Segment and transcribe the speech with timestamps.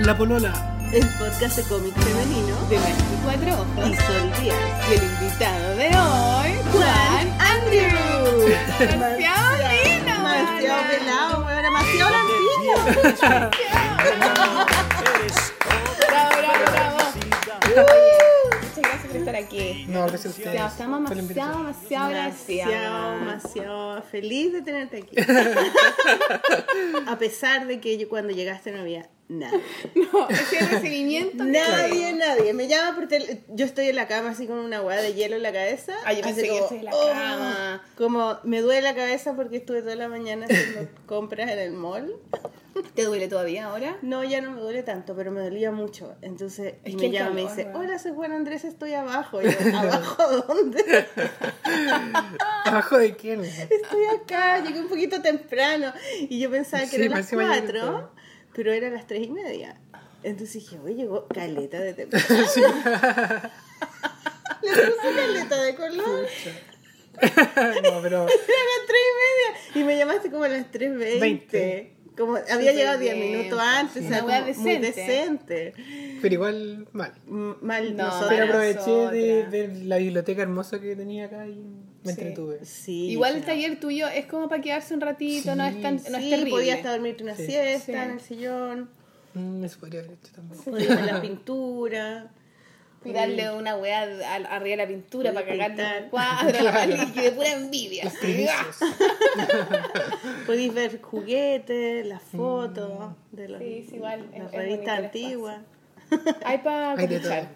[0.00, 0.52] La Polola.
[0.92, 3.90] el podcast de cómic femenino de 24 ojos.
[3.90, 4.56] y Sol Díaz.
[4.90, 8.48] Y el invitado de hoy, Juan Andrew.
[8.78, 12.76] Demasiado lindo, Demasiado pelado, weón, demasiado lampiño.
[16.08, 18.17] Bravo, bravo, bravo.
[19.28, 19.84] Estar aquí.
[19.88, 20.54] No, gracias a ustedes.
[20.54, 23.20] Ya, estamos demasiado, demasiado Demasiado, agradecidos.
[23.20, 25.16] demasiado feliz de tenerte aquí.
[27.06, 29.56] A pesar de que yo cuando llegaste no había nada.
[29.94, 31.44] No, ese recibimiento.
[31.44, 32.52] que Nadie, nadie.
[32.54, 35.36] Me llama por tel- Yo estoy en la cama así con una hueá de hielo
[35.36, 35.92] en la cabeza.
[36.04, 37.82] Ay, yo pensé así que como, estoy en la "Oh", cama.
[37.96, 42.14] Como me duele la cabeza porque estuve toda la mañana haciendo compras en el mall.
[42.94, 43.96] ¿Te duele todavía ahora?
[44.02, 46.16] No, ya no me duele tanto, pero me dolía mucho.
[46.22, 49.40] Entonces Es que me llama y me dice, hola, soy Juan Andrés, estoy abajo.
[49.42, 51.06] Y yo, ¿abajo dónde?
[52.64, 53.44] ¿Abajo de quién?
[53.44, 55.92] Estoy acá, llegué un poquito temprano.
[56.20, 58.12] Y yo pensaba que Sí, eran las cuatro,
[58.54, 59.80] pero eran las tres y media.
[60.22, 62.26] Entonces dije, oye, llegó caleta de temprano.
[64.62, 66.26] Le puse caleta de color.
[67.20, 69.82] no, pero Eran las tres y media.
[69.82, 71.20] Y me llamaste como a las 3.20.
[71.20, 71.92] Veinte.
[72.18, 74.06] Como había llegado 10 bien, minutos antes, sí.
[74.06, 74.44] o sea, como muy
[74.78, 74.86] decente.
[74.92, 75.74] decente.
[76.20, 77.12] pero igual mal.
[77.28, 78.10] M- Mal No.
[78.28, 81.54] Pero aproveché de ver la biblioteca hermosa que tenía acá y
[82.04, 82.20] me Sí.
[82.20, 82.64] entretuve.
[82.64, 86.00] Sí, Igual el taller tuyo es como para quedarse un ratito, no es tan no
[86.18, 86.50] es Sí, terrible.
[86.50, 87.46] podías hasta dormirte una Sí.
[87.46, 87.92] siesta Sí.
[87.92, 88.90] en el sillón,
[89.34, 91.06] Mm, eso podría haber hecho también.
[91.06, 92.30] la pintura.
[93.04, 96.50] Y darle una weá al- arriba de la pintura para cagarle un cuadro
[97.02, 98.10] y que de pura envidia.
[100.46, 105.04] Podéis ver juguetes, las fotos de los, Sí, sí, igual, es- las es revistas el
[105.06, 105.60] antiguas.
[106.44, 106.96] Hay para.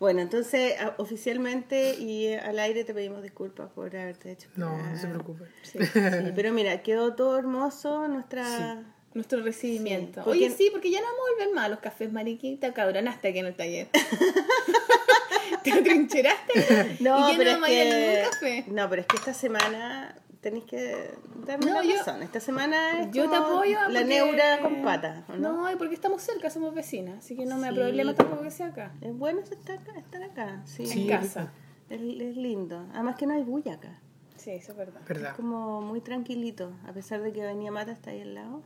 [0.00, 4.48] Bueno, entonces a- oficialmente y al aire te pedimos disculpas por haberte hecho.
[4.56, 5.44] No, no se preocupe.
[5.62, 8.82] Sí, sí, pero mira, quedó todo hermoso nuestra...
[9.16, 10.20] Nuestro recibimiento.
[10.20, 12.72] Sí, porque- Oye, sí, porque ya no vamos a volver más a los cafés mariquita,
[12.74, 13.88] cabronaste aquí en el taller.
[15.62, 16.96] ¿Te atrincheraste?
[17.00, 18.64] No, y ya pero no vamos a es ir a ningún que, café.
[18.68, 21.10] no, pero es que esta semana tenéis que
[21.46, 22.22] darme No, la yo- razón.
[22.22, 23.78] Esta semana es Yo te como apoyo.
[23.80, 25.52] la porque- neura con patas, ¿o ¿no?
[25.52, 27.74] No, y porque estamos cerca, somos vecinas, así que no me da Sí.
[27.76, 28.92] problema tampoco que sea acá.
[29.00, 30.62] Es bueno estar acá, estar acá.
[30.66, 31.52] Sí, Sí, En casa.
[31.90, 32.86] Es, es lindo.
[32.92, 34.00] Además que no hay bulla acá.
[34.36, 35.00] Sí, eso es verdad.
[35.08, 35.30] ¿Verdad?
[35.30, 38.62] Es como muy tranquilito, a pesar de que Avenida Mata está ahí al lado.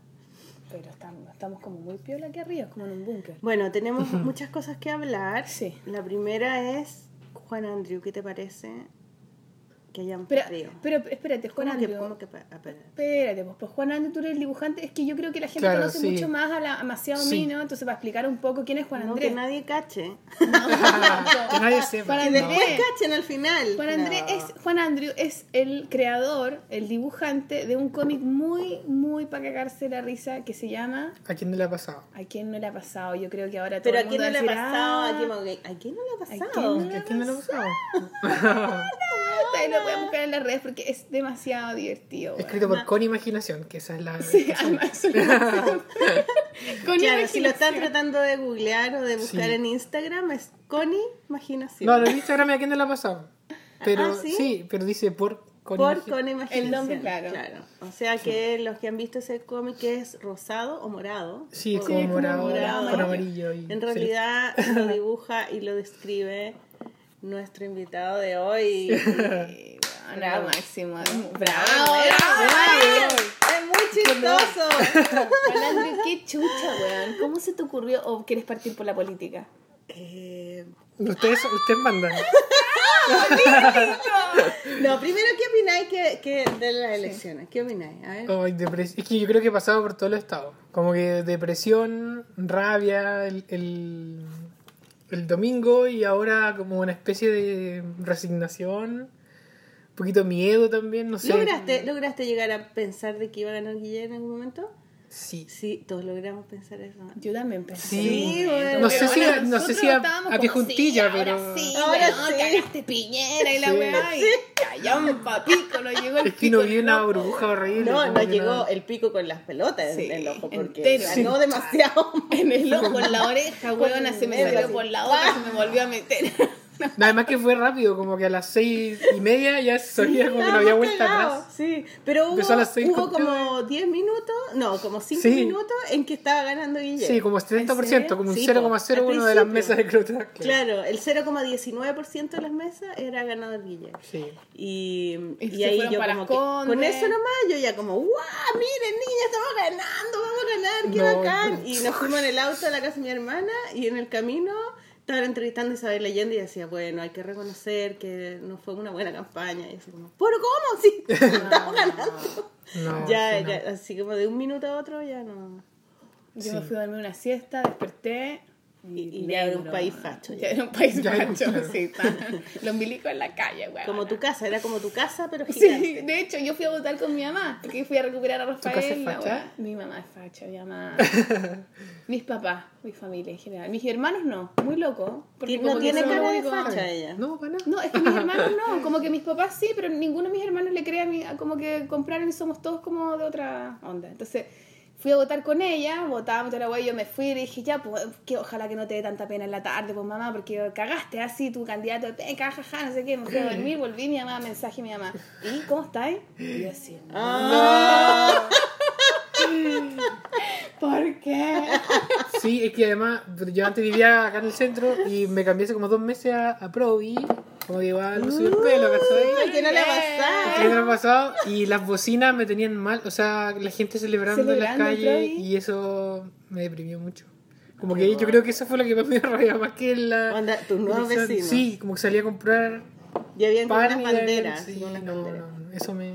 [0.71, 3.37] Pero estamos, estamos como muy piola aquí arriba, como en un búnker.
[3.43, 5.49] Bueno, tenemos muchas cosas que hablar.
[5.49, 5.77] Sí.
[5.87, 7.09] La primera es,
[7.49, 8.87] Juan Andrew, ¿qué te parece
[9.93, 10.71] que hayamos Pero, perdido?
[10.83, 12.01] pero espérate, Juan ¿Cómo que, Andrew.
[12.03, 12.61] cómo que ah.
[12.89, 14.85] Espérate, pues, pues Juan Andrew, tú eres el dibujante.
[14.85, 16.11] Es que yo creo que la gente Claro, conoce sí.
[16.11, 17.41] mucho más a la a Maciado Sí.
[17.41, 19.29] Mino, entonces para explicar un poco quién es Juan No, Andrés.
[19.29, 20.17] que nadie cache.
[20.39, 20.47] Que
[21.61, 22.05] nadie sepa.
[22.15, 22.45] Juan Andrés.
[22.93, 23.67] cachen al final.
[23.77, 24.29] Juan, Andrés No.
[24.37, 29.89] es, Juan Andrew es el creador, el dibujante de un cómic muy, muy para cagarse
[29.89, 32.05] la risa que se llama ¿A quién no le ha pasado?
[32.15, 33.15] ¿A quién no le ha pasado?
[33.15, 35.01] Yo creo que ahora todo Pero el ¿a quién mundo no le ha pasado?
[35.03, 35.31] "Ah, ¿A quién,
[35.75, 36.75] ¿A quién no le ha quién pasado?
[36.79, 37.65] no le ¿A quién no le ha pasado?
[39.81, 42.35] Lo voy a buscar en las redes porque es demasiado divertido.
[42.35, 42.47] weón.
[42.47, 44.21] Escrito por Con Imaginación, que esa es la...
[44.23, 45.03] Sí, además,
[46.87, 49.53] Con Claro, si lo están tratando de googlear o de buscar Sí.
[49.53, 50.99] en Instagram, es Connie
[51.29, 51.87] Imaginación.
[51.87, 53.29] No, en Instagram a quién no le ha pasado.
[53.85, 54.67] Pero Ah, ¿sí?
[54.69, 56.17] pero dice por Con por Imaginación.
[56.19, 56.65] Connie Imaginación.
[56.65, 57.65] El nombre, claro.
[57.81, 61.47] O sea que los que han visto ese cómic es rosado o morado.
[61.51, 62.91] Sí, O- como como morado, morado.
[62.91, 63.53] con amarillo.
[63.53, 63.87] Y, En sí.
[63.87, 66.55] realidad lo dibuja y lo describe
[67.23, 68.89] nuestro invitado de hoy.
[68.99, 70.47] Sí, weón, Bravo.
[70.47, 70.95] máximo.
[70.95, 72.43] Bravo, Bravo, bravo.
[72.47, 73.17] bravo.
[73.51, 74.69] Es muy chistoso.
[75.69, 77.17] Andrew, qué chucha, weón.
[77.21, 79.47] ¿Cómo se te ocurrió o quieres partir por la política?
[79.89, 80.65] Eh,
[80.99, 82.13] Ustedes, ustedes mandan.
[84.83, 87.49] no, primero, ¿qué opináis que, que de las elecciones?
[87.49, 88.05] ¿Qué opináis?
[88.05, 88.27] A ver.
[88.57, 90.55] Depres- Es que yo creo que he pasado por todo el estado.
[90.73, 94.27] Como que depresión, rabia, el, el,
[95.11, 101.29] el domingo y ahora como una especie de resignación, un poquito miedo también, no sé.
[101.29, 104.71] ¿Lograste, ¿Lograste llegar a pensar de que iba a ganar Guillermo en algún momento?
[105.09, 105.45] Sí.
[105.49, 106.99] Sí, todos logramos pensar eso.
[107.17, 107.89] Yo también pensé.
[108.01, 108.79] Sí, bueno.
[108.79, 111.33] no sé si, Bueno, no sé si a, a pie juntilla, sí, pero...
[111.33, 112.35] Ahora sí, Ahora weón, sí.
[112.39, 113.77] cagaste piñera y la Sí.
[113.77, 114.17] weá.
[114.17, 114.23] Y
[114.83, 115.11] callamos
[115.45, 117.07] pico, no llegó el Es que no pico vi del una loco.
[117.07, 117.91] burbuja horrible.
[117.91, 121.05] No, no que llegó el pico con las pelotas en Sí, el ojo porque entero.
[121.17, 122.13] ganó demasiado.
[122.31, 125.57] En el ojo, en la oreja, weona, se me salió por la boca, se me
[125.57, 126.33] volvió a meter.
[126.97, 130.45] Nada más que fue rápido, como que a las seis y media ya sabía como
[130.45, 131.45] que no había vuelta atrás.
[131.57, 135.31] Sí, pero hubo, a como 10 minutos, no, como 5 Sí.
[135.31, 137.07] minutos en que estaba ganando Guillermo.
[137.15, 140.07] Sí, como 70%, como un Sí, po, 0,01 al de las mesas de Cruz.
[140.35, 143.99] Claro, el 0,19% de las mesas era ganador Guillermo.
[144.03, 144.27] Sí.
[144.55, 146.35] Y, Y y se ahí yo para como que,
[146.69, 148.09] con eso nomás yo ya como, ¡guau!
[148.55, 151.63] Miren niña, estamos ganando, vamos ganar, qué No, bacán.
[151.63, 151.69] no.
[151.69, 154.09] Y nos fuimos en el auto a la casa de mi hermana y en el
[154.09, 154.53] camino
[155.11, 158.91] estaban entrevistando a Isabel Allende y decía, bueno, hay que reconocer que no fue una
[158.91, 159.69] buena campaña.
[159.71, 160.81] Y así como, ¿pero cómo?
[160.81, 162.51] Sí, estamos ganando.
[162.77, 163.49] No, ya, no.
[163.49, 165.63] ya, así como de un minuto a otro ya no.
[166.37, 168.41] Yo me fui a dormir una siesta, desperté.
[168.83, 170.49] Y- y ya era un país facho, Ya ya.
[170.53, 171.79] era un país Ya era facho, sí.
[171.79, 172.03] está.
[172.63, 173.85] Los milicos en la calle, weón.
[173.87, 175.85] Como tu casa, era como tu casa, pero gigante.
[175.85, 178.47] Sí, de hecho, yo fui a votar con mi mamá, porque fui a recuperar a
[178.59, 179.43] casa es Rafael.
[179.59, 180.97] Mi mamá es facha, mi mamá.
[182.09, 183.69] Mis papás, mi familia en general.
[183.71, 185.27] Mis hermanos no, muy loco.
[185.39, 187.15] Porque No como tiene cara de facha ella.
[187.15, 187.65] No, para nada.
[187.67, 190.45] No, es que mis hermanos no, como que mis papás sí, pero ninguno de mis
[190.45, 194.09] hermanos le cree a mí, como que compraron y somos todos como de otra onda.
[194.09, 194.47] Entonces
[195.01, 197.83] fui a votar con ella, votábamos toda la wea, yo me fui y dije, ya,
[197.83, 200.71] pues que ojalá que no te dé tanta pena en la tarde, pues mamá, porque
[200.75, 204.09] cagaste así tu candidato de peca, jaja, no sé qué, me fui a dormir, volví,
[204.09, 205.13] mi mamá, mensaje, mi mamá,
[205.43, 206.19] ¿y cómo estáis?
[206.39, 208.49] Y yo así, Ah,
[210.81, 211.63] ¿por qué?
[212.41, 213.21] Sí, es que además
[213.53, 216.51] yo antes vivía acá en el centro y me cambié hace como dos meses a,
[216.53, 217.15] a Provi,
[217.67, 219.53] como que igual me subí el pelo, ¿cachai?
[219.53, 220.73] que no le ha pasado.
[220.73, 224.73] año pasado y las bocinas me tenían mal, o sea, la gente celebrando, Celebrando en
[224.73, 225.47] el la calle Provi.
[225.47, 227.27] y eso me deprimió mucho.
[227.79, 229.95] Como que yo creo que eso fue lo que más me dio rabia, más que
[229.97, 230.35] la...
[230.35, 231.47] Onda, tus nuevos vecinos.
[231.47, 232.83] Sí, como que salí a comprar
[233.39, 234.65] Y habían como pan unas y banderas.
[234.65, 235.45] sí, no, banderas.
[235.59, 236.15] no, eso me...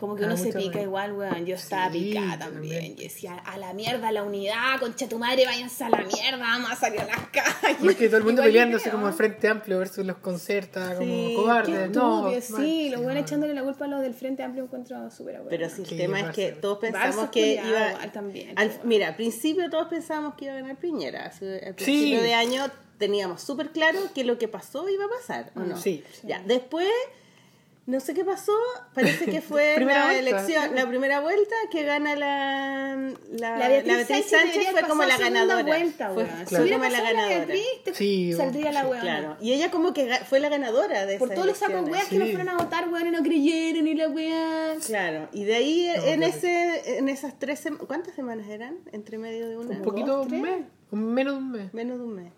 [0.00, 0.82] Como que Ah, uno se pica rabia.
[0.82, 1.44] igual, weón.
[1.46, 2.52] Yo estaba Sí, picada también.
[2.78, 2.96] también.
[2.96, 6.70] Yo decía, a la mierda la unidad, concha tu madre, váyanse a la mierda, vamos
[6.70, 7.76] a salir a las calles.
[7.80, 8.94] Porque todo el mundo Igual peleándose creo.
[8.94, 11.90] como el Frente Amplio versus los concertas, como Sí, cobardes.
[11.90, 13.16] No, mal, sí, los mal.
[13.18, 15.50] echándole la culpa a los del Frente Amplio encuentro súper abuelo.
[15.50, 18.10] Pero sí, el tema es que todos pensamos que iba.
[18.12, 21.24] también, al- mira, al principio todos pensábamos que iba a ganar Piñera.
[21.26, 22.24] Al principio Sí.
[22.24, 22.64] de año
[22.98, 25.76] teníamos súper claro que lo que pasó iba a pasar, ¿o no?
[25.76, 26.02] Sí.
[26.22, 26.88] Ya, después.
[27.90, 28.52] No sé qué pasó,
[28.94, 30.18] parece que fue la vuelta.
[30.18, 35.62] elección, la primera vuelta que gana la, la, La Beatriz, Sánchez, fue como la ganadora.
[35.64, 36.36] Vuelta, fue weón.
[36.36, 37.38] fue Si hubiera como la la ganadora.
[37.38, 39.00] Beatriz, te Sí, saldría la weón.
[39.02, 42.06] Claro, y ella como que fue la ganadora de Por esas todos los sacos weas
[42.06, 44.76] que no fueron a votar, weón, y no creyeron, y la wea.
[44.86, 48.78] Claro, y de ahí No, en ese en esas tres sem- ¿cuántas semanas eran?
[48.92, 49.70] Entre medio de una.
[49.70, 50.60] Un poquito, ¿Dos, un mes,
[50.92, 51.74] un menos de un mes.
[51.74, 52.32] Menos de un mes.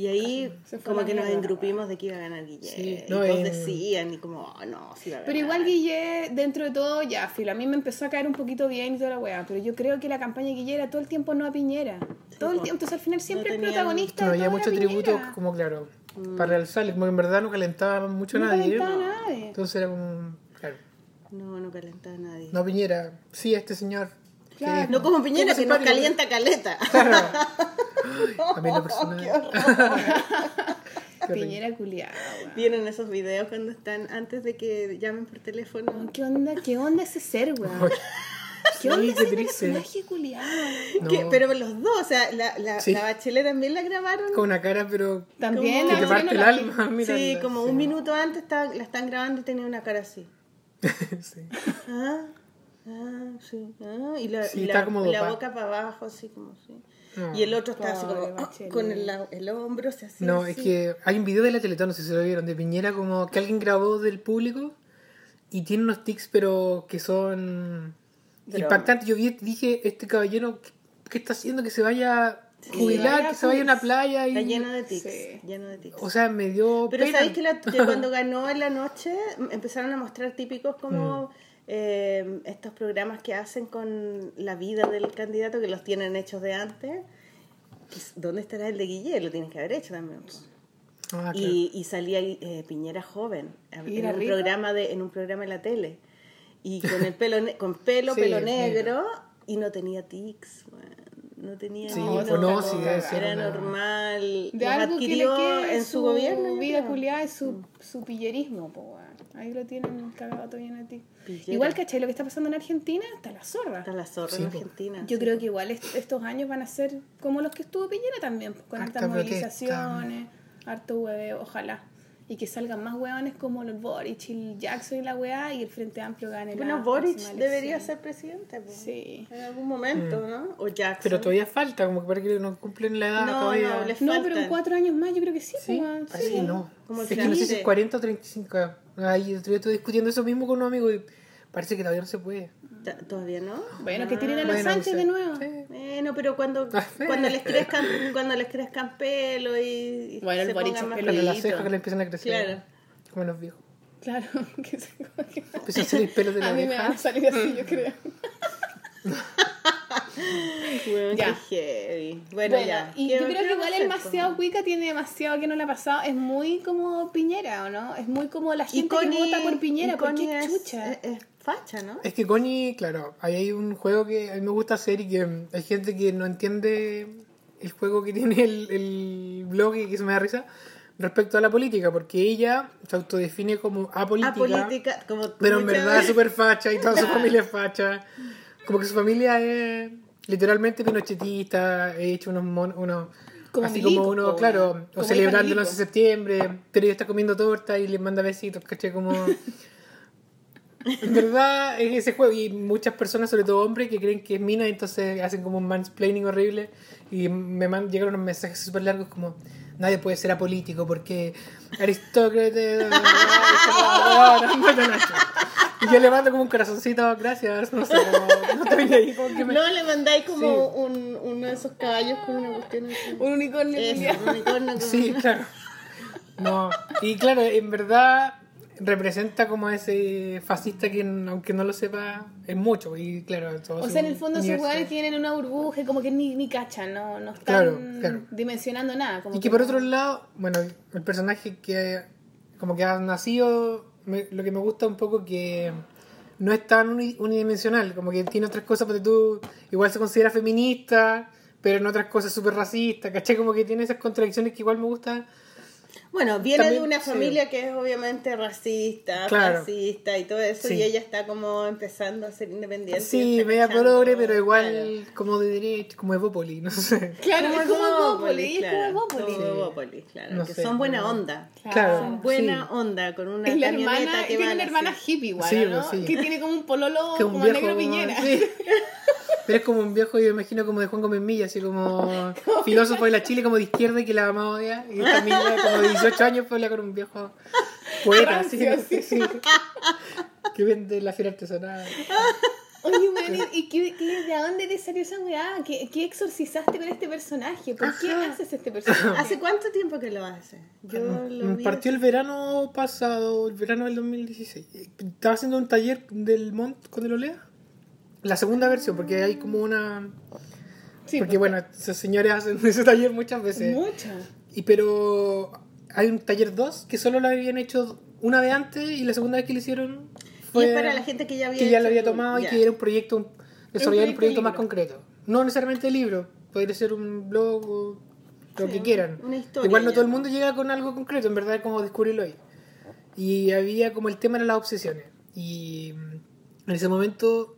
[0.00, 2.66] Y ahí como que nos engrupimos de que iba a ganar Guille.
[2.66, 5.26] Sí, y no, todos en- decían y como, oh, no, sí va a ganar.
[5.26, 8.32] Pero igual Guille, dentro de todo, ya, filo, a mí me empezó a caer un
[8.32, 10.88] poquito bien y toda la weá, pero yo creo que la campaña de Guille era
[10.88, 11.98] todo el tiempo no a Piñera.
[12.38, 12.62] todo el po.
[12.62, 15.10] tiempo, entonces al final siempre No el tenían- protagonista No había todo mucho era tributo,
[15.12, 15.32] Piñera.
[15.34, 15.88] como claro,
[16.38, 18.78] para el Sale, como que en verdad no calentaba mucho a No nadie.
[18.78, 19.46] calentaba a nadie.
[19.48, 20.76] Entonces era como, claro,
[21.30, 22.48] No, no calentaba a nadie.
[22.54, 24.08] no Piñera, sí, este señor.
[24.60, 24.90] Claro.
[24.90, 26.76] No como Piñera, que nos calienta caleta.
[26.90, 27.16] Claro.
[28.56, 29.20] A mí en lo personal.
[29.20, 29.50] Qué horror.
[29.52, 31.46] Qué horrible.
[31.46, 32.12] Piñera culiada.
[32.56, 36.10] Vieron esos videos cuando están antes de que llamen por teléfono.
[36.12, 37.72] ¿Qué onda, ¿Qué onda ese ser, weón?
[37.88, 39.66] ¿Qué sí, onda qué ese triste.
[39.68, 40.46] personaje culiado?
[41.02, 42.92] No, pero los dos, o sea, la, la, Sí.
[42.92, 44.32] la bachelet también la grabaron.
[44.34, 46.84] Con una cara, pero También que la te parte el alma.
[46.88, 47.70] sí, mirarla, como sí.
[47.70, 50.26] un minuto antes estaba- la están grabando y tenía una cara así.
[51.22, 51.40] Sí.
[51.88, 52.22] Ah,
[52.90, 53.74] ah, sí.
[53.82, 56.74] Ah, y la, Sí, y la, como boca para abajo, así como así.
[57.16, 57.34] No.
[57.36, 60.52] Y el otro está así como ah, con el, el hombro, se hacía No, así.
[60.52, 62.92] es que hay un video de la Teletón, no sé si lo vieron, de Piñera,
[62.92, 64.72] como que alguien grabó del público
[65.50, 67.94] y tiene unos tics, pero que son
[68.50, 69.08] Pero- impactantes.
[69.08, 70.70] Yo vi- dije, este caballero, ¿qué,
[71.10, 71.62] qué está haciendo?
[71.64, 72.40] Que se vaya a
[72.72, 74.28] jubilar, que se vaya a una playa.
[74.28, 75.40] Y, Está lleno de tics, Sí.
[75.44, 75.96] lleno de tics.
[76.00, 77.18] O sea, me dio Pero pena.
[77.18, 81.26] sabéis que, la- que cuando ganó en la noche m- empezaron a mostrar típicos Mm.
[81.72, 86.52] Eh, estos programas que hacen con la vida del candidato que los tienen hechos de
[86.54, 87.02] antes.
[87.88, 89.20] Que es- ¿Dónde estará el de Guille?
[89.20, 90.20] Lo tienes que haber hecho también.
[91.12, 91.38] Ah, claro.
[91.38, 93.50] y, y salía eh, Piñera joven
[93.86, 95.98] ¿Y en un programa de en un programa en la tele
[96.62, 98.44] y con el pelo con pelo Sí, pelo sí.
[98.44, 99.02] negro
[99.48, 100.99] y no tenía tics weón.
[101.40, 105.36] No tenía Sí, ni pues no, sí, debe era normal De algo que le adquirió
[105.36, 109.00] quede en su, gobierno yo vida culiada es su, su pillerismo, po, weón.
[109.34, 111.02] Ahí lo tienen cagado todo lleno de ti.
[111.24, 111.52] Pillera.
[111.52, 112.00] Igual, ¿cachai?
[112.00, 113.78] Lo que está pasando en Argentina está la zorra.
[113.78, 114.58] Está la zorra Sí, en po.
[114.58, 115.18] Argentina Yo sí.
[115.18, 118.54] creo que igual est- estos años van a ser como los que estuvo Piñera también,
[118.68, 119.28] con Harta estas protesta.
[119.30, 120.28] movilizaciones,
[120.66, 121.84] harto hueveo, ojalá.
[122.30, 125.64] Y que salgan más hueones como los Boric y el Jackson y la weá y
[125.64, 128.62] el Frente Amplio gane bueno la Boric debería ser presidente.
[128.68, 129.26] Sí.
[129.32, 130.54] en algún momento ¿no?
[130.58, 133.80] o Jackson Pero todavía falta, como que parece que no cumplen la edad No, todavía.
[133.80, 136.28] no, les No, pero en cuatro años más yo creo que sí, Sí, pues, parece
[136.30, 136.34] sí.
[136.36, 136.70] que no.
[136.86, 138.58] Como es que no sé si es 40 o 35.
[138.98, 141.04] Ahí yo estoy discutiendo eso mismo con un amigo y
[141.50, 142.50] parece que todavía no se puede.
[143.08, 145.36] Todavía no Bueno, que tiren a los Bueno, Sánchez de nuevo.
[145.36, 145.46] Sí.
[145.90, 150.54] Bueno, pero cuando, Ah, cuando les crezcan, cuando les crezcan pelo y, y Bueno, se
[150.54, 152.44] pongan es más las cejas que le empiezan a crecer.
[152.44, 152.62] Claro.
[153.12, 153.60] Como los viejos.
[154.00, 154.26] Claro,
[154.62, 154.88] que se
[155.54, 157.92] Empiezan a salir pelos de la A mí me van a salir así, yo creo.
[160.86, 161.34] Weón, Ya.
[161.48, 162.22] heavy.
[162.32, 162.92] Bueno, Bueno, ya.
[162.94, 163.78] y ¿Qué- yo creo que igual po?
[163.78, 166.02] demasiado cuica tiene demasiado que no le ha pasado.
[166.02, 167.94] Es muy como Piñera, ¿o no?
[167.96, 169.94] Es muy como la gente que Connie- vota por Piñera.
[169.94, 170.92] y ¿Por Connie qué es- chucha?
[170.92, 171.18] Es, es
[171.54, 171.98] facha, ¿no?
[172.02, 175.08] Es que Connie, claro, ahí hay un juego que a mí me gusta hacer y
[175.08, 177.06] que hay gente que no entiende
[177.60, 180.44] el juego que tiene el, el blog y que se me da risa
[180.98, 185.98] respecto a la política, porque ella se autodefine como apolítica, Apolítica, como pero en verdad
[186.00, 188.04] es súper facha y toda su familia es facha.
[188.66, 189.90] Como que su familia es
[190.26, 193.08] literalmente pinochetista, he hecho unos, mon- unos
[193.50, 195.60] Como así milico, como uno, claro, o celebrando el milico.
[195.60, 198.92] 11 de septiembre, pero ella está comiendo torta y le manda besitos, ¿caché?
[198.92, 199.10] Como...
[200.84, 204.40] En verdad es ese juego y muchas personas, sobre todo hombres, que creen que es
[204.40, 206.70] mina, entonces hacen como un mansplaining horrible
[207.10, 209.36] y me man- llegaron unos mensajes súper largos como
[209.78, 211.34] nadie puede ser apolítico porque
[214.88, 215.14] Nacho.
[215.82, 219.34] Y yo le mando como un corazoncito, gracias, no sé, como, no estoy ahí, como
[219.34, 219.54] que me...
[219.54, 220.46] No le mandáis como Sí.
[220.76, 223.16] un, uno de esos caballos con una cuestión así.
[223.18, 223.78] Un unicornio.
[223.78, 225.44] Eso, un unicornio Sí, claro.
[226.38, 226.70] No,
[227.00, 228.34] y claro, en verdad
[228.82, 233.82] representa como a ese fascista que aunque no lo sepa es mucho y claro todo
[233.82, 236.94] O sea, en el fondo esos jugadores tienen una burbuja como que ni, ni cachan,
[236.94, 238.22] no, no están Claro, claro.
[238.30, 239.22] dimensionando nada.
[239.22, 240.58] Como y que por otro lado bueno
[240.94, 242.00] el personaje que
[242.58, 245.72] como que ha nacido me- lo que me gusta un poco que
[246.38, 250.30] no es tan uni- unidimensional como que tiene otras cosas porque tú igual se considera
[250.30, 253.36] feminista pero en otras cosas súper racista ¿cachai?
[253.36, 255.26] como que tiene esas contradicciones que igual me gusta
[256.12, 257.10] Bueno, viene También, de una sí.
[257.10, 259.58] familia que es obviamente racista, Claro.
[259.60, 260.74] fascista y todo eso, Sí.
[260.74, 263.00] y ella está como empezando a ser independiente.
[263.00, 264.64] Sí, media progre, pero igual
[265.02, 265.14] claro.
[265.14, 267.12] como de derecha, como Evópoli, no sé.
[267.22, 269.36] Claro, es como como claro, Evópolis.
[269.36, 271.10] como Evópolis, claro, No que sé, son buena no.
[271.10, 271.48] onda.
[271.70, 272.68] Claro, Son buena sí.
[272.74, 274.68] onda, con una la camioneta hermana, que tiene van una así.
[274.68, 275.76] hermana hippie igual, Sí, ¿no?
[275.76, 276.04] pues, sí.
[276.06, 277.60] Que tiene como un pololo Que un como viejo.
[277.60, 278.20] negro piñera.
[278.20, 278.42] sí.
[279.46, 282.32] Pero es como un viejo, yo me imagino como de Juan Gómez Milla, así como
[282.64, 284.84] filósofo de la Chile, como de izquierda y que la mamá odia.
[284.88, 287.32] Y también como de 18 años fue con un viejo
[288.04, 288.58] poeta, así.
[288.88, 289.02] Sí.
[289.02, 289.20] sí.
[290.54, 291.86] Que vende la feria artesanal.
[292.82, 295.62] Oye, weón, ¿y qué, qué- de dónde te salió esa weá?
[295.66, 297.74] ¿Qué, ¿Qué exorcizaste con este personaje?
[297.74, 299.08] ¿Por qué haces este personaje?
[299.20, 300.58] ¿Hace cuánto tiempo que lo hace?
[300.82, 304.66] Yo lo vi Partió el verano pasado, el verano del 2016.
[304.98, 307.46] Estaba haciendo un taller del Mont con el Olea.
[308.22, 310.10] La segunda versión, porque hay como una.
[311.04, 313.74] Sí, porque bueno, esos señores hacen ese taller muchas veces.
[313.74, 314.14] Mucha.
[314.54, 315.52] Y pero
[315.94, 319.38] hay un taller 2 que solo lo habían hecho una vez antes y la segunda
[319.38, 320.08] vez que lo hicieron
[320.40, 322.46] Y fue es para la gente que ya había que ya lo había tomado y
[322.46, 323.32] que era un proyecto,
[323.72, 325.00] desarrollar un proyecto más concreto.
[325.26, 328.02] No necesariamente el libro, podría ser un blog o
[328.58, 329.18] lo Sí, que quieran.
[329.22, 331.80] una historia Igual no todo el mundo llega con algo concreto, en verdad es como
[331.80, 332.34] descubrirlo ahí.
[333.16, 335.04] Y había como el tema de las obsesiones.
[335.34, 337.56] Y mm, en ese momento,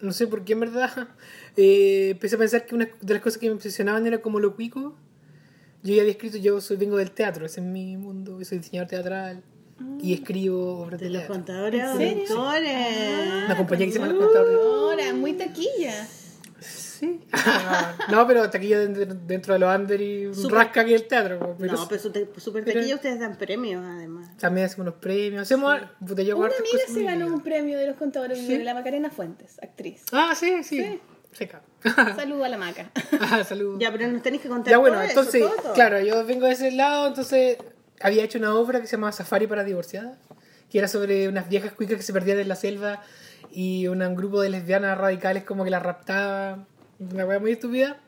[0.00, 1.08] no sé por qué en verdad,
[1.56, 4.54] eh, empecé a pensar que una de las cosas que me obsesionaban era como lo
[4.56, 4.96] cuico.
[5.84, 8.88] Yo ya había escrito, yo soy, vengo del teatro, ese es mi mundo, soy diseñador
[8.88, 9.42] teatral
[10.00, 11.34] y escribo obras de De los teatro.
[11.36, 12.30] contadores autores.
[12.30, 14.58] Una compañía que se llama Los Contadores.
[14.64, 16.06] Ahora, muy taquilla.
[16.60, 17.20] Sí.
[18.10, 21.56] no, pero taquilla dentro, dentro de los under y rasca que el teatro.
[21.58, 24.34] Pero No, pero super pero- taquilla ustedes dan premios además.
[24.38, 25.42] También hacemos unos premios.
[25.42, 25.74] Hacemos.
[25.74, 28.56] Hago Una amiga se ganó un premio de los contadores Sí.
[28.56, 30.04] de la Macarena Fuentes, actriz.
[30.12, 30.82] Ah, sí, sí.
[30.82, 31.00] Sí.
[31.34, 31.62] Seca.
[32.16, 32.90] Saludo a la maca.
[33.20, 33.78] Ah, Saludos.
[33.80, 35.72] Ya, pero nos tenéis que contar Ya bueno, todo eso, entonces, todo, todo.
[35.74, 37.58] claro, yo vengo de ese lado, entonces
[38.00, 40.18] había hecho una obra que se llamaba Safari para divorciadas,
[40.70, 43.02] que era sobre unas viejas cuicas que se perdían en la selva
[43.50, 46.66] y un grupo de lesbianas radicales como que las raptaba,
[46.98, 47.98] una wea muy estúpida,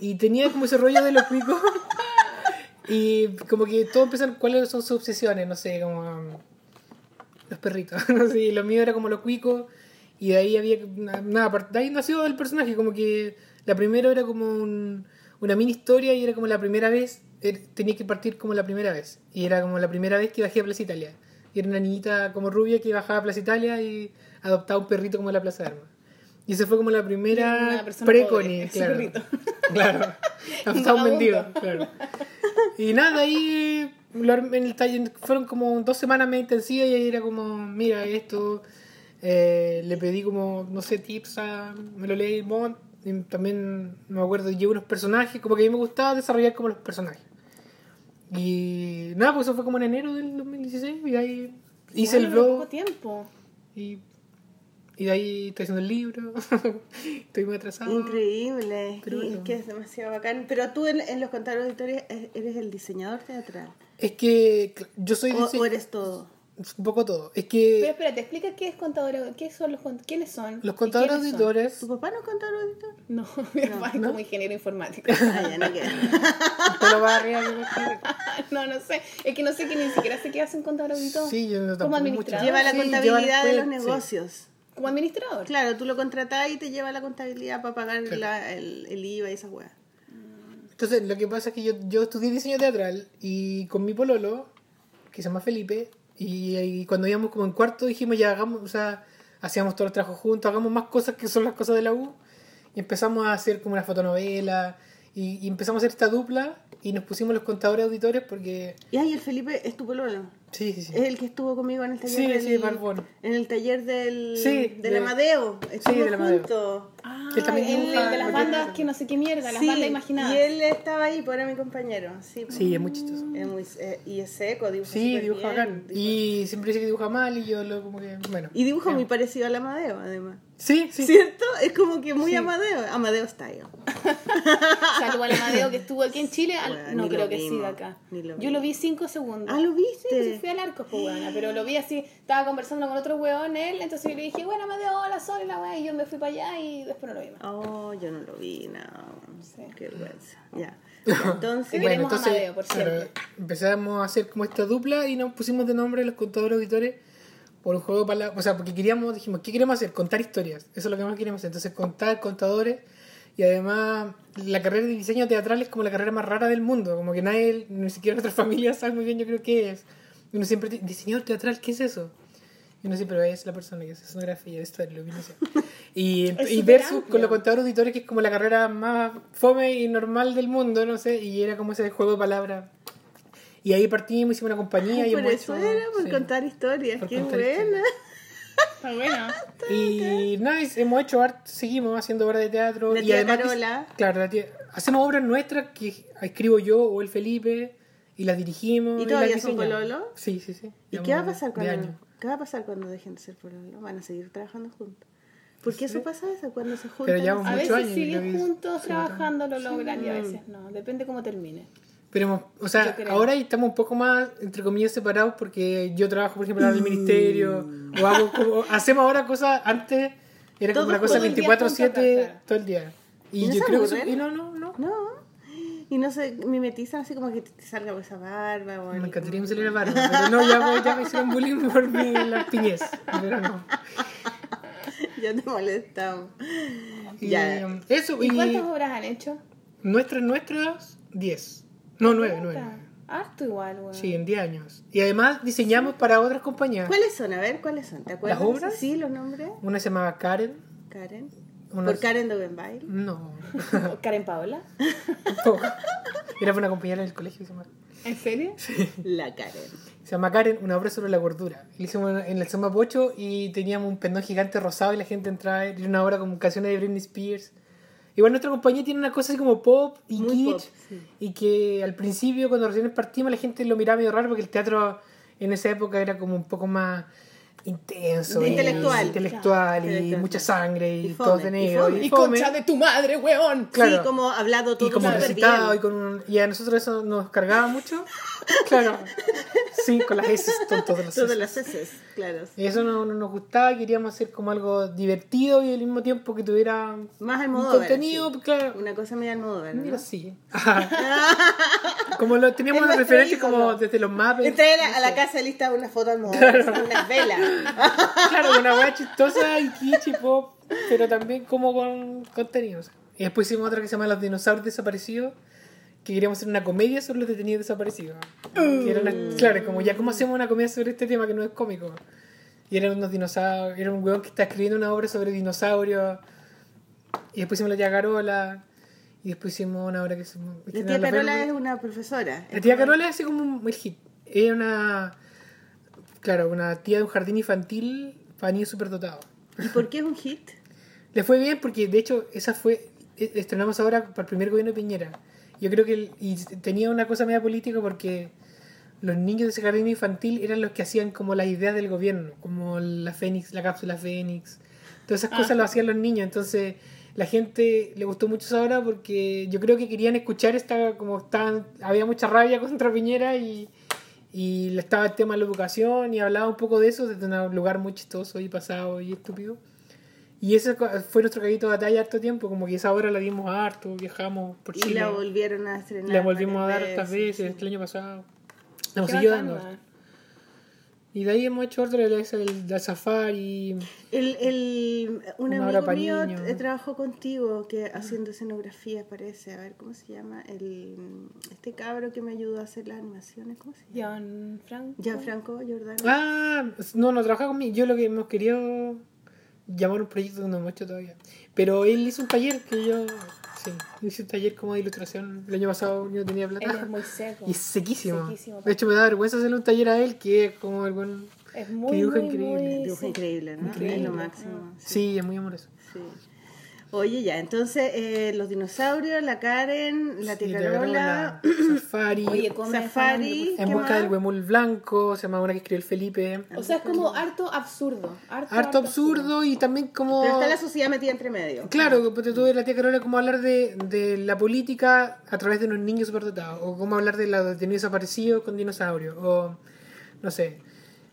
[0.00, 1.60] y tenía como ese rollo de los cuicos,
[2.88, 6.26] y como que todos empezaron, cuáles son sus obsesiones, no sé, como um,
[7.48, 9.64] los perritos, no sé, lo mío era como los cuicos,
[10.22, 10.78] y de ahí había,
[11.24, 15.04] nada, de ahí nació el personaje, como que la primera era como un-
[15.40, 18.62] una mini historia y era como la primera vez, er- tenía que partir como la
[18.64, 21.10] primera vez, y era como la primera vez que bajé a Plaza Italia,
[21.52, 24.12] y era una niñita como rubia que bajaba a Plaza Italia y
[24.42, 25.84] adoptaba un perrito como la Plaza de Armas.
[26.46, 28.04] Y esa fue como la primera ese
[28.78, 28.92] claro.
[28.96, 29.22] perrito.
[29.72, 30.12] Claro.
[30.66, 31.88] Adoptaba un mendigo, claro.
[32.78, 37.20] Y nada, ahí en el taller fueron como dos semanas medio intensivas y ahí era
[37.20, 38.62] como, mira esto,
[39.22, 44.20] eh, le pedí como, no sé, tips a, me lo leí Mont, y también no
[44.20, 47.22] me acuerdo, llevo unos personajes, como que a mí me gustaba desarrollar como los personajes.
[48.36, 51.54] Y nada, pues eso fue como en enero del 2016 y ahí
[51.94, 53.26] hice el blog poco tiempo.
[53.76, 53.98] y,
[54.96, 56.32] y de ahí estoy haciendo el libro,
[57.04, 57.92] estoy muy atrasado.
[57.98, 59.44] Increíble, Pero bueno.
[59.44, 60.46] que es demasiado bacán.
[60.48, 63.70] Pero tú en, en los contadores de historias e- eres el diseñador teatral.
[63.98, 66.26] Es que yo soy O, o eres todo.
[66.60, 67.32] Es un poco todo.
[67.34, 69.34] Es Pero que espérate, explica qué es contador.
[69.36, 70.60] ¿Qué son los ¿Quiénes son?
[70.62, 71.24] los ¿Y contadores son?
[71.24, 72.94] auditores, ¿Tu papá no es contador auditor?
[73.08, 75.10] No, mi papá es como ingeniero informático.
[75.12, 75.88] Ah, ya no queda.
[76.80, 79.00] te lo va arriba, que- no, no sé.
[79.24, 81.28] Es que no sé que ni siquiera sé qué hace un contador auditor.
[81.30, 82.44] Sí, yo no Como administrador.
[82.44, 83.70] Lleva la Sí, contabilidad lleva de los sí.
[83.70, 84.46] negocios.
[84.74, 85.46] Como administrador.
[85.46, 88.20] Claro, tú lo contratás y te lleva la contabilidad para pagar Claro.
[88.20, 89.72] la- el, el IVA y esa weá.
[90.70, 94.46] Entonces, lo que pasa es que yo, yo estudié diseño teatral y con mi pololo,
[95.12, 99.04] que se llama Felipe, y, cuando íbamos como en cuarto dijimos ya hagamos, o sea,
[99.40, 102.14] hacíamos todos los trabajos juntos, hagamos más cosas que son las cosas de la U,
[102.74, 104.78] y empezamos a hacer como una fotonovela,
[105.14, 108.76] y, y empezamos a hacer esta dupla, y nos pusimos los contadores auditores porque...
[108.90, 110.26] Y ahí el Felipe es tu pololo.
[110.52, 110.92] Sí, sí, sí.
[110.94, 113.06] Es el que estuvo conmigo en el taller Sí, del, sí, Barbón.
[113.22, 115.58] en el taller del, Sí, del de- Amadeo.
[115.70, 116.90] Estuvimos del Amadeo.
[117.04, 119.66] Ah, también el, dibuja el de las bandas que no sé qué mierda, las Sí,
[119.66, 120.34] bandas imaginadas.
[120.34, 122.12] Y él estaba ahí, pues era mi compañero.
[122.20, 122.54] Sí, pues.
[122.56, 123.24] Sí, es muy chistoso.
[123.34, 125.84] Es muy, eh, y es seco, dibuja Sí, dibuja bacán.
[125.90, 128.18] Y siempre dice que dibuja mal y yo lo como que...
[128.30, 128.50] Bueno.
[128.54, 130.36] Y dibuja muy parecido al Amadeo, además.
[130.58, 131.04] Sí, sí.
[131.06, 131.44] ¿Cierto?
[131.62, 132.36] Es como que muy Sí.
[132.36, 132.84] Amadeo.
[132.92, 133.64] Amadeo style.
[135.00, 137.96] Salvo al Amadeo que estuvo aquí en Chile, Bueno, no creo que siga acá.
[138.10, 139.48] lo Yo lo vi cinco segundos.
[139.50, 140.08] Ah, ¿lo viste?
[140.10, 143.56] Sí, fui al arco, pues, weona, pero lo vi así, estaba conversando con otro weón
[143.56, 146.18] él, entonces yo le dije, bueno, Amadeo, hola, soy la weá, y yo me fui
[146.18, 147.40] para allá y después no lo vi más.
[147.44, 148.80] Oh, yo no lo vi, no.
[149.40, 149.62] Sí.
[149.76, 150.38] Qué vergüenza.
[150.56, 150.76] Ya.
[151.32, 153.08] Entonces, Te queremos, Amadeo, por claro,
[153.38, 156.96] empezamos a hacer como esta dupla y nos pusimos de nombre los contadores auditores
[157.62, 158.36] por un juego de palabras.
[158.36, 159.92] O sea, porque queríamos, dijimos, ¿qué queremos hacer?
[159.92, 160.66] Contar historias.
[160.74, 161.50] Eso es lo que más queremos hacer.
[161.50, 162.80] Entonces, contar contadores.
[163.36, 164.12] Y además,
[164.44, 166.96] la carrera de diseño teatral es como la carrera más rara del mundo.
[166.96, 169.84] Como que nadie, ni siquiera nuestra familia sabe muy bien, yo creo que es.
[170.32, 172.10] Y uno siempre, dice, diseñador teatral, ¿qué es eso?
[172.82, 175.34] Y uno siempre es la persona que hace escenografía, esto es lo que no sé.
[175.94, 177.10] Y, Es y versus amplio.
[177.10, 180.84] con los contadores auditores, que es como la carrera más fome y normal del mundo,
[180.86, 182.64] no sé, y era como ese juego de palabras.
[183.62, 186.10] Y ahí partimos, hicimos una compañía y por eso hecho- era, por sí.
[186.10, 186.98] contar historias.
[186.98, 187.82] Por Qué contar buena.
[188.76, 189.26] Está bueno.
[189.70, 192.94] Y nada, y hemos hecho art, seguimos haciendo obras de teatro.
[192.94, 193.86] La y tía además, Carola.
[193.96, 197.76] Claro, la tía- hacemos obras nuestras que escribo yo o el Felipe
[198.22, 199.02] y las dirigimos.
[199.02, 200.12] ¿Y todavía las son pololo?
[200.14, 200.70] Sí, sí, sí.
[200.92, 201.88] ¿Y qué va a pasar cuando
[202.20, 203.80] qué va a pasar cuando dejen de ser pololo?
[203.80, 205.08] Van a seguir trabajando juntos.
[205.62, 207.16] ¿Por qué eso pasa eso cuando se juntan?
[207.20, 210.70] Pero A veces años y siguen juntos trabajando, lo logran y a veces no.
[210.70, 211.66] Depende cómo termine.
[212.10, 216.34] Pero, hemos- o sea, ahora estamos un poco más, entre comillas, separados porque yo trabajo,
[216.36, 216.76] por ejemplo, en Mm.
[216.76, 217.66] el ministerio,
[218.02, 220.12] o hago como- hacemos ahora cosas, antes
[220.60, 222.40] era como una cosa todo el día 24-7 juntos, claro.
[222.46, 222.92] todo el día.
[223.32, 224.74] Y, ¿Y no yo creo que eso, y no, no, no.
[224.78, 225.11] No.
[225.92, 228.80] Y no se mimetizan así como que te salga esa barba.
[228.82, 231.68] o Me encantaría que me saliera barba, pero no, ya, me- ya me hicieron bullying
[231.68, 232.80] por mi la piñez,
[233.20, 233.62] pero no.
[235.20, 236.30] Ya te molestamos.
[237.20, 237.66] Y, Ya.
[237.66, 239.36] um, eso, ¿Y y, cuántas obras han hecho?
[239.82, 241.64] nuestras, nuestras, 10.
[241.98, 242.62] No, 9, 9.
[243.06, 243.92] Harto igual, weón.
[243.94, 244.84] Sí, en 10 años.
[244.92, 246.88] Y además diseñamos para otras compañías.
[246.88, 247.34] ¿Cuáles son?
[247.34, 248.02] A ver, ¿cuáles son?
[248.04, 248.38] ¿Te acuerdas?
[248.40, 248.74] ¿Las obras?
[248.76, 249.50] Sí, los nombres.
[249.60, 250.56] Una se llamaba Karen.
[250.88, 251.28] Karen.
[251.72, 252.84] Por Karen Dogenbail.
[252.86, 253.32] No,
[254.02, 254.62] Karen Paola.
[255.24, 255.60] tampoco.
[256.40, 257.46] Era para una compañera del colegio.
[257.46, 257.64] Se llama,
[258.04, 258.54] ¿En serio?
[259.04, 259.52] La Karen.
[260.04, 261.64] se llama Karen, una obra sobre la gordura.
[261.78, 265.28] La hicimos en el Soma Pocho y teníamos un pendón gigante rosado y la gente
[265.28, 265.64] entraba.
[265.64, 267.52] Era una obra con canciones de Britney Spears.
[268.14, 270.52] Igual nuestra compañía tiene una cosa así como pop y Muy kitsch.
[270.52, 271.02] pop, sí.
[271.20, 274.48] Y que al principio, cuando recién partimos, la gente lo miraba medio raro porque el
[274.50, 275.00] teatro
[275.40, 277.04] en esa época era como un poco más
[277.64, 278.42] intenso.
[278.42, 279.06] y- Intelectual.
[279.06, 280.20] intelectual y Intelectual.
[280.20, 281.84] mucha sangre y, Y fome, todo de y negro.
[281.84, 282.04] fome.
[282.04, 282.26] Y fome.
[282.40, 283.66] concha de tu madre, weón.
[283.66, 283.98] Claro.
[283.98, 285.76] Sí, como hablado todo y como recitado bien.
[285.76, 288.04] y con un- y a nosotros eso nos cargaba mucho
[288.68, 288.98] claro
[289.86, 292.38] sí con las S tontos de los Todas las heces, claro.
[292.56, 296.02] y eso no, no nos gustaba y queríamos hacer como algo divertido y al mismo
[296.02, 299.98] tiempo que tuviera Más al un modo contenido claro Una cosa media al modo mira
[299.98, 300.36] sí
[302.18, 303.56] como lo teníamos referentes ídolo.
[303.56, 306.32] como desde los mapas a la, a la casa y lista una foto al modo,
[306.34, 307.38] unas velas.
[308.30, 310.54] Claro una weá chistosa y kitsch pop
[310.88, 315.34] pero también como con contenidos y después hicimos otra que se llama Los dinosaurios desaparecidos
[316.04, 318.16] que queríamos hacer una comedia sobre los detenidos desaparecidos
[318.54, 321.42] que era una- claro como ya cómo hacemos una comedia sobre este tema que no
[321.42, 321.94] es cómico
[322.70, 326.18] y eran unos dinosaurios era un weón que está escribiendo una obra sobre dinosaurios
[327.34, 328.64] y después hicimos la tía Carola
[329.24, 332.46] y después hicimos una obra que se La tía la Carola es una profesora.
[332.50, 333.96] La tía Carola es como un el hit.
[334.26, 335.12] Era una.
[336.22, 339.24] Claro, una tía de un jardín infantil para niños superdotados.
[339.58, 340.50] ¿Y por qué es un hit?
[341.14, 342.88] Le fue bien porque, de hecho, esa fue.
[343.18, 345.20] e- Estrenamos ahora para el primer gobierno de Piñera.
[345.60, 346.10] Yo creo que.
[346.20, 348.30] y tenía una cosa media política porque
[349.02, 352.30] los niños de ese jardín infantil eran los que hacían como las ideas del gobierno,
[352.40, 354.58] como la Fénix, la cápsula Fénix.
[355.06, 356.24] Todas esas cosas lo hacían los niños.
[356.24, 356.76] Entonces,
[357.16, 360.96] la gente le gustó mucho esa obra porque yo creo que querían escuchar esta.
[360.96, 361.66] Como estaban.
[361.82, 363.68] Había mucha rabia contra Piñera y.
[364.32, 367.54] Y estaba el tema de la educación y hablaba un poco de eso, desde un
[367.54, 369.58] lugar muy chistoso y pasado y estúpido.
[370.40, 373.48] Y ese fue nuestro caballito de batalla harto tiempo, como que esa hora la dimos
[373.48, 375.00] harto, viajamos por Y Chile.
[375.00, 376.10] la volvieron a estrenar.
[376.10, 378.24] La volvimos a dar estas veces, el año pasado.
[378.94, 379.60] La hemos seguido dando.
[381.14, 383.76] Y de ahí hemos hecho otro, el, el, el safari.
[384.10, 390.12] El, el, un amigo mío trabajó contigo que haciendo escenografía parece, a ver cómo se
[390.12, 390.96] llama, el
[391.50, 394.16] este cabro que me ayudó a hacer las animaciones, ¿cómo se llama?
[394.16, 394.96] John Frank.
[395.02, 396.02] Gianfranco Giordano.
[396.06, 397.74] Ah, no, no trabaja conmigo.
[397.74, 398.96] Yo lo que hemos querido
[399.66, 401.16] llamar un proyecto que no hemos hecho todavía.
[401.54, 403.06] Pero él hizo un taller que yo.
[403.64, 403.72] Sí,
[404.02, 405.44] hice un taller como de ilustración.
[405.48, 406.70] El año pasado yo tenía plata.
[406.70, 407.44] Él es muy seco.
[407.46, 408.26] Y es sequísimo.
[408.28, 410.92] Sequísimo, de hecho, me da vergüenza hacerle un taller a él, que es como el
[410.92, 411.28] buen.
[411.54, 412.62] Es que muy, dibuja muy, increíble.
[412.62, 412.82] muy...
[412.84, 413.06] Dibujo sí.
[413.06, 413.68] increíble, ¿no?
[413.68, 413.96] Increíble.
[413.96, 414.74] Es lo máximo.
[414.78, 414.86] Sí.
[414.88, 415.68] Sí, es muy amoroso.
[415.92, 416.00] sí.
[416.94, 421.42] Oye, ya, entonces eh, los dinosaurios, la Karen, la Sí, tía de Carola, Carola,
[421.80, 422.26] Safari.
[422.28, 424.02] Oye, Safari, en ¿qué busca más?
[424.02, 426.44] del huemul blanco, se llama una que escribió el Felipe.
[426.54, 428.14] O sea, es como harto absurdo.
[428.28, 430.20] Harto, Harto absurdo y también como.
[430.20, 431.66] Pero está la sociedad metida entre medio.
[431.70, 435.66] Claro, porque tuve la tía Carola como hablar de, de la política a través de
[435.68, 439.56] unos niños superdotados, o cómo hablar de los detenidos desaparecidos con dinosaurios, o
[440.20, 440.58] no sé.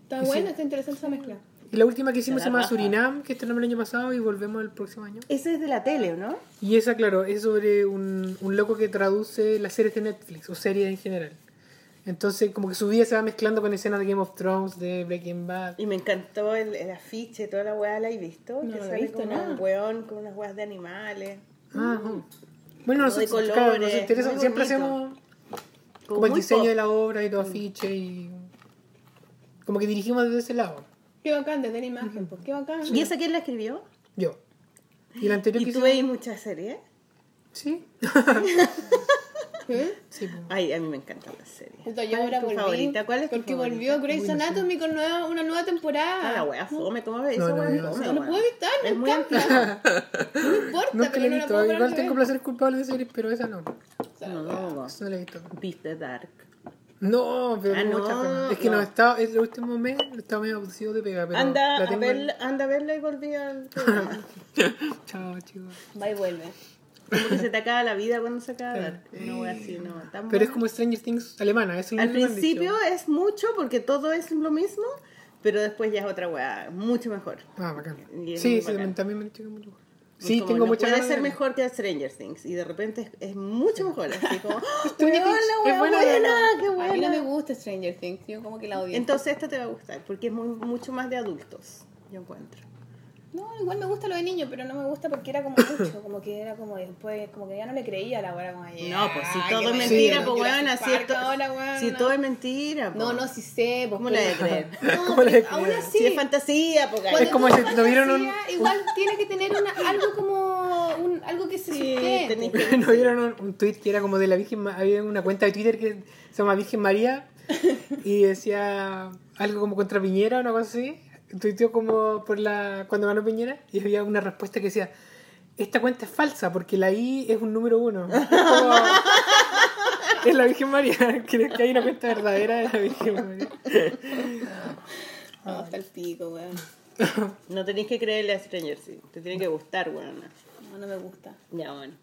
[0.04, 1.38] Está bueno, está interesante esa mezcla.
[1.72, 2.68] Y la última que hicimos Se se la llama.
[2.68, 5.20] Surinam, que estrenamos el año pasado y volvemos el próximo año.
[5.30, 6.36] Ese es de la tele, ¿no?
[6.62, 10.56] Y esa, claro, es sobre un, un loco que traduce las series de Netflix, o
[10.56, 11.32] series en general.
[12.06, 15.04] Entonces, como que su vida se va mezclando con escenas de Game of Thrones, de
[15.06, 15.76] Breaking Bad.
[15.78, 18.62] Y me encantó el, el afiche, toda la weá, ¿la he visto?
[18.64, 19.50] No que he sale visto, como nada.
[19.52, 21.38] un weón con unas weas de animales.
[21.72, 22.00] Ajá.
[22.02, 22.24] Bueno,
[22.84, 25.20] Como de nosotros, claro, nos colores, interesa, siempre hacemos
[26.08, 26.66] como el muy diseño pop.
[26.66, 26.70] Mm.
[26.70, 28.32] de la obra y todo afiche y
[29.66, 30.84] como que dirigimos desde ese lado.
[31.24, 32.82] Qué bacán, desde la imagen, pues qué bacán.
[32.96, 33.84] ¿Y esa quién la escribió?
[34.16, 34.38] Yo.
[35.16, 36.78] Y el anterior ¿Y que tú veis muchas series?
[37.52, 37.86] Sí.
[38.02, 39.94] ¿Eh?
[40.10, 40.42] Sí, pues.
[40.50, 41.86] Ay, a mí me encantan las series.
[41.86, 42.58] Yo ¿Cuál ahora es tu volví.
[42.60, 43.06] favorita?
[43.06, 43.76] ¿Cuál es tu Porque favorita?
[43.76, 44.28] volvió Grey's.
[44.30, 46.28] Anatomy con nueva, una nueva temporada.
[46.30, 47.38] Ah, la wea fome, ¿cómo ves?
[47.38, 49.82] No, no, wea no, no, fome, No puedo evitar, me Es muy encanta.
[50.34, 51.54] No me importa, Nunca pero la he no la visto.
[51.54, 53.62] puedo Igual de tengo placer culpable de series, pero esa no.
[53.62, 54.88] No, no, no.
[54.88, 55.40] No la he visto.
[55.62, 56.30] Beat the Dark.
[57.02, 58.52] No, pero Ah, no, ganas.
[58.52, 58.82] Es que no, no.
[58.82, 62.68] estaba, el último mes estaba medio abducido de pega, pero Anda a, verla, anda a
[62.68, 63.70] verla y volví al.
[65.06, 65.74] Chao, chicos.
[66.00, 66.44] Va y vuelve.
[67.10, 69.02] Como que se te acaba la vida cuando se acaba Dark.
[69.14, 69.94] Una wea así, no.
[70.12, 74.30] tan Pero es como Stranger Things alemana, es Al principio es mucho porque todo es
[74.32, 74.84] lo mismo,
[75.42, 77.38] pero después ya es otra weá, mucho mejor.
[77.58, 77.98] Ah, bacán.
[78.26, 78.94] Sí, sí, bacán.
[78.94, 79.89] también me han dicho que es muy bueno.
[80.20, 82.64] Es Sí, como, tengo no muchas puede ser de mejor que Stranger Things y de
[82.66, 84.10] repente es, es mucho mejor.
[84.14, 86.00] Así como, Stranger ¡Weón, Things es buena, buena!
[86.00, 86.30] buena.
[86.60, 87.10] ¡Qué A mí no buena!
[87.10, 88.96] me gusta Stranger Things, yo como que la odio.
[88.98, 92.69] Entonces esta te va a gustar porque es muy, mucho más de adultos, yo encuentro.
[93.32, 96.02] No, igual me gusta lo de niño, pero no me gusta porque era como mucho,
[96.02, 98.64] como que era como después, como que ya no le creía a la weá como
[98.66, 100.90] ay, No, pues si todo es me- mentira, Sí, pues weón, así
[101.80, 103.16] Si todo es mentira, No, pues.
[103.18, 104.68] no, sí sé, pues ¿Cómo la de creer?
[104.82, 105.80] No, ¿Cómo pero la de aún creer?
[105.80, 105.98] así.
[106.00, 109.26] Si es fantasía, pues cuando Es como si ves nos vieron un- Igual tiene que
[109.28, 110.80] tener una, algo como.
[111.06, 112.36] Un, algo que se sustente.
[112.78, 115.46] ¿No vieron un, un tweet que era como de la Virgen Ma- Había una cuenta
[115.46, 115.98] de Twitter que
[116.32, 117.28] se llama Virgen María
[118.04, 121.00] y decía algo como contra Piñera o una cosa así.
[121.40, 124.92] Tuiteó como por la cuando ganó Piñera y había una respuesta que decía:
[125.58, 128.08] Esta cuenta es falsa porque la I es un número uno.
[128.08, 128.74] Es, como-
[130.26, 131.24] es la Virgen María.
[131.28, 133.48] ¿Crees que hay una cuenta verdadera de la Virgen María?
[135.46, 136.56] No, hasta el pico, weón.
[137.50, 140.22] No tenéis que creerle a Stranger Things, te tiene que gustar, weón.
[140.72, 141.34] No, no me gusta.
[141.52, 141.94] Ya, bueno.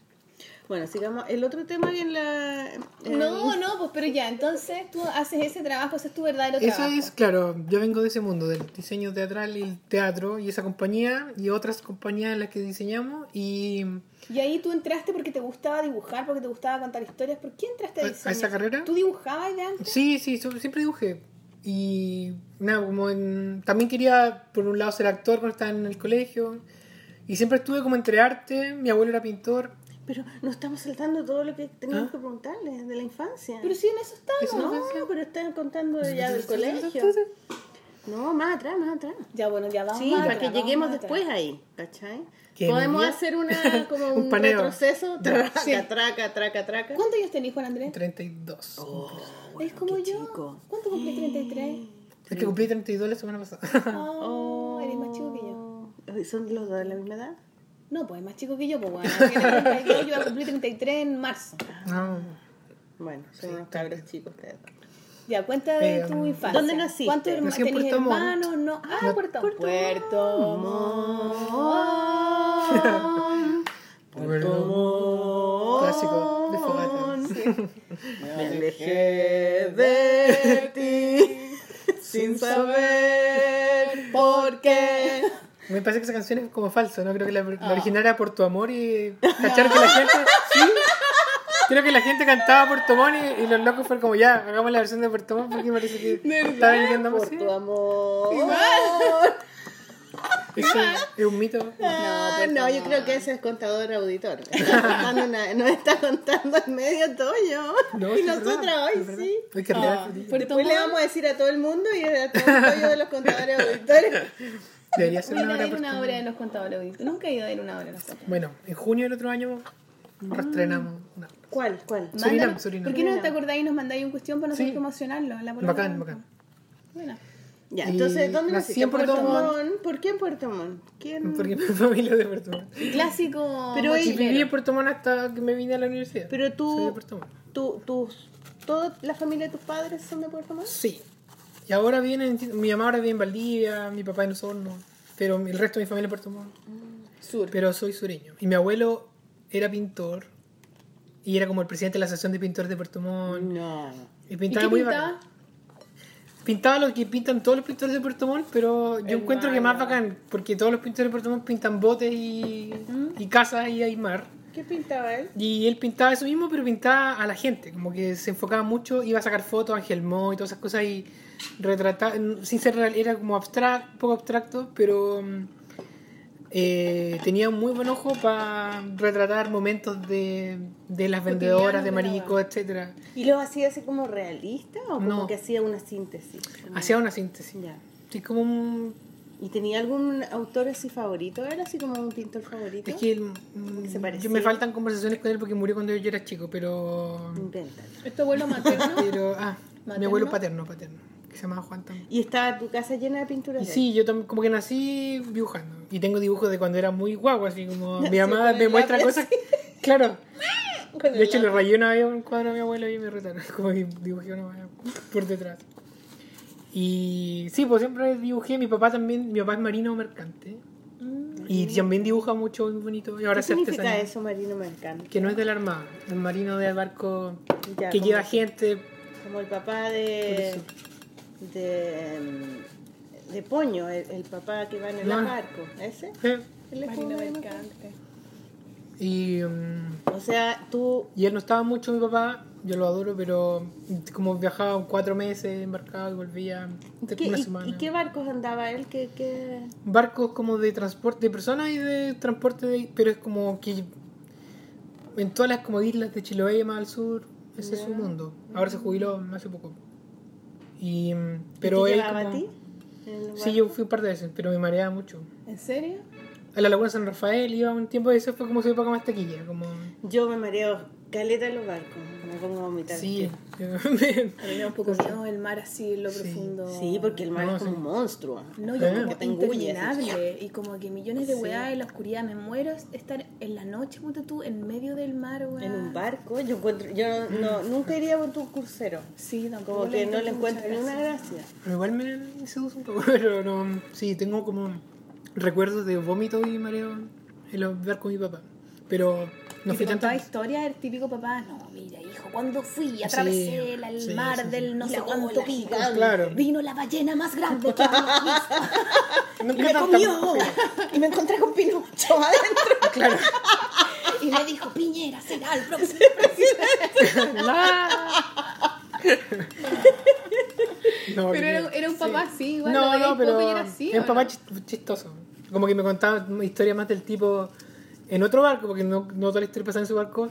[0.69, 1.25] Bueno, sigamos.
[1.29, 2.75] El otro tema que en la...
[2.75, 6.59] en- No, no, pues pero ya, entonces tú haces ese trabajo, ese es tu verdadero
[6.59, 6.99] Eso trabajo.
[6.99, 10.63] es, claro, yo vengo de ese mundo, del diseño teatral y el teatro, y esa
[10.65, 13.85] compañía y otras compañías en las que diseñamos, y
[14.29, 17.39] Y ahí tú entraste porque te gustaba dibujar, porque te gustaba contar historias.
[17.39, 18.83] ¿Por qué entraste a esa carrera?
[18.85, 19.89] ¿Tú dibujabas de antes?
[19.89, 21.21] sí, sí, siempre dibujé.
[21.63, 25.99] Y nada, como en, también quería, por un lado, ser actor cuando estaba en el
[25.99, 26.59] colegio,
[27.29, 29.73] y siempre estuve como entre arte, mi abuelo era pintor,
[30.07, 32.13] Pero no estamos saltando todo lo que teníamos ¿Ah?
[32.13, 33.59] que preguntarle de la infancia.
[33.61, 34.43] Pero sí, en eso estamos.
[34.43, 34.59] Eso
[35.01, 37.03] no, pero están contando ya del colegio.
[38.07, 39.15] No, más atrás, más atrás.
[39.35, 41.03] Ya, bueno, ya vamos Sí, más para atrás, que lleguemos atrás.
[41.03, 42.23] después ahí, ¿cachai?
[42.55, 43.51] ¿Qué, Podemos hacer una,
[43.89, 45.73] como Un un, retroceso, traca, Sí.
[45.89, 46.95] traca, traca, traca.
[46.95, 47.91] ¿Cuántos años tenés, Juan Andrés?
[47.93, 48.87] 32.
[49.61, 50.05] es como yo.
[50.05, 50.61] chico.
[50.69, 51.79] ¿Cuánto cumplí 33?
[52.31, 53.61] Es que cumplí 32 la semana pasada.
[53.99, 56.17] Oh, eres más chico que yo.
[56.17, 56.25] yo.
[56.25, 57.37] ¿Son los dos de la misma edad?
[57.91, 59.11] No, pues es más chico que yo, pues bueno.
[59.19, 61.57] Tiene 32, yo voy a cumplir 33 en marzo.
[61.89, 62.19] Ah.
[62.99, 64.57] Bueno, son unos cabros chicos ustedes.
[65.29, 66.61] Ya, cuenta de eh, tu infancia.
[66.61, 67.07] ¿Dónde naciste?
[67.07, 67.57] ¿Cuántos hermanos?
[67.57, 68.49] ¿Tenés hermanos?
[68.49, 68.65] Mont.
[68.65, 68.83] No.
[68.85, 71.49] Ah, no, Puerto, Puerto, Puerto Montt.
[74.13, 75.83] Puerto Montt.
[75.83, 77.17] Clásico de fogata.
[77.29, 77.69] Sí.
[78.23, 81.51] Me alejé de ti
[82.01, 85.23] sin saber por qué
[85.69, 87.13] parece que esa canción es como falsa, ¿no?
[87.13, 87.73] Creo que la, la Ah.
[87.73, 90.13] original era Por tu amor y cachar que la gente.
[90.53, 90.61] Sí.
[91.69, 94.71] Creo que la gente cantaba Puerto Montt y, y los locos fueron como ya, hagamos
[94.71, 97.21] la versión de Puerto Montt porque parece que está vendiendo más.
[97.27, 98.35] Por tu amor.
[100.55, 100.79] Eso
[101.19, 101.59] es un mito.
[101.59, 101.65] No,
[102.39, 104.39] por no, yo creo que ese es contador auditor.
[104.51, 107.75] Está contando una- nos está contando en medio Toyo.
[107.95, 109.37] No, y verdad, hoy sí.
[109.75, 110.11] Ah, arreglar.
[110.31, 112.89] Puerto Después le vamos a decir a todo el mundo y a todo el Toyo
[112.89, 114.23] de los contadores auditores.
[114.97, 117.07] Debería ser una hora una obra de los contadores auditores.
[117.07, 118.29] Nunca he ido a ver una obra de los contadores.
[118.29, 119.61] Bueno, en junio del otro año
[120.21, 121.29] reestrenamos una.
[121.51, 121.79] ¿Cuál?
[121.87, 122.11] ¿Cuál?
[122.17, 122.85] Surinam, Surinam.
[122.85, 124.73] ¿Por qué no te acordáis y nos mandáis un cuestión para nosotros Sí.
[124.73, 125.41] promocionarlo?
[125.43, 126.25] La Bacán, bacán.
[126.95, 127.17] Bueno.
[127.69, 128.83] Ya, Y entonces, ¿dónde nací naciste?
[128.83, 129.57] en Puerto Puerto Montt.
[129.71, 129.83] Montt.
[129.83, 130.83] ¿Por qué en Puerto Montt?
[131.01, 131.33] ¿Quién?
[131.37, 132.73] Porque mi familia es de Puerto Montt.
[132.93, 133.73] Clásico.
[133.75, 136.29] Pero Y viví en Puerto Montt hasta que me vine a la universidad.
[136.31, 137.31] Pero tú- Soy de Puerto Montt.
[137.53, 138.29] ¿Tú, tus,
[138.67, 140.67] ¿Toda la familia de tus padres son de Puerto Montt?
[140.69, 141.01] Sí.
[141.69, 144.77] Y ahora viene, mi mamá ahora vive en Valdivia, mi papá en Osorno,
[145.17, 146.55] pero el resto de mi familia en Puerto Montt.
[147.21, 147.49] Sur.
[147.51, 148.35] Pero soy sureño.
[148.39, 149.09] Y mi abuelo
[149.51, 150.27] era pintor
[151.25, 153.43] y era como el presidente de la Asociación de Pintores de Puerto Montt.
[153.43, 153.91] No.
[154.29, 155.21] Y ¿Y pintaba qué muy pintaba?
[156.45, 159.61] Pintaba lo que pintan todos los pintores de Puerto Montt, pero yo El encuentro que
[159.61, 159.89] más mar.
[159.89, 162.73] bacán, porque todos los pintores de Puerto Montt pintan botes y,
[163.19, 164.25] y casas y hay mar.
[164.57, 165.29] ¿Qué pintaba él?
[165.39, 169.03] Y él pintaba eso mismo, pero pintaba a la gente, como que se enfocaba mucho,
[169.03, 171.05] iba a sacar fotos, Ángel Mo y todas esas cosas y
[171.61, 175.47] retrataba, sin ser real, era como abstracto, un poco abstracto, pero mm,
[176.53, 182.41] eh, tenía un muy buen ojo para retratar momentos de, de las vendedoras de marisco,
[182.41, 182.95] etcétera.
[183.15, 185.27] ¿Y lo hacía así como realista o como No.
[185.27, 186.41] que hacía una síntesis?
[186.65, 187.61] Como- Hacía una síntesis.
[187.61, 187.77] Ya.
[188.11, 188.95] Sí, como un...
[189.41, 191.45] ¿Y tenía algún autor así favorito?
[191.45, 192.91] ¿Era así como un pintor favorito?
[192.91, 193.21] Es que él,
[193.55, 194.31] mm, Que se yo parecía.
[194.31, 197.33] me faltan conversaciones con él porque murió cuando yo era chico, pero...
[197.37, 197.83] Inventa.
[198.05, 198.87] ¿Es tu abuelo materno?
[199.11, 199.57] pero ah,
[199.99, 200.97] mi abuelo paterno, paterno,
[201.29, 202.07] que se llamaba Juan también.
[202.09, 203.69] ¿Y estaba tu casa llena de pinturas?
[203.69, 205.77] Sí, yo también como que nací dibujando.
[205.91, 209.07] Y tengo dibujos de cuando era muy guapo, así como mi mamá me muestra lápiz.
[209.15, 209.29] cosas.
[209.83, 210.17] Claro.
[211.01, 213.41] De hecho, le rayé una vez un cuadro a mi abuelo y me retaron.
[213.55, 214.63] Como que dibujé una vez
[215.13, 215.59] por detrás.
[216.79, 218.59] Y sí, pues siempre dibujé.
[218.59, 220.59] Mi papá también, mi papá es marino mercante.
[221.49, 223.19] Y también dibuja mucho, muy bonito.
[223.19, 224.03] Y ahora ¿Qué es significa artesanía.
[224.03, 225.09] eso, Marino Mercante?
[225.09, 227.35] Que no es del armado, del marino del barco
[227.79, 228.77] Ya, que lleva gente.
[229.25, 230.61] Como el papá de.
[231.55, 232.19] de.
[233.31, 235.25] mm, de Poño, el, el papá que va en el No.
[235.25, 235.63] barco.
[235.81, 236.13] ¿Ese?
[236.23, 237.91] Él es Marino Mercante.
[238.99, 241.07] Y, mm, O sea, tú.
[241.17, 242.45] y él no estaba mucho, mi papá.
[242.67, 243.65] Yo lo adoro, pero
[244.13, 246.69] como viajaba cuatro meses embarcado y volvía
[247.17, 247.69] ¿qué- una semana.
[247.69, 248.87] y qué barcos andaba él?
[248.89, 249.61] ¿Qué, qué...
[249.85, 253.85] barcos como de transporte de personas y de transporte de pero es como que
[255.17, 257.23] en todas las como islas de Chiloé más al sur
[257.57, 259.73] ese es su mundo ahora se jubiló hace poco
[260.81, 262.49] y mm, pero ¿Te él llevaba como- a ti?
[263.37, 265.99] sí yo fui un par de veces pero me mareaba mucho ¿En serio?
[266.55, 269.05] a la laguna San Rafael iba un tiempo y eso fue como su época más
[269.05, 269.65] taquilla como
[270.03, 271.97] Yo me mareo caleta en los barcos.
[272.31, 272.99] Me pongo a vomitar.
[272.99, 273.99] sí A mí
[274.49, 276.21] me da un poco miedo el mar así en lo Sí.
[276.23, 276.69] profundo.
[276.79, 277.77] Sí, porque el mar No, es como sí.
[277.77, 278.43] un monstruo.
[278.59, 278.87] No, y Eh.
[278.89, 280.39] es como Que te interminable.
[280.41, 281.41] Y como que millones de Sí.
[281.41, 282.25] weá en la oscuridad.
[282.25, 285.65] Me muero estar en la noche, ponte tú, en medio del mar, weá.
[285.65, 289.01] En un barco, yo encuentro, yo no, no- nunca iría con tu crucero.
[289.17, 291.31] Sí, tampoco Como que no le encuentro ni una gracia.
[291.37, 291.45] gracia.
[291.63, 294.71] pero igual me, me seduce un poco pero no sí tengo como
[295.35, 296.93] recuerdos de vómito y mareo
[297.53, 298.41] en los barcos con mi papá
[298.89, 299.29] pero
[299.67, 303.75] no y fui tanto contaba historias el típico papá, no, mira hijo, cuando fui, atravesé
[303.75, 304.49] el, el sí, mar sí, sí.
[304.51, 305.77] del no sé cuánto pico.
[305.95, 306.31] Claro.
[306.31, 308.55] vino la ballena más grande que había visto.
[309.59, 310.35] Y me comió.
[310.95, 312.91] Y me encontré con Pinocho adentro.
[312.93, 313.17] claro
[314.23, 316.01] y me dijo, Piñera será el próximo.
[321.15, 322.73] No, Pero era, era un papá así, igual.
[322.73, 323.91] No, no, pero era así.
[323.91, 324.31] es un ¿o papá no?
[324.31, 325.13] chist- chistoso.
[325.53, 327.49] Como que me contaba historias más del tipo
[328.09, 330.31] en otro barco, porque no, no toda la historia pasaba en su barco.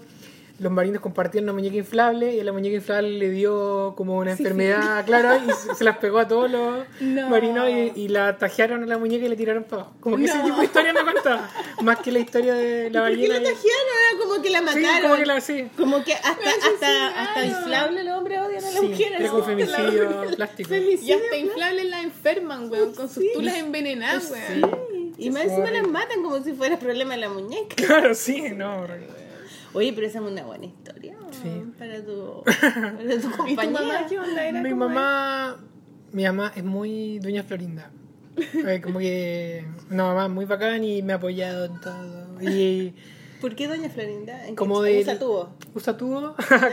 [0.58, 4.32] Los marinos compartían una muñeca inflable y a la muñeca inflable le dio como una
[4.32, 7.28] enfermedad, claro, y se, se las pegó a todos los No.
[7.30, 9.98] marinos y, y la tajearon a la muñeca y le tiraron para abajo.
[10.00, 10.46] Como que ese No.
[10.46, 11.50] tipo de historia me contaba,
[11.82, 13.34] más que la historia de la ¿Por qué ballena.
[13.34, 13.86] la y- tajearon?
[14.00, 15.02] Era como que la Sí, mataron.
[15.02, 15.68] como que la sí.
[15.76, 16.30] Como que hasta,
[16.74, 19.12] hasta, hasta inflable el hombre odia a la Sí, mujer.
[19.20, 20.74] era como femicidio plástico.
[20.74, 25.05] Y hasta inflables la enferman, weón, con sus tulas envenenadas, weón.
[25.18, 27.76] Y más encima las matan como si fuera problema de la muñeca.
[27.86, 28.86] Claro, sí, no.
[29.74, 31.16] Oye, pero esa es una buena historia.
[31.32, 31.64] Sí.
[31.78, 33.72] Para tu, para tu ¿Y tu compañía.
[33.72, 34.62] mamá qué onda era?
[34.62, 35.58] Mi ¿Cómo mamá,
[36.12, 37.92] mi mamá es muy dueña Florinda.
[38.84, 42.42] Como que una mamá muy bacán y me ha apoyado en todo.
[42.42, 42.94] Y
[43.42, 44.44] ¿Por qué doña Florinda?
[44.44, 45.16] ¿En qué Como usa de.
[45.20, 45.50] tubo?
[45.74, 46.36] Usa tubo.
[46.48, 46.72] claro.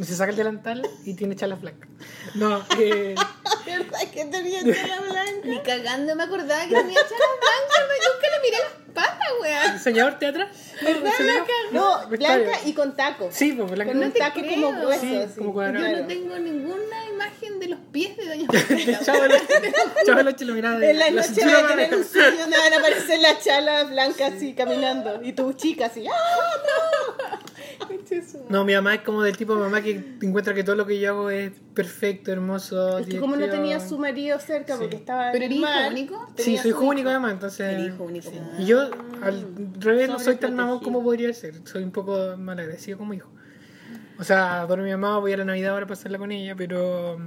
[0.00, 1.88] Se saca el delantal y tiene chalas blancas.
[2.36, 3.14] No, eh,
[3.66, 5.32] ¿Verdad que tenía cara blanca?
[5.44, 9.72] Ni cagando me acordaba que tenía chalas blancas, me- nunca le miré las patas, weón.
[9.74, 10.48] diseñador teatral.
[10.82, 11.12] ¿Verdad?
[11.16, 11.46] Señor.
[11.72, 13.28] No, Está blanca y con taco.
[13.32, 13.92] Sí, pues blanca.
[13.92, 14.54] Con No un te taco creo.
[14.54, 15.00] como grueso.
[15.00, 15.38] Sí, así.
[15.38, 15.86] como cuadrado.
[15.86, 18.46] Yo no tengo ninguna imagen de los pies de Doña
[20.06, 22.72] Chavo Loche lo miraba de En la noche van a tener un sueño donde van
[22.72, 25.20] a aparecer las chalas blancas así caminando.
[25.22, 26.06] Y tu chica así.
[26.06, 26.12] ¡Ah,
[28.48, 28.64] no!
[28.64, 31.10] Mi mamá es como del tipo de mamá que encuentra que todo lo que yo
[31.10, 32.98] hago es perfecto, hermoso.
[32.98, 34.80] Es que como no tenía su marido cerca Sí.
[34.80, 36.26] porque estaba ¿Pero eres hijo único?
[36.36, 37.74] Sí, soy hijo único además, entonces.
[37.74, 38.30] El hijo único.
[38.58, 38.90] Y yo,
[39.22, 39.46] al
[39.78, 41.54] revés, no soy tan mamón como podría ser.
[41.64, 43.30] Soy un poco malagradecido como hijo.
[44.18, 46.54] O sea, adoro a mi mamá, voy a la Navidad ahora a pasarla con ella,
[46.56, 47.18] pero.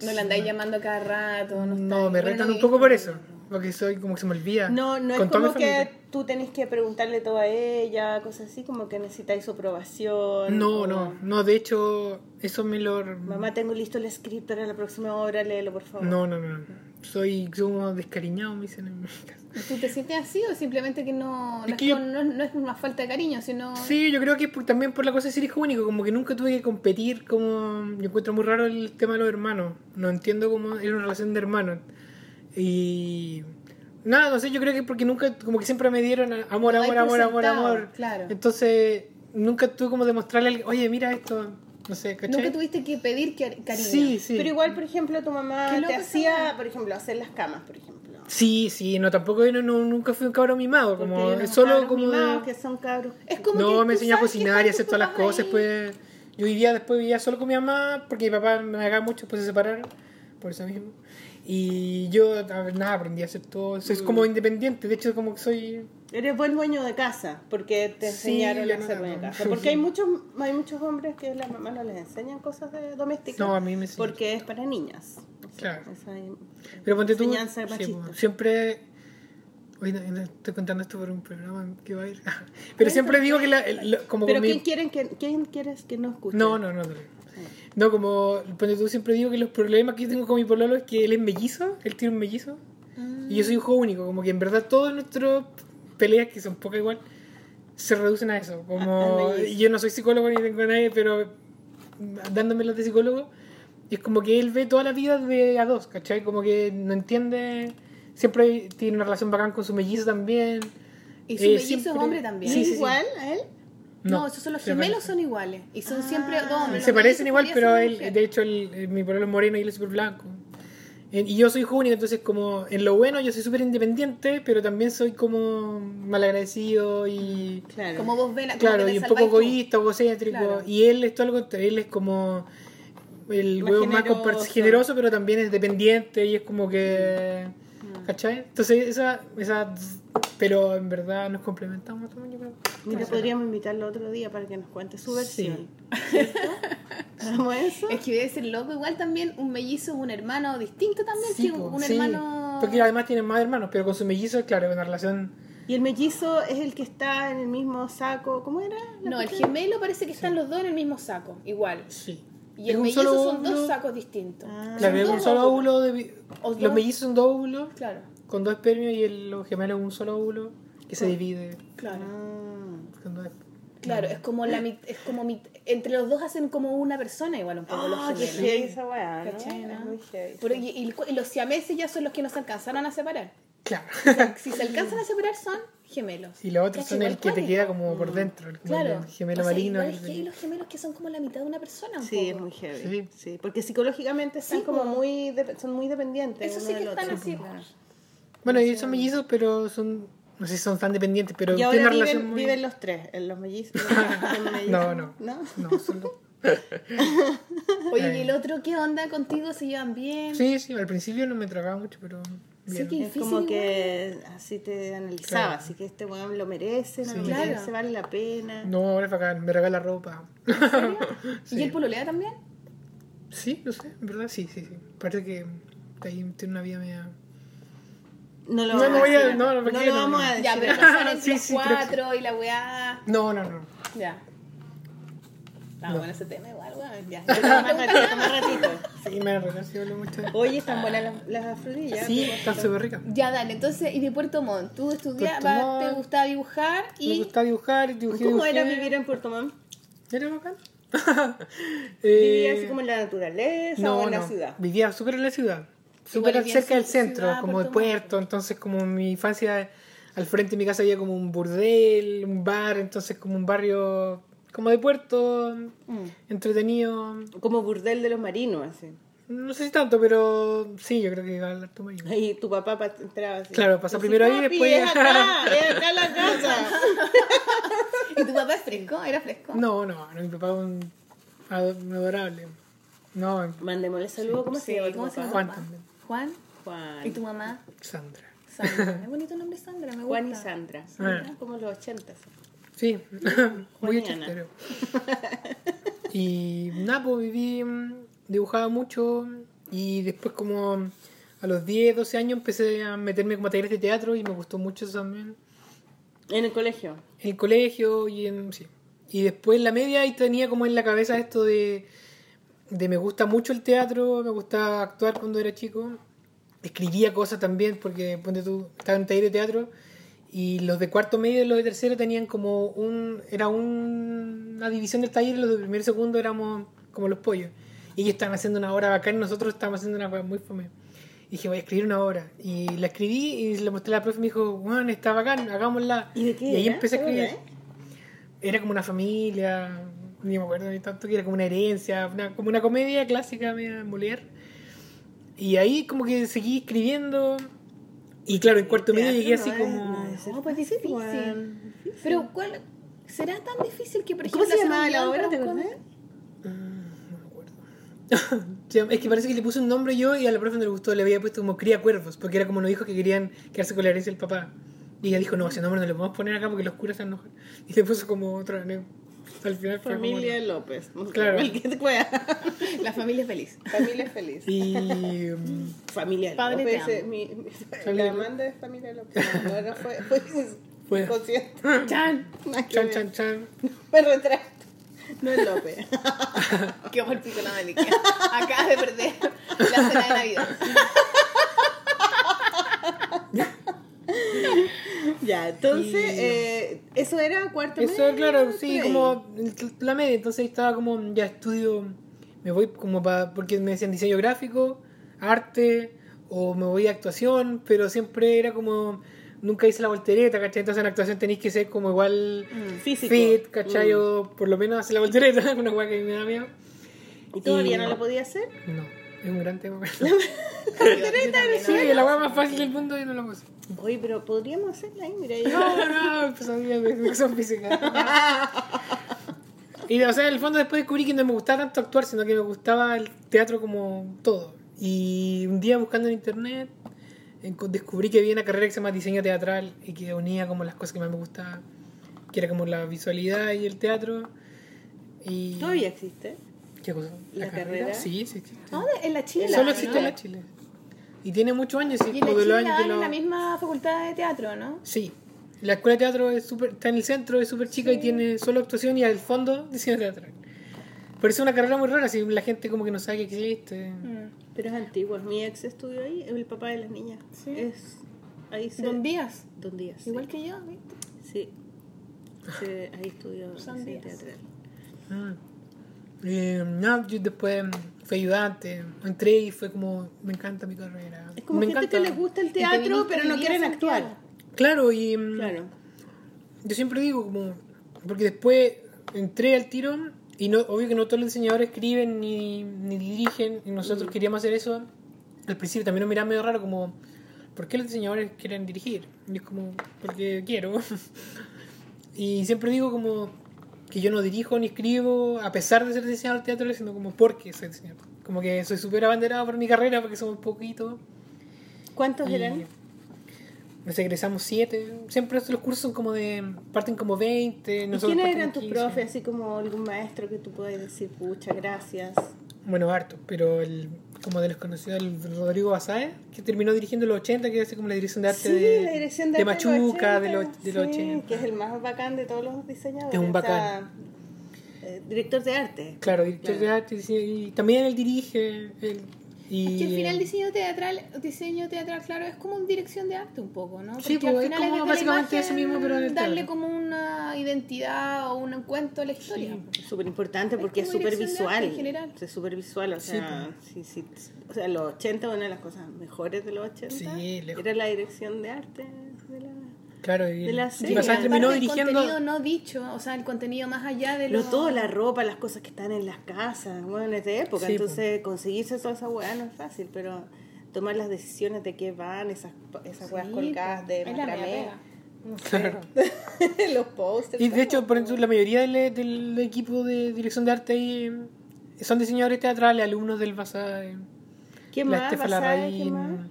[0.00, 1.66] No la andáis llamando cada rato.
[1.66, 3.14] No, No, me retan un poco por eso.
[3.50, 4.68] Porque soy como que se me olvida.
[4.68, 5.90] No, no es Con como que familia.
[6.10, 10.58] Tú tenés que preguntarle todo a ella, cosas así, como que necesitáis su aprobación.
[10.58, 13.04] No, o, no, no, de hecho, eso me lo.
[13.04, 16.06] Mamá, tengo listo el script para la próxima hora, léelo por favor.
[16.06, 16.88] No, no, no.
[17.02, 19.36] Soy como descariñado, me dicen en mi casa.
[19.68, 22.44] ¿Tú te sientes así o simplemente que no, Es no, que es, yo- no, no
[22.44, 23.74] es una falta de cariño, sino...
[23.76, 26.34] Sí, yo creo que también por la cosa de ser hijo único, como que nunca
[26.36, 30.50] tuve que competir, como yo encuentro muy raro el tema de los hermanos, no entiendo
[30.50, 31.78] cómo es una relación de hermanos.
[32.56, 33.44] Y
[34.04, 36.98] nada, no sé, yo creo que porque nunca, como que siempre me dieron amor, amor,
[36.98, 37.88] amor, amor, amor.
[37.94, 38.26] claro.
[38.28, 41.52] Entonces, nunca tuve como demostrarle, a alguien, oye, mira esto,
[41.88, 42.36] no sé, ¿cachai?
[42.36, 43.88] Nunca tuviste que pedir que- cariño.
[43.88, 44.34] Sí, sí.
[44.36, 47.98] Pero igual, por ejemplo, tu mamá te hacía, por ejemplo, hacer las camas, por ejemplo.
[48.26, 52.10] Sí, sí, no, tampoco, no, no, nunca fui un cabrón mimado, como solo como...
[52.10, 53.14] de- que son cabros.
[53.26, 55.46] Es como No, me enseñó a cocinar y hacer todas las cosas.
[55.46, 55.50] ahí.
[55.50, 55.94] Pues,
[56.36, 59.40] yo vivía después vivía solo con mi mamá porque mi papá me daba mucho, después
[59.40, 59.82] se separaron,
[60.40, 60.92] por eso mismo.
[61.50, 63.80] Y yo, nada, aprendí a hacer todo.
[63.80, 65.86] Soy como independiente, de hecho, como que soy.
[66.12, 69.44] Eres buen dueño de casa, porque te Sí, enseñaron a ser dueño de casa.
[69.48, 70.06] Porque hay muchos,
[70.38, 73.38] hay muchos hombres que las mamás no les enseñan cosas de domésticas.
[73.38, 73.96] No, a mí me enseñan.
[73.96, 75.16] Porque es para niñas.
[75.38, 75.92] O sea, Claro.
[75.92, 76.12] esa-
[76.84, 77.24] Pero ponte tú.
[77.24, 77.98] Enseñanza sí, machista.
[78.08, 78.80] pues, siempre.
[79.80, 82.20] No, no estoy contando esto por un programa que va a ir.
[82.76, 85.84] Pero siempre digo que la, el- como Pero con mi- ¿quién, quieren que, ¿quién quieres
[85.84, 86.36] que no escuche?
[86.36, 86.82] No, no, no.
[86.82, 86.90] No,
[87.78, 90.74] No, como ponte tú siempre digo que los problemas que yo tengo con mi pololo
[90.74, 92.56] es que él es mellizo, él tiene un mellizo.
[93.30, 95.44] Y yo soy hijo único, como que en verdad todas nuestras
[95.96, 96.98] peleas, que son pocas igual,
[97.76, 98.64] se reducen a eso.
[98.66, 101.28] Como yo no soy psicólogo ni tengo a nadie, pero
[102.32, 103.28] dándome las de psicólogo,
[103.90, 106.24] es como que él ve toda la vida de a dos, ¿cachai?
[106.24, 107.72] Como que no entiende,
[108.14, 110.60] siempre tiene una relación bacán con su mellizo también.
[111.28, 112.52] Y su Eh, mellizo es hombre también.
[112.52, 112.76] Sí, ¿Es sí, sí.
[112.78, 113.40] igual a él?
[114.04, 115.62] No, esos son los gemelos, son iguales.
[115.74, 116.84] Y son siempre dos hombres.
[116.84, 119.68] Se parecen igual, pero él, de hecho, el, el- mi pololo es moreno y él
[119.68, 120.24] es súper blanco.
[121.10, 124.62] En- Y yo soy único, entonces como en lo bueno yo soy súper independiente, pero
[124.62, 127.62] también soy como malagradecido y...
[127.74, 127.96] Claro.
[127.98, 130.38] Como vos ven, como Claro, y un poco egoísta, egocéntrico.
[130.38, 130.62] Claro.
[130.66, 132.46] Y él es todo lo contrario, él es como
[133.30, 134.94] el Más huevo más generoso.
[134.94, 137.46] pero también es dependiente y es como que...
[137.48, 137.67] Mm.
[138.08, 138.38] ¿Cachai?
[138.38, 139.74] Entonces esa, esa...
[140.38, 142.52] Pero en verdad nos complementamos también, yo creo.
[142.86, 145.16] Mira, podríamos invitarlo otro día para que nos cuente su Sí.
[145.50, 145.68] versión.
[146.08, 146.38] ¿Cierto?
[147.20, 147.90] ¿Hagamos eso?
[147.90, 148.72] Es que debe ser loco.
[148.72, 151.92] Igual también un mellizo es un hermano distinto también Sí, que un sí.
[151.92, 152.56] hermano...
[152.62, 155.30] Porque además tienen más hermanos, pero con su mellizo, claro, es una relación...
[155.66, 158.42] Y el mellizo es el que está en el mismo saco.
[158.42, 158.76] ¿Cómo era?
[159.04, 161.84] No, el gemelo parece que están los dos en el mismo saco, igual.
[161.88, 162.24] Sí.
[162.58, 163.66] Y Es el un mellizo solo son dos óvulo.
[163.68, 164.48] sacos distintos.
[164.52, 164.74] Ah.
[164.78, 165.80] Claro, es un dos solo óvulo.
[165.80, 166.14] De...
[166.42, 169.92] Los dos- mellizos son dos óvulos, Claro, con dos espermios, y el, los gemelos un
[169.92, 170.50] solo óvulo
[170.88, 172.04] que se divide claro.
[172.04, 173.08] Ah.
[173.08, 173.28] dos
[173.80, 177.38] Claro, es como la mit- es como mit- entre los dos hacen como una persona
[177.38, 178.50] igual un poco los Ah, qué gemelos.
[178.52, 179.30] heavy esa weá, ¿no?
[179.32, 179.72] ¿Cachai, no?
[179.74, 180.36] Es muy heavy.
[180.40, 183.30] Pero y, y- y los siameses ya son los que no se alcanzaron a separar.
[183.64, 183.84] Claro.
[184.36, 186.44] Si se alcanzan a separar son gemelos.
[186.44, 188.98] Y los otros son el que te queda como por dentro, el, Claro.
[188.98, 189.80] el gemelo O sea, marino.
[189.82, 191.98] igual el- es que hay los gemelos que son como la mitad de una persona
[191.98, 192.28] un Sí, poco.
[192.30, 192.82] es muy heavy.
[193.02, 193.08] Sí.
[193.16, 193.38] Sí.
[193.40, 196.50] porque psicológicamente están Sí, como muy de- son muy dependientes.
[196.50, 197.16] Eso uno sí del que están otro.
[197.16, 197.36] así.
[197.36, 197.62] Claro.
[198.44, 200.06] Bueno, ellos son mellizos, pero son.
[200.38, 202.40] No sé si son tan dependientes, pero Y tienen ahora una viven, relación muy.
[202.44, 203.82] viven los tres, en los mellizos.
[204.68, 205.14] No, no.
[205.18, 205.42] ¿No?
[205.56, 206.12] No, son dos.
[207.92, 209.52] Oye, ¿y el otro qué onda contigo?
[209.52, 210.34] ¿Se llevan bien?
[210.36, 212.22] Sí, sí, al principio no me tragaba mucho, pero.
[212.22, 212.42] Bien.
[212.66, 213.46] Sí, que- Es Difícil como igual.
[213.46, 215.52] que así te analizaba, Claro.
[215.62, 217.18] así que este weón lo merece, no Sí.
[217.18, 217.72] lo Claro.
[217.72, 218.64] vale la pena.
[218.64, 220.24] No, ahora es bacán, me regala ropa.
[221.50, 222.34] ¿Y el pololea también?
[223.30, 224.74] Sí, no sé, en verdad sí, sí, sí.
[224.98, 225.46] Parece que
[226.02, 227.10] ahí tiene una vida media.
[228.48, 229.36] No lo No, vamos no voy a- decir.
[229.36, 230.00] no, no, ¿por No qué lo no?
[230.02, 230.44] vamos a decir.
[230.44, 233.02] Ya, pero no son entre Sí, los sí, cuatro y la weá.
[233.06, 233.60] No, no, no.
[233.94, 234.18] Ya.
[235.74, 235.98] Está No.
[235.98, 237.08] bueno ese tema igual, weón.
[237.08, 237.22] Ya.
[237.26, 237.40] Más
[237.76, 238.68] ratito, más ratito.
[239.08, 239.38] Sí, me
[239.94, 240.22] mucho.
[240.32, 242.04] Oye, están buenas las, las frutillas.
[242.06, 243.00] Sí, están súper ricas.
[243.12, 243.52] Ya, dale.
[243.52, 247.18] Entonces, y de Puerto Montt, tú estudiabas, te gustaba dibujar Me y...
[247.18, 248.50] gustaba dibujar, dibujé, ¿Cómo dibujé.
[248.50, 249.54] era vivir en Puerto Montt?
[250.10, 250.54] ¿Era bacán?
[252.02, 254.54] ¿Vivía así como en la naturaleza no, o en la ciudad?
[254.58, 255.68] Vivía súper en la ciudad.
[256.10, 258.18] Súper cerca del centro, ciudad, como de Puerto.
[258.18, 259.70] Entonces, como en mi infancia,
[260.16, 262.78] al frente de mi casa había como un burdel, un bar.
[262.78, 265.54] Entonces, como un barrio como de puerto,
[265.86, 266.04] Mm.
[266.30, 267.16] entretenido.
[267.40, 268.88] Como burdel de los marinos, así.
[269.28, 272.08] No sé si tanto, pero sí, yo creo que iba a hablar tu marido.
[272.10, 273.52] Ahí tu papá pa- entraba así.
[273.52, 276.56] Claro, pasa primero ahí y "Papi, después- Es acá, es acá la casa.
[278.16, 279.04] ¿Y tu papá es fresco?
[279.04, 279.52] ¿Era fresco?
[279.54, 280.92] No, no, no, mi papá es un,
[281.50, 282.48] ado- un adorable.
[283.14, 285.32] No, Mandémosle saludo, ¿cómo Sí, se llama ¿cómo se llama?
[285.32, 285.60] Juan papá?
[285.60, 285.82] también.
[286.08, 286.32] Juan.
[286.64, 287.06] Juan.
[287.06, 287.60] ¿Y tu mamá?
[287.82, 288.24] Sandra.
[288.48, 289.00] Sandra.
[289.02, 290.08] Es bonito el nombre Sandra, me gusta.
[290.08, 290.86] Juan y Sandra.
[290.98, 291.34] Ah.
[291.38, 292.16] Como los ochentas.
[292.74, 292.98] Sí,
[293.80, 294.48] muy ochentero.
[296.10, 297.92] Y nada, pues viví, mm,
[298.28, 299.28] dibujaba mucho
[299.70, 300.90] y después como
[301.42, 304.30] a los 10, 12 años empecé a meterme como a talleres de teatro y me
[304.30, 305.36] gustó mucho eso también.
[306.30, 306.96] En el colegio.
[307.20, 308.54] En el colegio y en...
[308.54, 308.66] Sí.
[309.10, 311.86] Y después en la media y tenía como en la cabeza esto de,
[312.70, 315.92] de me gusta mucho el teatro, me gustaba actuar cuando era chico.
[316.62, 319.70] Escribía cosas también porque ponte tú, estaba en un taller de teatro
[320.32, 323.22] y los de cuarto medio y los de tercero tenían como un...
[323.30, 327.20] Era un- una división del taller y los de primero y segundo éramos como los
[327.20, 327.50] pollos.
[327.94, 330.68] Y ellos estaban haciendo una obra bacán y nosotros estábamos haciendo una obra muy fome.
[331.28, 332.30] Y dije, voy a escribir una obra.
[332.42, 335.48] Y la escribí y le mostré a la profe y me dijo, bueno, está bacán,
[335.48, 336.10] hagámosla.
[336.14, 336.74] ¿Y de qué ahí era?
[336.74, 337.36] empecé a ¿Te escribir.
[338.40, 339.80] Era como una familia,
[340.22, 343.54] ni me acuerdo ni tanto, que era como una herencia, una- como una comedia clásica
[343.54, 344.22] media Molière.
[345.36, 347.36] Y ahí como que seguí escribiendo.
[348.26, 349.84] Y claro, en cuarto medio llegué no así es- como...
[349.84, 350.90] no es No, pues difícil.
[350.90, 351.72] Juan.
[352.02, 352.60] Pero, ¿cuál?
[353.06, 355.28] ¿Será tan difícil que, por ejemplo, ¿Cómo se llamaba la obra?
[355.30, 355.66] ¿Te acordás?
[356.44, 358.44] No me acuerdo.
[358.68, 360.56] Se llama- es que parece que le puse un nombre yo y a la profe
[360.58, 362.94] no le gustó, le había puesto como cría cuervos, porque era como unos hijos que
[362.94, 364.52] querían quedarse con la herencia del papá.
[365.02, 367.04] Y ella dijo, no, ese nombre no le podemos poner acá porque los curas se
[367.04, 367.30] enojan.
[367.68, 368.64] Y le puso como otra...
[369.44, 370.90] ne- Al final fue como- Familia López.
[371.12, 371.38] Claro.
[372.82, 373.58] La familia es feliz.
[373.70, 374.44] Familia feliz.
[374.46, 374.74] Y...
[374.76, 376.98] mm, Familia Padre, te López.
[377.00, 377.08] amo.
[377.08, 377.50] mi, mi-
[377.84, 379.24] Familia la Amanda es familia López.
[379.44, 380.22] No, no, no fue, fue,
[380.88, 381.00] Fue.
[381.02, 381.52] inconsciente.
[381.86, 382.26] ¡Chan!
[382.68, 383.48] Chan, chan, chan.
[383.92, 384.64] Me retracto.
[385.22, 385.86] No es López.
[386.92, 387.80] Qué el pico la Melique.
[388.32, 389.12] Acabas de perder
[389.58, 390.48] la cena de Navidad.
[395.22, 399.26] Ya, entonces, Y- eh, eso era cuarto Eso, medio, claro, sí, como
[399.80, 401.84] la media, entonces estaba como, ya estudio,
[402.44, 404.80] me voy como para, porque me decían diseño gráfico,
[405.20, 405.92] arte,
[406.28, 409.02] o me voy a actuación, pero siempre era como,
[409.42, 410.60] nunca hice la voltereta, ¿cachai?
[410.60, 413.08] Entonces en actuación tenéis que ser como igual Mm, físico.
[413.14, 413.92] fit, ¿cachai?
[413.92, 413.98] Mm.
[413.98, 416.46] O por lo menos hacer la voltereta, una hueá que me da miedo.
[417.34, 418.44] ¿Y todavía y- no lo podía hacer?
[418.66, 418.82] No,
[419.24, 419.78] es un gran tema.
[419.78, 423.44] Voltereta, sí, la hueá más fácil del mundo y no la puse.
[423.82, 425.36] Oye, pero podríamos hacerla ahí, mira.
[425.38, 428.60] yo- No, no, pues de educación física.
[429.90, 432.22] Y o sea, en el fondo después descubrí que no me gustaba tanto actuar, sino
[432.26, 434.52] que me gustaba el teatro como todo.
[434.78, 436.68] Y un día buscando en internet
[437.42, 440.74] descubrí que había una carrera que se llama diseño teatral y que unía como las
[440.74, 441.62] cosas que más me gustaban,
[442.32, 444.28] que era como la visualidad y el teatro.
[445.24, 446.36] Y Todavía existe.
[446.88, 447.12] ¿Qué cosa?
[447.34, 447.92] ¿La carrera?
[447.92, 448.70] Sí, sí existe.
[448.70, 448.90] ¿Dónde?
[449.02, 449.48] En la Chile.
[449.48, 449.70] Solo ¿no?
[449.72, 450.42] existe en la Chile.
[451.22, 454.14] Y tiene muchos años, sí, Y en la Chile años en la misma facultad de
[454.14, 454.78] teatro, ¿no?
[454.84, 455.12] Sí.
[455.60, 458.38] La escuela de teatro es super, está en el centro, es súper chica y tiene
[458.38, 460.32] solo actuación y al fondo diseño teatral.
[461.20, 463.90] Pero es una carrera muy rara, si la gente como que no sabe que existe.
[463.90, 464.30] Mm.
[464.54, 465.18] Pero es antiguo.
[465.18, 467.18] Mi ex estudió ahí, es el papá de las niñas.
[467.32, 467.50] Sí.
[467.54, 467.98] Es.
[468.50, 468.80] Ahí se.
[468.82, 469.44] Don Díaz.
[469.60, 470.00] Don Díaz.
[470.02, 470.08] sí.
[470.08, 470.94] Igual que yo, ¿viste?
[471.22, 471.48] Sí.
[472.60, 474.38] Sí, ahí estudió Son teatral.
[475.10, 475.47] Mm.
[476.24, 477.64] Eh, no, yo después
[478.04, 481.30] fui ayudante, entré y fue como, me encanta mi carrera.
[481.36, 484.16] Es como me gente que les gusta el te teatro, pero no quieren actuar.
[484.56, 485.64] Claro, y mm, Claro.
[486.64, 487.54] yo siempre digo como,
[488.06, 488.72] porque después
[489.14, 489.96] entré al tiro
[490.36, 494.38] y no, obvio que no todos los diseñadores escriben ni, ni dirigen y nosotros queríamos
[494.38, 494.82] hacer eso.
[495.46, 496.94] Al principio también nos miraban medio raro como,
[497.54, 499.06] ¿por qué los diseñadores quieren dirigir?
[499.32, 500.72] Y es como, porque quiero.
[502.16, 503.30] y siempre digo como
[503.90, 507.52] que yo no dirijo ni escribo a pesar de ser diseñador teatral, sino como porque
[507.52, 508.04] soy diseñador.
[508.24, 510.94] Como que soy súper abanderado por mi carrera porque somos poquitos.
[511.94, 512.66] ¿Cuántos Y eran?
[513.84, 514.92] Nos egresamos siete.
[515.08, 516.44] Siempre los cursos son como de.
[516.72, 517.84] parten como 20.
[517.84, 518.78] ¿Y quiénes eran tus 15.
[518.78, 519.08] profes?
[519.08, 522.14] Así como algún maestro que tú puedas decir, pucha, gracias.
[522.66, 523.88] Bueno, harto, pero el,
[524.22, 527.88] como de los conocidos, el Rodrigo Basáez, que terminó dirigiendo los 80, que hace como
[527.88, 530.64] la dirección de arte Sí, de, la dirección de, de arte Machuca, de 80, los,
[530.64, 531.26] de los sí, 80.
[531.26, 533.14] que es el más bacán de todos los diseñadores.
[533.14, 533.90] Es un o sea, bacán.
[534.82, 535.96] eh, director de arte.
[536.00, 536.60] Claro, director Claro.
[536.66, 538.48] de arte y también él dirige.
[538.82, 539.00] él-
[539.50, 543.16] y, Es que al final diseño teatral, diseño teatral, claro, es como una dirección de
[543.16, 544.00] arte un poco, ¿no?
[544.00, 546.04] Sí, Porque al pues, es final como desde la básicamente imagen eso mismo, pero en
[546.04, 546.54] el darle teatro.
[546.54, 549.56] como una identidad o un cuento a la historia.
[549.78, 551.64] Es súper importante porque es como súper visual.
[551.64, 552.12] en general.
[552.20, 554.04] Es súper visual, o Sí, sea, sí, sí,
[554.50, 557.64] o sea, los 80, una de las cosas mejores de los 80 Sí, lejos.
[557.64, 558.84] era la dirección de arte.
[560.16, 560.96] Claro, y de la serie.
[561.02, 561.92] Terminó dirigiendo.
[561.92, 564.44] contenido no dicho, o sea, el contenido más allá de Lo, lo...
[564.46, 567.72] todo, la ropa, las cosas que están en las casas, bueno, es de época, Sí,
[567.72, 570.24] entonces conseguirse toda esa weá no es fácil, pero
[570.72, 572.52] tomar las decisiones de qué van, esas,
[572.84, 574.78] esas weas Sí, colgadas de macramé, pega.
[575.24, 577.42] no sé, los posters.
[577.42, 581.12] Y de hecho, por ejemplo, la mayoría del, del equipo de dirección de arte ahí
[581.78, 583.84] eh, son diseñadores teatrales, alumnos del Bazar.
[583.84, 583.96] eh,
[584.72, 585.12] ¿Quién la más?
[585.12, 586.26] Estefa ¿quién Larraín, más?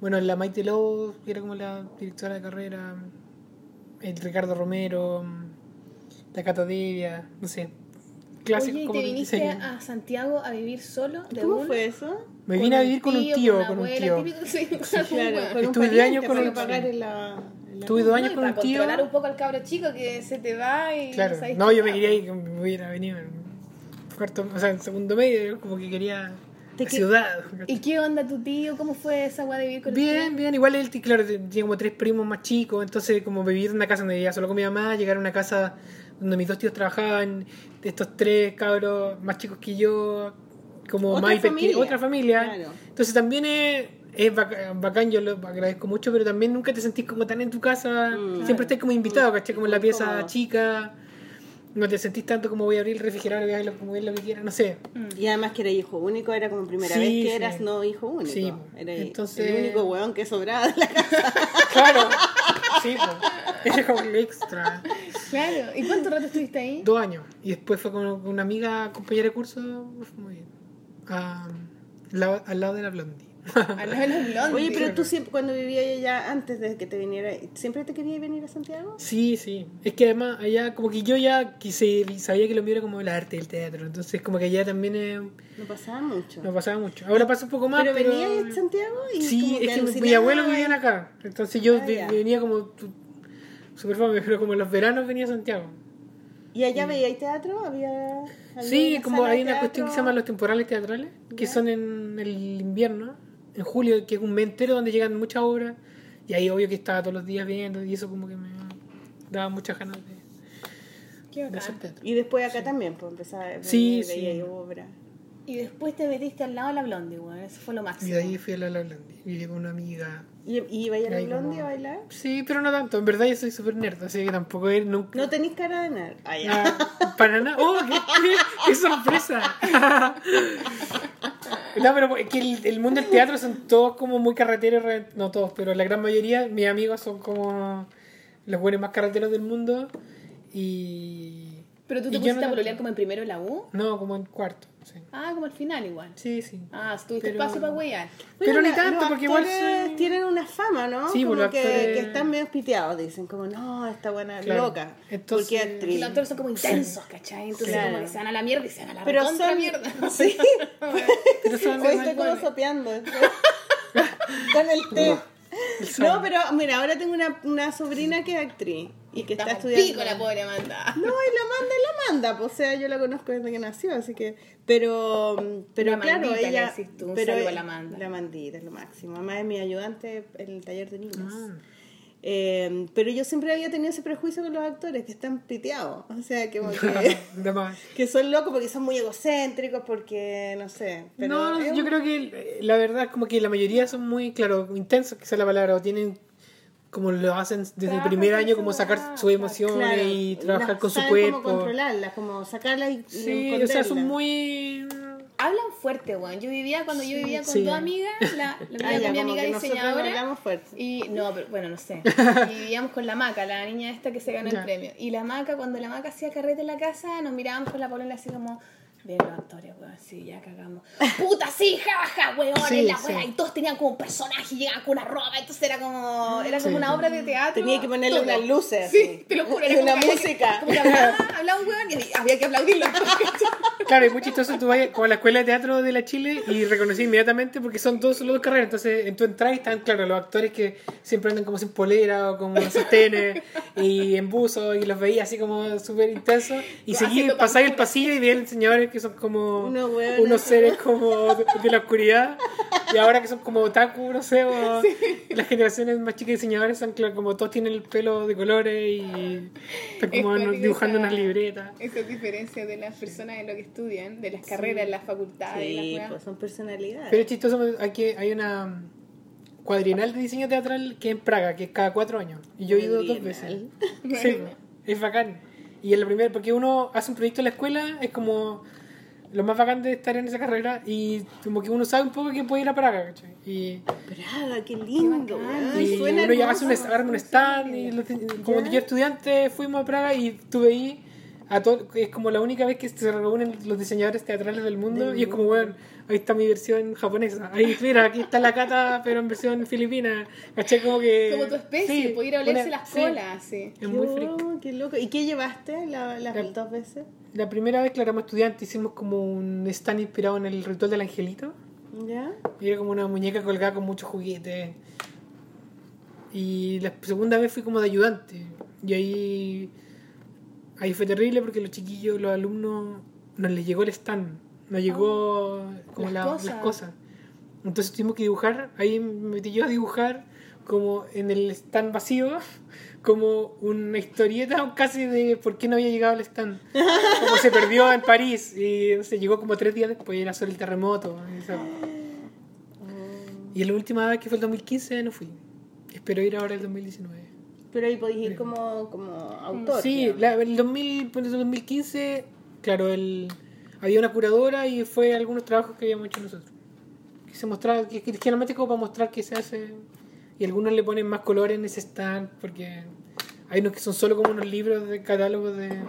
[0.00, 2.96] bueno, la Maite Lobo, que era como la directora de carrera,
[4.02, 5.24] el Ricardo Romero,
[6.34, 7.68] la Cata Devia, no sé.
[8.44, 11.22] Clases Oye, ¿y como te viniste a Santiago a vivir solo?
[11.30, 12.26] De ¿Cómo fue eso?
[12.46, 14.24] Me vine a vivir con un tío, con un tío.
[14.44, 14.66] sí,
[15.08, 17.04] Claro, con Estuve pariente años con para un- el-
[17.82, 18.78] Estuve dos años y con para un tío.
[18.80, 21.84] controlar un poco al cabro chico que se te va y Claro, no, qué yo
[21.84, 23.30] me quería ir, me hubiera venido en
[24.16, 26.32] cuarto, o sea, en segundo medio, como que quería
[26.82, 27.26] ¿De la qué- ciudad.
[27.66, 28.76] ¿Y qué onda tu tío?
[28.76, 31.92] ¿Cómo fue esa weá de vivir con Bien, bien, igual él, claro, tenía como tres
[31.92, 34.96] primos más chicos, entonces como vivir en una casa donde vivía solo con mi mamá,
[34.96, 35.74] llegar a una casa
[36.20, 37.44] donde mis dos tíos trabajaban,
[37.82, 40.32] estos tres cabros más chicos que yo,
[40.90, 41.78] como Otra más familia.
[41.78, 42.44] otra familia.
[42.44, 42.72] Claro.
[42.88, 47.26] Entonces también es, es bacán, yo lo agradezco mucho, pero también nunca te sentís como
[47.26, 48.44] tan en tu casa, Mm.
[48.44, 49.54] siempre estás como invitado, ¿cachai?
[49.54, 50.26] Como en la pieza cómodo.
[50.26, 50.94] chica.
[51.74, 53.92] No te sentís tanto como voy a abrir el refrigerador y voy a lo- como
[53.92, 54.76] ver lo que quiera, no sé.
[55.18, 57.28] Y además que era hijo único, era como primera Sí, vez que sí.
[57.30, 58.30] eras no hijo único.
[58.30, 61.32] Sí, era entonces- el único weón que sobraba de la casa.
[61.72, 62.10] Claro,
[62.82, 62.94] sí,
[63.64, 63.74] pues.
[63.76, 64.82] Era como el extra.
[65.30, 65.70] Claro.
[65.74, 66.82] ¿Y cuánto rato estuviste ahí?
[66.84, 67.24] Dos años.
[67.42, 69.60] Y después fue con una amiga, compañera de curso,
[70.14, 70.46] fue muy bien.
[71.08, 71.48] Ah,
[72.12, 73.26] al lado- al lado de la blondie.
[73.54, 74.52] A los de los blondies.
[74.54, 78.20] Oye, pero tú siempre, cuando vivías allá, antes de que te viniera, ¿siempre te querías
[78.20, 78.94] venir a Santiago?
[78.98, 79.66] Sí, sí.
[79.82, 83.00] Es que además allá como que yo ya quise, sabía que lo mío era como
[83.00, 83.84] el arte, el teatro.
[83.84, 85.20] Entonces como que allá también eh,
[85.58, 86.40] No pasaba mucho.
[86.42, 87.04] no pasaba mucho.
[87.06, 88.10] Ahora pasa un poco más, pero pero...
[88.10, 90.02] venías a Santiago y Sí, es que alucinabas.
[90.02, 91.12] mis abuelos vivían acá.
[91.24, 92.70] Entonces yo Ah, venía como...
[93.74, 95.64] Super fome, pero como en los veranos venía a Santiago.
[96.54, 97.64] ¿Y allá veíais teatro?
[97.64, 97.88] ¿Había,
[98.54, 102.18] había Sí, como hay una cuestión que se llama los temporales teatrales, que son en
[102.20, 103.16] el invierno,
[103.54, 105.74] en julio, que es un mes entero donde llegan muchas obras,
[106.28, 108.48] y ahí obvio que estaba todos los días viendo, y eso como que me
[109.30, 110.12] daba muchas ganas de,
[111.32, 112.00] Qué de hacer teatro.
[112.06, 114.42] Y después acá también, pues empezaba a venir, Sí, veía sí.
[114.42, 114.86] obra.
[115.44, 117.38] Y después te metiste al lado de la blondie, weón.
[117.38, 118.10] Eso fue lo máximo.
[118.10, 120.22] Y de ahí fui a la La Blondie, viví con una amiga.
[120.46, 121.98] ¿Y, y iba a ir a la Ahí como- Blondie a bailar?
[122.10, 125.18] Sí, pero no tanto, en verdad yo soy súper nerd, así que tampoco es nunca...
[125.18, 126.16] No tenéis cara de.
[126.24, 126.76] Ah, ya.
[127.00, 127.56] Ah, para nada.
[127.58, 127.92] ¡Oh, qué,
[128.22, 128.36] qué-
[128.66, 129.42] qué sorpresa!
[131.80, 135.06] no, pero es que el, el mundo del teatro son todos como muy carreteros, re-
[135.16, 137.86] no todos, pero la gran mayoría, mis amigos son como
[138.46, 139.88] los buenos más carreteros del mundo.
[140.52, 141.51] Y.
[141.92, 143.66] Pero tú te pusiste no- a pololear como en primero en la U.
[143.72, 144.94] No, como en cuarto, sí.
[145.12, 146.10] Ah, como al final igual.
[146.14, 146.58] Sí, sí.
[146.72, 148.08] Ah, tuviste Pero- espacio para huear.
[148.38, 151.10] Pero ni tanto, los porque igual soy- tienen una fama, ¿no?
[151.10, 154.68] Sí, como pues que, actores- que están medio piteados, dicen, como, no, esta buena Claro.
[154.68, 154.94] loca.
[155.10, 156.00] Entonces- porque es Y actriz.
[156.00, 157.42] los actores son como intensos, ¿cachai?
[157.50, 157.90] Entonces Claro.
[157.92, 159.56] como que se van a la mierda y se van a la Pero son...
[159.58, 159.82] mierda.
[160.10, 160.36] Sí,
[161.42, 162.90] Pero son hoy estoy como sopeando.
[164.52, 165.16] Con el té.
[165.98, 169.56] No, pero mira, ahora tengo una, una sobrina que es actriz y que está Está
[169.58, 169.86] estudiando.
[169.86, 170.92] pico la pobre Amanda.
[170.96, 173.58] No, y la manda y la manda, pues, o sea, yo la conozco desde que
[173.58, 174.36] nació, así que,
[174.66, 175.36] pero,
[175.74, 177.98] pero La claro, le ella, decís tú, un pero saludo a la Amanda.
[177.98, 181.18] la mandita es lo máximo, además es mi ayudante en el taller de niños.
[181.32, 181.54] Ah.
[182.24, 186.22] Eh, pero yo siempre había tenido ese prejuicio con los actores que están piteados, o
[186.22, 186.48] sea,
[187.96, 191.06] que, son locos porque son muy egocéntricos, porque no sé.
[191.16, 193.88] Pero no, es yo un- creo que eh, la verdad es como que la mayoría
[193.88, 196.16] son muy, claro, intensos, quizá la palabra, o tienen
[196.92, 200.78] como lo hacen desde el primer año, como sacar sus emociones claro, y trabajar las-
[200.78, 201.42] con su cuerpo.
[201.42, 204.04] Cómo controlarlas, como sacarlas y, y Sí, o sea, son esconderlas.
[204.06, 204.88] muy...
[205.38, 206.38] Hablan fuerte, weón.
[206.38, 207.64] Yo vivía, cuando yo vivía con Sí.
[207.64, 210.06] dos amigas, la, la Ah, ya, mi como amiga diseñadora.
[210.06, 210.66] hablamos fuerte.
[210.80, 212.02] Y no, pero bueno, no sé.
[212.52, 214.58] Y vivíamos con la maca, la niña esta que se ganó Ya.
[214.60, 214.92] el premio.
[214.98, 217.88] Y la maca, cuando la maca hacía carrete en la casa, nos mirábamos con la
[217.88, 218.60] polola así como,
[219.04, 220.82] Bien los actores, weón, sí, ya cagamos.
[221.18, 223.12] Puta, sí, jaja, weón, Sí, en la sí.
[223.26, 226.60] Y todos tenían como un personaje y llegaban con una ropa, entonces era como, era
[226.60, 227.54] como una obra de teatro.
[227.54, 228.36] Tenía que ponerle todo.
[228.36, 228.90] unas luces.
[228.92, 229.24] Sí, así.
[229.28, 229.64] te lo juro.
[229.66, 230.60] Y era una música.
[230.60, 232.86] Como que hablaba, hablaba un weón y había que aplaudirlo.
[233.86, 234.58] Claro, es muy chistoso.
[234.58, 237.78] Tú vas como a la escuela de teatro de la Chile y reconocí inmediatamente porque
[237.78, 238.66] son dos, solo dos carreras.
[238.66, 242.38] Entonces, en tu entrada están, claro, los actores que siempre andan como sin polera o
[242.38, 243.42] como sostenes
[243.76, 246.62] y en buzo y los veía así como súper intensos.
[246.86, 249.64] Y seguí, pasáis el pasillo y veían señores que son como
[250.20, 252.38] Unos seres como de, de la oscuridad.
[252.94, 254.82] Y ahora que son como otaku, no sé, o
[255.30, 258.74] las generaciones más chicas de diseñadores son claro, como todos tienen el pelo de colores
[259.00, 259.50] y
[259.94, 261.72] están como Es dibujando esa- unas libretas.
[261.80, 265.84] Esa diferencia de las personas en lo que estudian, de las carreras, las facultades, las
[265.84, 267.08] Sí, pues son personalidades.
[267.10, 268.82] Pero es chistoso, hay, que, hay una
[269.64, 272.40] cuadrienal de diseño teatral que es en Praga, que es cada cuatro años.
[272.58, 273.62] Y yo he ido dos veces.
[274.20, 274.36] Sí,
[274.86, 275.40] es bacán.
[275.82, 278.62] Y en la primera, porque uno hace un proyecto en la escuela, es como
[279.32, 282.30] lo más bacán de estar en esa carrera y como que uno sabe un poco
[282.30, 283.30] que puede ir a Praga, ¿cachai?
[283.46, 285.38] Y, Praga, qué lindo.
[285.38, 285.70] bacán.
[285.74, 285.80] weón.
[285.80, 286.66] y Suena uno ya hermoso.
[286.68, 288.06] hace un, un stand y los-
[288.44, 291.04] como yo estudiante fuimos a Praga y estuve ahí
[291.48, 295.08] a todo, es como la única vez que se reúnen los diseñadores teatrales del mundo
[295.10, 295.74] Del y es como bueno
[296.08, 300.26] ahí está mi versión japonesa ahí mira aquí está la cata pero en versión filipina
[300.54, 300.80] ¿cachai?
[300.82, 303.72] como que Como tu especie, sí, poder ir a olerse una- las colas, sí.
[303.80, 304.96] es muy Qué- freak Qué loco.
[304.96, 307.04] ¿Y qué llevaste la- las La- dos veces?
[307.34, 311.00] la primera vez que éramos estudiantes hicimos como un stand inspirado en el ritual del
[311.02, 311.52] angelito
[312.06, 312.32] ¿Ya?
[312.60, 314.70] y era como una muñeca colgada con muchos juguetes
[316.32, 318.46] y la segunda vez fui como de ayudante
[318.86, 319.70] y ahí
[320.80, 323.00] ahí fue terrible porque los chiquillos los alumnos
[323.36, 324.38] no les llegó el stand
[324.72, 325.64] no llegó
[325.94, 326.44] como Las la- cosas.
[326.46, 326.90] las cosas
[327.64, 330.24] entonces tuvimos que dibujar ahí me metí yo a dibujar
[330.66, 332.38] como en el stand vacío
[333.02, 336.58] como una historieta casi de por qué no había llegado el stand
[337.20, 340.58] como se perdió en París y se llegó como tres días después era sobre el
[340.58, 341.54] terremoto y eso.
[343.54, 345.28] Y la última vez que fue el 2015 no fui.
[345.92, 347.14] Espero ir ahora el 2019.
[347.70, 349.82] Pero ahí podéis ir como, como autor.
[349.82, 352.24] Sí, la- el 2000, por el 2015,
[352.62, 353.28] claro, el,
[353.82, 356.50] había una curadora y fue algunos trabajos que habíamos hecho nosotros.
[357.26, 359.74] Que se mostraba, que, que generalmente como para mostrar qué se hace.
[360.38, 362.84] Y algunos le ponen más color en ese stand porque
[363.50, 365.68] hay unos que son solo como unos libros de catálogos de...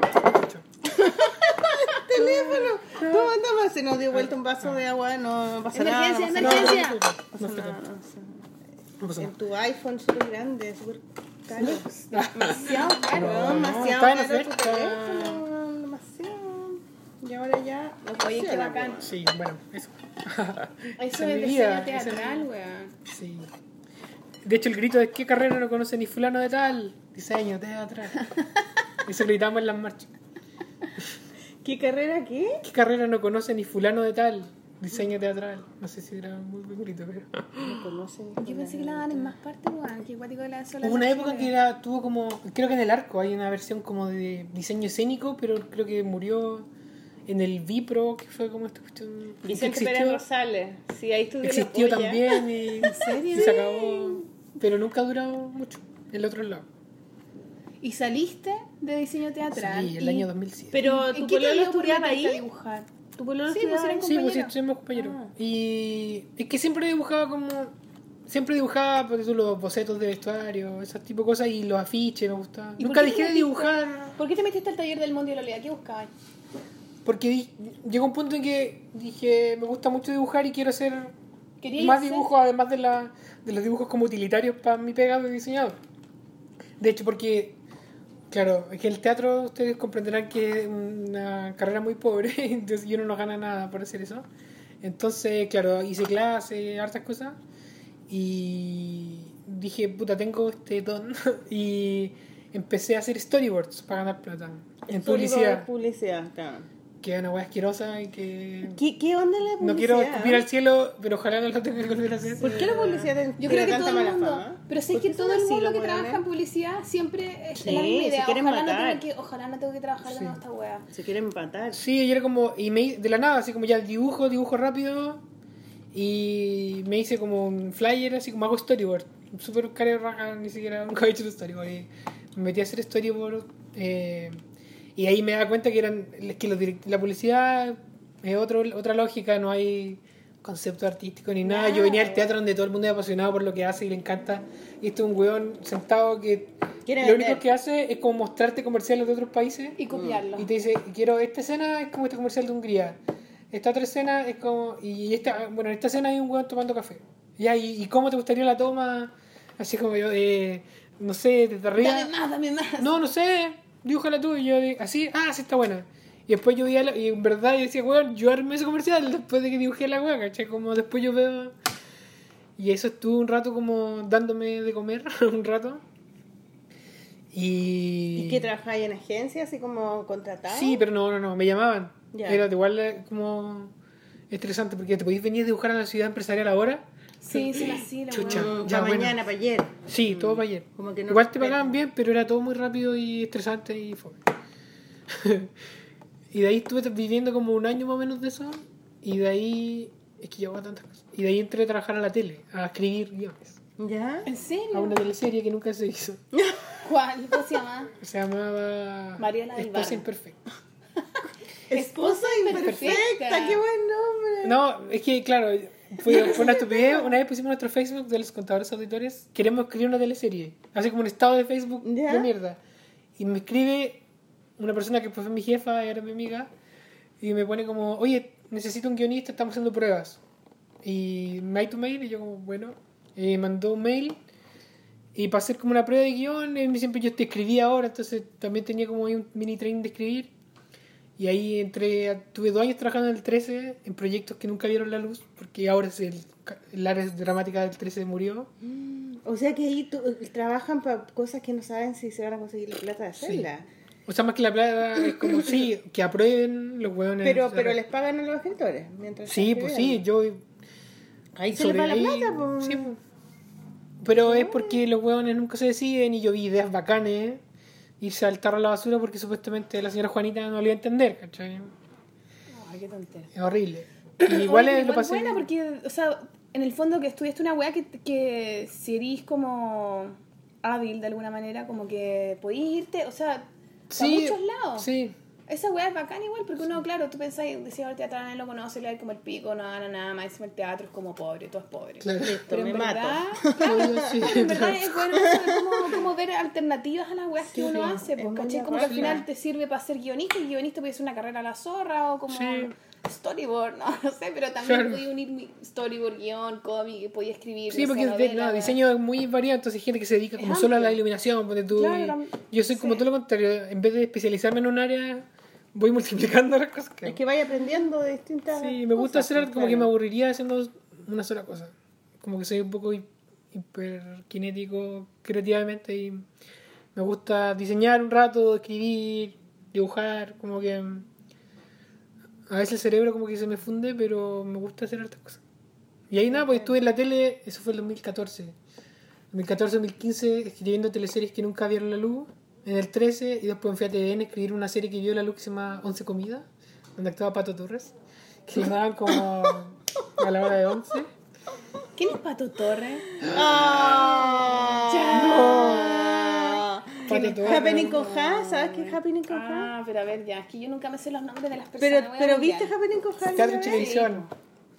[2.07, 2.79] teléfono.
[2.99, 3.73] ¿Cómo andamos?
[3.73, 6.09] Se nos dio vuelta un vaso de agua, no pasa nada.
[6.09, 6.57] no Emergencia, nada.
[6.57, 6.89] emergencia.
[6.89, 7.81] No No pasa nada,
[9.01, 9.07] no.
[9.07, 10.99] No En tu iPhone súper grande, súper
[11.47, 11.67] caro.
[12.33, 13.27] Demasiado caro.
[13.27, 15.52] No, No, demasiado caro tu teléfono.
[17.27, 18.95] Y ahora ya qué funciona, bacán.
[18.99, 19.89] Sí, bueno, eso.
[20.99, 22.87] Eso es diseño teatral, weón.
[23.03, 23.39] Sí.
[24.43, 26.93] De hecho, el grito de ¿qué carrera no conoce ni fulano de tal?
[27.15, 28.09] Diseño, teatral.
[29.07, 30.09] Eso gritamos en las marchas.
[31.63, 32.59] ¿Qué carrera qué?
[32.61, 34.45] ¿Qué carrera no conoce ni fulano de tal?
[34.81, 35.63] Diseño teatral.
[35.79, 37.21] No sé si era muy buen grito, pero...
[37.55, 38.35] No conocen.
[38.45, 40.03] Yo pensé que la daban en más partes, weón.
[40.03, 40.87] Qué guático de la sola.
[40.87, 42.27] Hubo una época que era, tuvo como...
[42.53, 46.03] Creo que en el arco hay una versión como de diseño escénico, pero creo que
[46.03, 46.65] murió
[47.27, 49.09] en el Vipro, que fue como esta cuestión...
[49.41, 50.69] que Vicente existió- Pérez Rosales.
[50.99, 53.37] Sí, ahí estudió Existió la también y, serio?
[53.37, 54.21] y se acabó.
[54.59, 55.79] Pero nunca ha durado mucho.
[56.11, 56.63] El otro lado.
[57.81, 59.87] Y saliste de diseño teatral.
[59.89, 60.69] Sí, el y- año 2007.
[60.71, 62.27] Pero ¿En tu qué te pololo dio por estudiaba ahí.
[62.27, 62.83] dibujar?
[63.17, 65.13] ¿Tu pololo Sí, estudiaba pues Sí, pues sí, somos compañeros.
[65.17, 65.27] Ah.
[65.37, 67.47] Y es que siempre dibujaba como.
[68.25, 72.29] Siempre dibujaba por eso, los bocetos de vestuario, ese tipo de cosas, y los afiches
[72.29, 72.75] me gustaban.
[72.77, 75.35] ¿Y por Nunca dejé de dibujar ¿Por qué te metiste al taller del mundo y
[75.35, 75.61] la olea?
[75.61, 76.07] ¿Qué buscabas?
[77.05, 77.49] Porque di-
[77.89, 80.93] llegó un punto en que dije, me gusta mucho dibujar y quiero hacer
[81.61, 83.11] ¿Querías más dibujos, además de, la,
[83.45, 85.73] de los dibujos como utilitarios para mi pega de diseñador.
[86.79, 87.55] De hecho, porque,
[88.29, 92.97] claro, es que el teatro ustedes comprenderán que es una carrera muy pobre, entonces yo
[93.03, 94.23] no gana nada por hacer eso.
[94.81, 97.33] Entonces, claro, hice clases, hartas cosas,
[98.09, 101.13] y dije, puta, tengo este don,
[101.49, 102.11] y
[102.51, 104.49] empecé a hacer storyboards para ganar plata
[104.87, 106.57] en publicidad, Publicidad, claro.
[107.03, 108.69] Que es una wea asquerosa y que...
[108.75, 109.61] ¿Qué, ¿Qué onda la publicidad?
[109.67, 112.39] No quiero escupir al cielo, pero ojalá no lo tenga que volver a hacer.
[112.39, 114.55] ¿Por qué la publicidad tiene Yo creo que todo el mundo, fama?
[114.67, 117.81] pero sé ¿Por que todo el mundo que trabaja en publicidad siempre es Sí, la
[117.83, 118.25] misma se idea.
[118.25, 118.99] quieren Ojalá no, matar.
[118.99, 120.23] que, ojalá no tengo que trabajar de Sí.
[120.23, 120.79] nuevo esta wea.
[120.89, 121.73] Se quieren matar.
[121.75, 125.19] Sí, y era como, y me, de la nada, así como ya dibujo, dibujo rápido,
[125.93, 129.03] y me hice como un flyer, así como hago storyboard,
[129.39, 131.87] súper de raja, ni siquiera nunca he hecho un storyboard, y
[132.35, 133.43] me metí a hacer storyboard,
[133.75, 134.31] eh,
[134.95, 136.05] y ahí me daba cuenta que eran,
[136.37, 137.73] que los la publicidad
[138.23, 139.99] es otro, otra lógica, no hay
[140.41, 141.69] concepto artístico ni nada.
[141.69, 143.89] Yo venía al teatro donde todo el mundo es apasionado por lo que hace y
[143.89, 144.41] le encanta.
[144.81, 147.15] Y este es un weón sentado que lo vender.
[147.15, 150.39] único que hace es como mostrarte comerciales de otros países Y copiarlo.
[150.39, 152.97] y te dice, quiero esta escena es como este comercial de Hungría.
[153.51, 154.77] Esta otra escena es como.
[154.81, 156.97] Y esta, bueno, en esta escena hay un weón tomando café.
[157.37, 159.13] Ya, y, y cómo te gustaría la toma?
[159.57, 160.61] Así como yo, eh,
[160.99, 161.91] no sé, desde arriba.
[161.91, 162.81] Dame más, dame más.
[162.81, 164.35] No, no sé, dibújala tú.
[164.35, 165.85] Y yo, así, ah, sí está buena.
[166.27, 169.11] Y después yo veía, la- y en verdad yo decía, weón, yo armé ese comercial
[169.11, 170.45] después de que dibujé la weá, ¿cachai?
[170.47, 171.51] Como después yo veo.
[172.57, 175.79] Y eso estuvo un rato como dándome de comer, un rato.
[177.33, 178.25] Y.
[178.25, 180.55] ¿Y qué trabajáis en agencia, así como contratado?
[180.59, 181.91] Sí, pero no, no, no, me llamaban.
[182.17, 183.69] Era igual eh, como
[184.29, 186.83] estresante porque te podéis venir a dibujar a la ciudad empresarial ahora.
[187.25, 188.41] Sí, sí, así, la Chucha.
[188.41, 188.95] Mm, Ya, para bueno.
[189.01, 189.63] mañana, para ayer.
[189.87, 190.63] Sí, todo para ayer.
[190.75, 193.93] Como que no Igual te pagaban bien, pero era todo muy rápido y estresante y
[193.95, 194.11] fue.
[196.33, 198.49] y de ahí estuve viviendo como un año más o menos de eso.
[199.01, 199.89] Y de ahí.
[200.19, 201.05] Es que llevaba tantas cosas.
[201.13, 203.55] Y de ahí entré a trabajar a la tele, a escribir guiones.
[203.77, 204.21] ¿Ya?
[204.25, 204.81] ¿En A serio?
[204.81, 206.15] una teleserie que nunca se hizo.
[206.89, 207.27] ¿Cuál?
[207.29, 207.89] ¿Cómo se llama?
[208.01, 209.17] Se llamaba.
[209.17, 209.93] Mariela del Esposa.
[209.93, 210.51] Imperfecta.
[211.69, 213.47] Esposa imperfecta.
[213.47, 214.47] qué buen nombre.
[214.47, 215.49] No, es que claro,
[215.99, 217.01] fue, fue una estupidez.
[217.01, 219.27] Una vez pusimos nuestro Facebook de los contadores auditores.
[219.33, 220.53] Queremos escribir una teleserie.
[220.73, 222.13] Así como un estado de Facebook ¿Ya?
[222.13, 222.57] de mierda.
[223.17, 224.01] Y me escribe
[224.59, 226.47] una persona que fue mi jefa, era mi amiga.
[227.21, 230.19] Y me pone como, oye, necesito un guionista, estamos haciendo pruebas.
[230.83, 232.03] Y me hay tu mail.
[232.03, 232.73] Y yo, como, bueno.
[233.15, 234.15] Y me mandó un mail.
[235.15, 238.65] Y para hacer como una prueba de guion, siempre yo te escribía ahora, entonces también
[238.65, 240.29] tenía como ahí un mini training de escribir.
[241.17, 244.89] Y ahí entré, tuve dos años trabajando en el 13 en proyectos que nunca vieron
[244.89, 246.15] la luz, porque ahora es el,
[246.71, 248.47] el área dramática del 13 murió.
[249.23, 250.01] O sea que ahí tú-
[250.31, 253.65] trabajan para cosas que no saben si se van a conseguir la plata de hacerla.
[254.05, 257.25] O sea, más que la plata, es como, sí, que aprueben los hueones.
[257.25, 258.87] Pero, pero les pagan a los escritores.
[258.99, 260.23] Mientras Sí, pues sí, yo...
[261.35, 262.65] Ahí se les va la plata, pues.
[262.65, 262.77] sí.
[264.03, 267.35] Pero es porque los hueones nunca se deciden y yo vi ideas bacanes
[268.03, 270.75] irse al tarro a la basura porque supuestamente la señora Juanita no lo iba a
[270.75, 271.59] entender, ¿cachai?
[272.69, 273.25] Ay, qué tontera.
[273.33, 273.85] Es horrible.
[274.29, 275.15] Y igual Oye, es, lo pasé...
[275.15, 276.19] buena porque, o sea,
[276.53, 280.05] en el fondo que estudiaste una weá que, que si eres como
[280.61, 284.81] hábil de alguna manera, como que podís irte, o sea, a muchos lados.
[284.81, 285.13] Sí,
[285.47, 288.47] Esa weá es bacán igual, porque uno, claro, tú pensás, decía, el teatro nadie lo
[288.47, 291.13] conoce, le da como el pico, no gana nada más, encima el teatro es como
[291.13, 291.99] pobre, todo es pobre.
[291.99, 292.19] claro.
[292.49, 292.95] Pero me en mato.
[292.95, 293.23] verdad,
[293.73, 295.17] Obvio, sí, pero en verdad es bueno
[295.57, 298.63] como, como ver alternativas a las weas que uno sí, hace, es pues, ¿cachai?
[298.63, 301.41] Como que al final te sirve para ser guionista y guionista puede ser una carrera
[301.41, 302.69] a la zorra o como Sí.
[303.09, 304.91] storyboard, no, no sé, pero también Claro.
[304.95, 307.73] podía unir mi storyboard, guion, cómic, podía escribir.
[307.73, 308.55] Sí, no porque sé, es de- novela, no, wea.
[308.61, 311.45] diseño es muy variado, entonces hay gente que se dedica como solo a la iluminación,
[311.45, 314.59] ponte tú, Claro, y tam- yo soy como todo lo contrario, en vez de especializarme
[314.61, 315.21] en un área,
[315.73, 319.31] voy multiplicando las cosas que Es que vaya aprendiendo de distintas Sí, me gusta cosas,
[319.31, 320.67] hacer pues, como que me aburriría haciendo
[321.07, 321.69] una sola cosa.
[322.21, 323.03] Como que soy un poco hi-
[323.53, 329.35] hiperkinético creativamente y me gusta diseñar un rato, escribir,
[329.73, 330.73] dibujar, como que
[332.49, 335.41] a veces el cerebro como que se me funde, pero me gusta hacer hartas cosas.
[336.11, 338.45] Y ahí nada, pues estuve en la tele, eso fue el 2014.
[339.33, 342.27] 2014-2015 escribiendo teleseries que nunca vieron la luz.
[342.65, 345.21] En el 13 y después fui a TVN a escribir una serie que vio la
[345.21, 346.43] luz que se llama Once Comidas,
[346.95, 347.93] donde actuaba Pato Torres,
[348.45, 350.91] que la daban como a la hora de 11.
[351.97, 352.99] ¿Quién es Pato Torre?
[353.35, 354.83] Ah.
[357.09, 357.51] Pato Torres.
[357.51, 359.79] Happening con ¿sabes qué es Happening con Ja?
[359.79, 361.67] Ah, pero a ver, ya, es que yo nunca me sé los nombres de las
[361.67, 362.01] personas.
[362.01, 362.39] Pero, pero.
[362.39, 363.11] ¿viste Happening con?
[363.13, 364.25] Teatro alguna en televisión.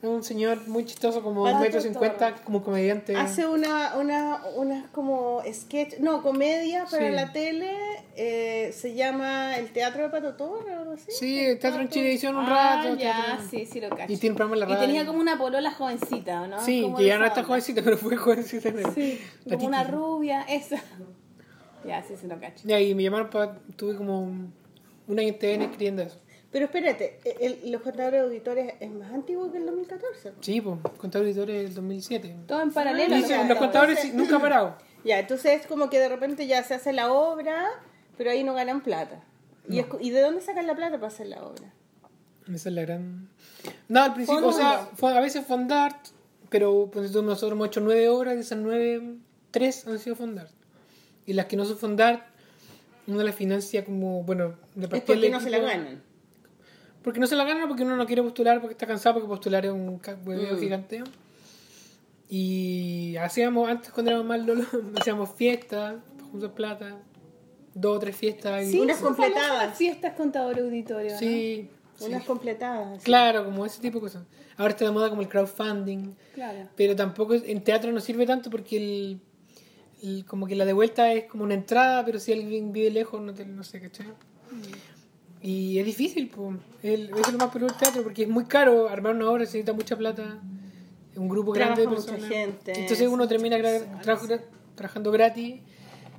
[0.06, 3.16] Un señor muy chistoso, como un metro cincuenta, como comediante.
[3.16, 7.14] Hace una, una, una como sketch, no, comedia para Sí.
[7.14, 7.72] la tele,
[8.16, 11.10] eh, se llama El Teatro de Pato Torre o algo así.
[11.10, 12.96] Sí, teatro en televisión un Ah, rato.
[12.96, 14.12] ya, teatro- sí, sí lo cacho.
[14.12, 16.60] Y tiene un Y tenía como una polola jovencita, ¿o ¿no?
[16.60, 18.70] Sí, Como que ya no está jovencita, pero fue jovencita.
[18.94, 20.82] Sí, La como una rubia, esa.
[21.84, 22.66] Ya, sí, sí lo cacho.
[22.66, 23.58] Y ahí me llamaron para.
[23.76, 24.54] Tuve como un,
[25.06, 26.18] un año en TVN escribiendo eso.
[26.54, 30.30] Pero espérate, el- el- los contadores de auditores es más antiguo que el 2014.
[30.30, 30.36] ¿no?
[30.40, 32.36] Sí, pues, contadores auditores del 2007.
[32.46, 33.16] Todo en paralelo.
[33.48, 34.76] Los contadores sí, nunca han parado.
[35.04, 37.66] Ya, entonces es como que de repente ya se hace la obra,
[38.16, 39.20] pero ahí no ganan plata.
[39.68, 41.72] ¿Y, es ¿y de dónde sacan la plata para hacer la obra?
[42.46, 43.28] Esa es la gran.
[43.88, 46.06] No, al principio, o sea, a veces Fondart,
[46.50, 49.16] pero pues, nosotros hemos hecho nueve obras, de esas nueve,
[49.50, 50.52] tres han sido Fondart.
[51.26, 52.22] Y las que no son Fondart,
[53.08, 56.02] uno las financia como, bueno, de Es partida porque no se la ganan.
[57.04, 59.64] Porque no se la ganan, porque uno no quiere postular, porque está cansado, porque postular
[59.66, 60.58] es un hueveo Mm.
[60.58, 61.04] gigante.
[62.28, 64.64] Y hacíamos, antes cuando éramos más lolo,
[65.06, 65.96] hacíamos fiestas,
[66.30, 66.96] juntar plata,
[67.74, 68.64] dos o tres fiestas.
[68.64, 69.76] y- Sí, Unas completadas.
[69.76, 71.12] fiestas contador auditorio.
[71.12, 71.18] ¿no?
[71.18, 71.68] Sí,
[72.00, 73.02] Unas completadas.
[73.04, 74.24] Claro, como ese tipo de cosas.
[74.56, 76.14] Ahora está de moda como el crowdfunding.
[76.34, 76.68] Claro.
[76.76, 79.20] Pero tampoco es- en teatro no sirve tanto porque el,
[80.02, 83.20] el- como que la de vuelta es como una entrada, pero si alguien vive lejos,
[83.20, 84.06] no, te, no sé, ¿cachai?
[85.46, 86.56] Y es difícil, pues.
[86.82, 89.58] Eso es lo más peor del teatro porque es muy caro armar una obra, se
[89.58, 90.40] necesita mucha plata.
[91.16, 92.72] Un grupo grande de mucha gente.
[92.80, 94.40] Entonces uno termina tra-
[94.74, 95.56] trabajando gratis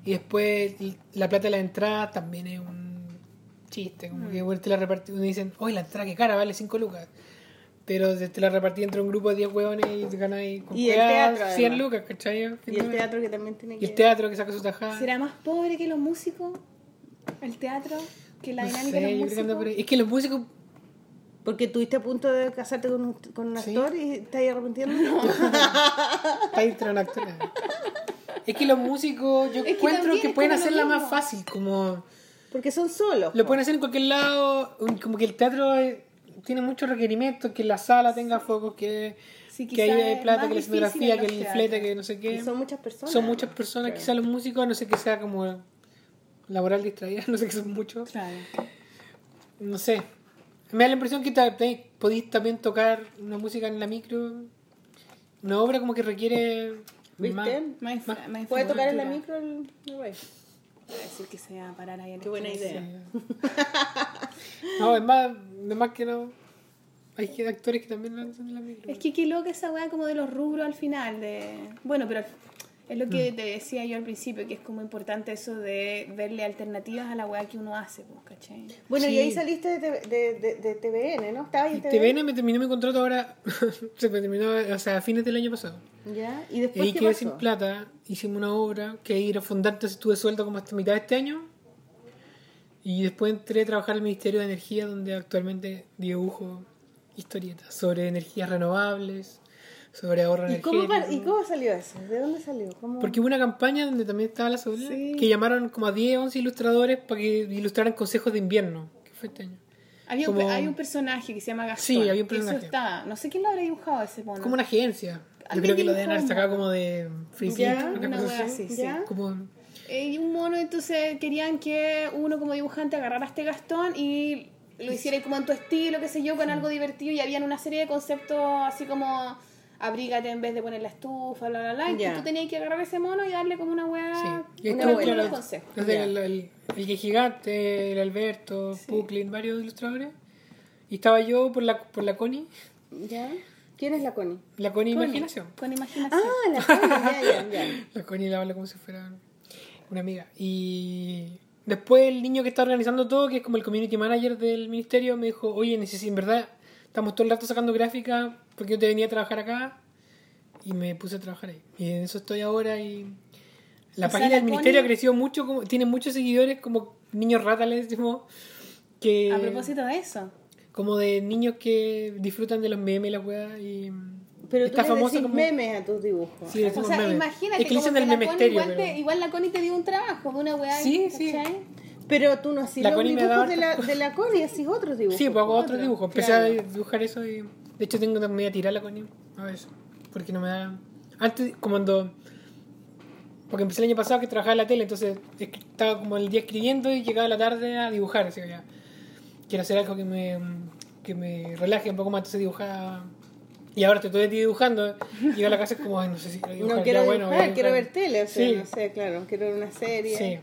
[0.05, 0.73] y después
[1.15, 3.17] la plata de la entrada también es un
[3.71, 4.09] chiste.
[4.09, 6.78] Como que bueno, te la repartí, uno dicen, oye, la entrada que cara, vale 5
[6.78, 7.07] lucas.
[7.84, 10.91] Pero te la repartí entre un grupo de 10 hueones y te ahí con Y
[10.91, 11.80] el weas teatro, 100 además.
[11.80, 12.57] lucas, ¿cachai?
[12.67, 13.86] Y el teatro que también tiene Y que...
[13.88, 14.97] el teatro que saca su tajada.
[14.99, 16.59] ¿Será más pobre que los músicos?
[17.41, 17.97] ¿El teatro?
[18.46, 19.58] ¿Que la No dinámica sé, de yo los creo que anda músicos?
[19.58, 19.76] por ahí.
[19.82, 20.41] Es que los músicos
[21.43, 23.76] Porque estuviste a punto de casarte con un, con un Sí.
[23.76, 24.96] actor y estás ahí arrepintiendo.
[26.46, 27.38] Está entre una actora.
[28.46, 32.04] Es que los músicos, yo que encuentro que pueden hacerla más fácil, como
[32.52, 33.34] Porque son solos.
[33.36, 36.04] lo pueden hacer en cualquier lado, un- como que el teatro eh,
[36.46, 39.16] tiene muchos requerimientos, que la sala tenga focos, que,
[39.50, 42.34] Sí, que hay plata, que la escenografía, en que el flete, que no sé qué.
[42.34, 43.12] Y son muchas personas.
[43.14, 44.00] Son muchas personas, Claro.
[44.02, 45.46] quizás los músicos, a no sé que sea como
[46.48, 48.10] laboral distraída, no sé que son muchos.
[48.12, 48.38] Claro.
[49.60, 50.02] No sé.
[50.72, 51.32] Me da la impresión que
[52.00, 54.43] podéis también tocar una música en la micro.
[55.43, 56.74] Una obra como que requiere
[57.18, 57.36] ¿Viste?
[57.36, 57.50] más.
[57.82, 59.70] Más, Más- más Puede tocar en la micro el...
[59.86, 62.84] Voy a decir que se va a parar ahí el Qué buena idea.
[64.80, 65.32] No, es más,
[65.70, 66.32] es más que no.
[67.18, 68.91] Hay actores que también hacen en la micro.
[68.91, 71.22] Es que qué loca esa weá como de los rubros al final.
[71.22, 72.24] de Bueno, pero
[72.88, 76.43] es lo que te decía yo al principio, que es como importante eso de verle
[76.43, 78.67] alternativas a la weá que uno hace, pues, ¿cachai?
[78.89, 79.13] Bueno, Sí.
[79.13, 81.43] y ahí saliste de, TV de, de, de TVN, ¿no?
[81.45, 81.91] ¿Estabas en Y TVN?
[82.13, 83.36] TVN me terminó mi contrato ahora,
[83.97, 85.77] se me terminó, o sea, a fines del año pasado.
[86.15, 86.45] ¿Ya?
[86.51, 87.19] ¿Y Y después ahí qué quedé pasó?
[87.19, 90.91] sin plata, hicimos una obra que ir a fundar, entonces estuve sueldo como hasta mitad
[90.93, 91.43] de este año.
[92.83, 96.63] Y después entré a trabajar al Ministerio de Energía, donde actualmente dibujo
[97.17, 99.41] historietas sobre energías renovables,
[100.00, 101.98] sobre ahorro ¿Y cómo, ¿Y cómo salió eso?
[102.10, 102.70] ¿De dónde salió?
[102.82, 103.00] ¿Cómo?
[103.00, 105.16] Porque hubo una campaña donde también estaba la Soledad, Sí.
[105.18, 109.28] que llamaron como a 10, 11 ilustradores para que ilustraran consejos de invierno, que fue
[109.30, 109.58] este año.
[110.08, 111.86] Había un, Como- hay un personaje que se llama Gastón.
[111.86, 112.66] Sí, había un que eso personaje.
[112.66, 114.41] está- no sé quién lo habrá dibujado ese mono.
[114.43, 115.22] Como una agencia.
[115.54, 118.68] Yo creo que lo deben haber sacado un como de Free Ya, una así.
[118.68, 118.76] sí.
[118.82, 119.04] ¿Ya?
[119.06, 119.48] Como,
[119.88, 124.91] Eh, y un mono, entonces querían que uno como dibujante agarrara este Gastón y lo
[124.91, 127.12] hiciera como en tu estilo, qué sé yo, con algo divertido.
[127.14, 128.38] Y habían una serie de conceptos
[128.68, 129.38] así como
[129.80, 131.91] abrígate en vez de poner la estufa, bla, bla, bla.
[131.91, 134.43] Y tú tenías que agarrar ese mono y darle como una weá.
[134.61, 134.69] sí.
[134.69, 135.13] Una buena.
[135.13, 135.69] claro, concepto.
[135.76, 140.09] desde el, el, el Guille Gigante, el Alberto, Pucklin, varios ilustradores.
[140.89, 142.45] Y estaba yo por la, por la Connie,
[143.09, 143.32] ¿Ya?
[143.78, 144.38] ¿Quién es la Connie?
[144.57, 145.47] la Connie Con- Imaginación.
[145.59, 146.19] Con imaginación.
[146.23, 147.86] Ah, la Connie, ya, ya, ya.
[147.93, 149.11] La Connie la habla como si fuera
[149.91, 150.28] una amiga.
[150.38, 151.26] Y
[151.65, 155.17] después el niño que está organizando todo, que es como el community manager del ministerio,
[155.17, 156.49] me dijo, oye, necesito, en verdad,
[156.96, 159.78] estamos todo el rato sacando gráfica porque yo te venía a trabajar acá.
[160.64, 161.62] Y me puse a trabajar ahí.
[161.78, 163.06] Y en eso estoy ahora y...
[163.98, 167.43] La O página del ministerio Connie- ha crecido mucho, como, tiene muchos seguidores, como niños
[167.43, 168.22] rata, les decimos,
[169.02, 169.32] que...
[169.34, 170.32] A propósito de eso.
[170.72, 173.60] Como de niños que disfrutan de los memes y la weá.
[173.60, 173.91] Y
[174.50, 175.36] Pero está tú le famoso decís como...
[175.36, 176.50] memes a tus dibujos.
[176.50, 177.14] Sí, O sea, memes.
[177.16, 179.50] imagínate Es que como dicen que del la Connie igual, te- pero- igual la Connie
[179.52, 180.78] te dio un trabajo una weá.
[180.82, 181.34] Sí, sí.
[182.08, 185.18] Pero tú no hacías los dibujos de la, de la Connie, hacís otros dibujos.
[185.18, 186.06] Sí, pues hago otro Otros, dibujo.
[186.06, 186.45] Empecé claro.
[186.45, 187.41] a dibujar eso y.
[187.78, 189.06] De hecho, tengo también a tirar la Connie
[189.38, 189.68] a veces.
[190.14, 190.78] Porque no me da.
[191.20, 192.12] Antes, como cuando.
[193.49, 196.41] Porque empecé el año pasado que trabajaba en la tele, entonces estaba como el día
[196.41, 198.28] escribiendo y llegaba la tarde a dibujar.
[198.28, 198.64] Así que ya.
[199.47, 200.39] Quiero hacer algo que me,
[201.03, 203.06] que me relaje un poco más, entonces dibujaba.
[203.76, 204.95] Y ahora estoy todo el día dibujando.
[205.36, 206.78] Llego a la casa es como, no sé si quiero dibujar.
[206.78, 208.56] No quiero ya, dibujar, bueno, voy a quiero ver tele, o sea, Sí.
[208.56, 210.18] no sé, claro, quiero ver una serie.
[210.18, 210.39] Sí.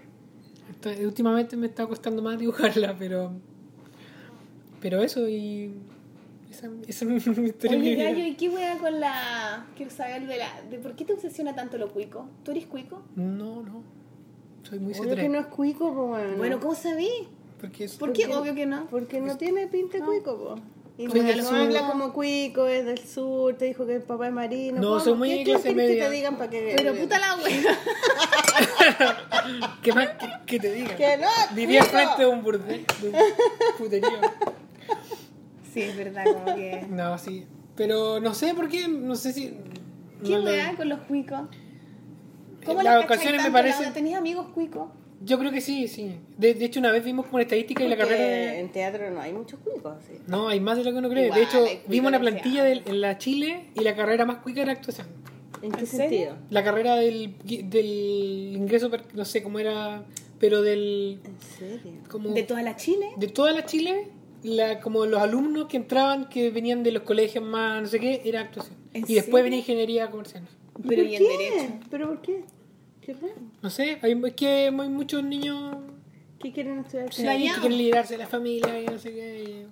[0.83, 3.33] Estoy- últimamente me está costando más dibujarla, pero.
[4.80, 5.74] Pero eso y.
[6.51, 7.78] Esa, esa es mi historia.
[7.78, 9.66] Oye, gallo, ¿y qué weá con la.
[9.76, 10.62] Quiero saber de la.
[10.70, 12.26] de por qué te obsesiona tanto lo cuico?
[12.45, 13.03] ¿Tú eres cuico?
[13.16, 13.83] No, no.
[14.64, 15.30] Soy muy Obvio que C3.
[15.30, 16.37] no es cuico, po, bueno.
[16.37, 17.09] Bueno, ¿cómo sabí?
[17.61, 18.26] Porque es- ¿Por qué?
[18.35, 18.87] Obvio que no.
[18.89, 20.55] Porque no tiene pinta de cuico, po.
[20.99, 24.32] Y Soy no, habla como cuico, es del sur, te dijo que el papá es
[24.32, 24.80] marino.
[24.80, 26.05] No, soy muy ¿Qué, clase quieres que media.
[26.09, 26.74] te digan para que...
[26.76, 27.78] Pero puta la wea.
[29.82, 30.95] ¿Qué más que, que te diga?
[30.97, 31.93] Que no, Vivía cuico.
[31.97, 33.14] frente a un burdel, de un
[33.78, 34.09] puterío.
[35.72, 36.86] Sí, es verdad, como que.
[36.90, 37.47] No, sí.
[37.74, 39.57] Pero no sé por qué, no sé si.
[40.22, 41.40] ¿Qué no, weá con los cuicos?
[42.66, 44.88] ¿Cómo Las las ocasiones me parecen- ¿Tenías amigos cuicos?
[45.25, 46.16] Yo creo que sí, sí.
[46.37, 48.59] De, de hecho, una vez vimos como una estadística y la carrera de.
[48.61, 50.14] en teatro no hay muchos cuicos, sí.
[50.27, 51.27] No, hay más de lo que uno cree.
[51.27, 54.62] Igual, de hecho, vimos una plantilla del- en la Chile y la carrera más cuica
[54.62, 55.07] era actuación.
[55.62, 56.37] ¿En qué sentido?
[56.51, 60.05] La carrera del, del ingreso, no sé cómo era,
[60.41, 61.20] pero del.
[61.25, 61.93] ¿En serio?
[62.11, 63.07] Como, ¿De toda la Chile?
[63.16, 64.09] de toda la Chile,
[64.43, 68.23] la, como los alumnos que entraban, que venían de los colegios más, no sé qué,
[68.25, 68.77] era actuación.
[68.93, 69.45] ¿En Y después serio?
[69.45, 70.45] venía ingeniería comercial.
[70.89, 71.29] Pero ¿Por y en qué?
[71.29, 71.75] derecho.
[71.91, 72.45] ¿Pero por qué?
[73.05, 73.35] Qué raro.
[73.63, 75.77] No sé, hay, es que hay muchos niños
[76.41, 77.13] ¿Qué quieren estudiar?
[77.13, 79.45] sí, que quieren liderarse de la familia y no sé qué.
[79.45, 79.67] y-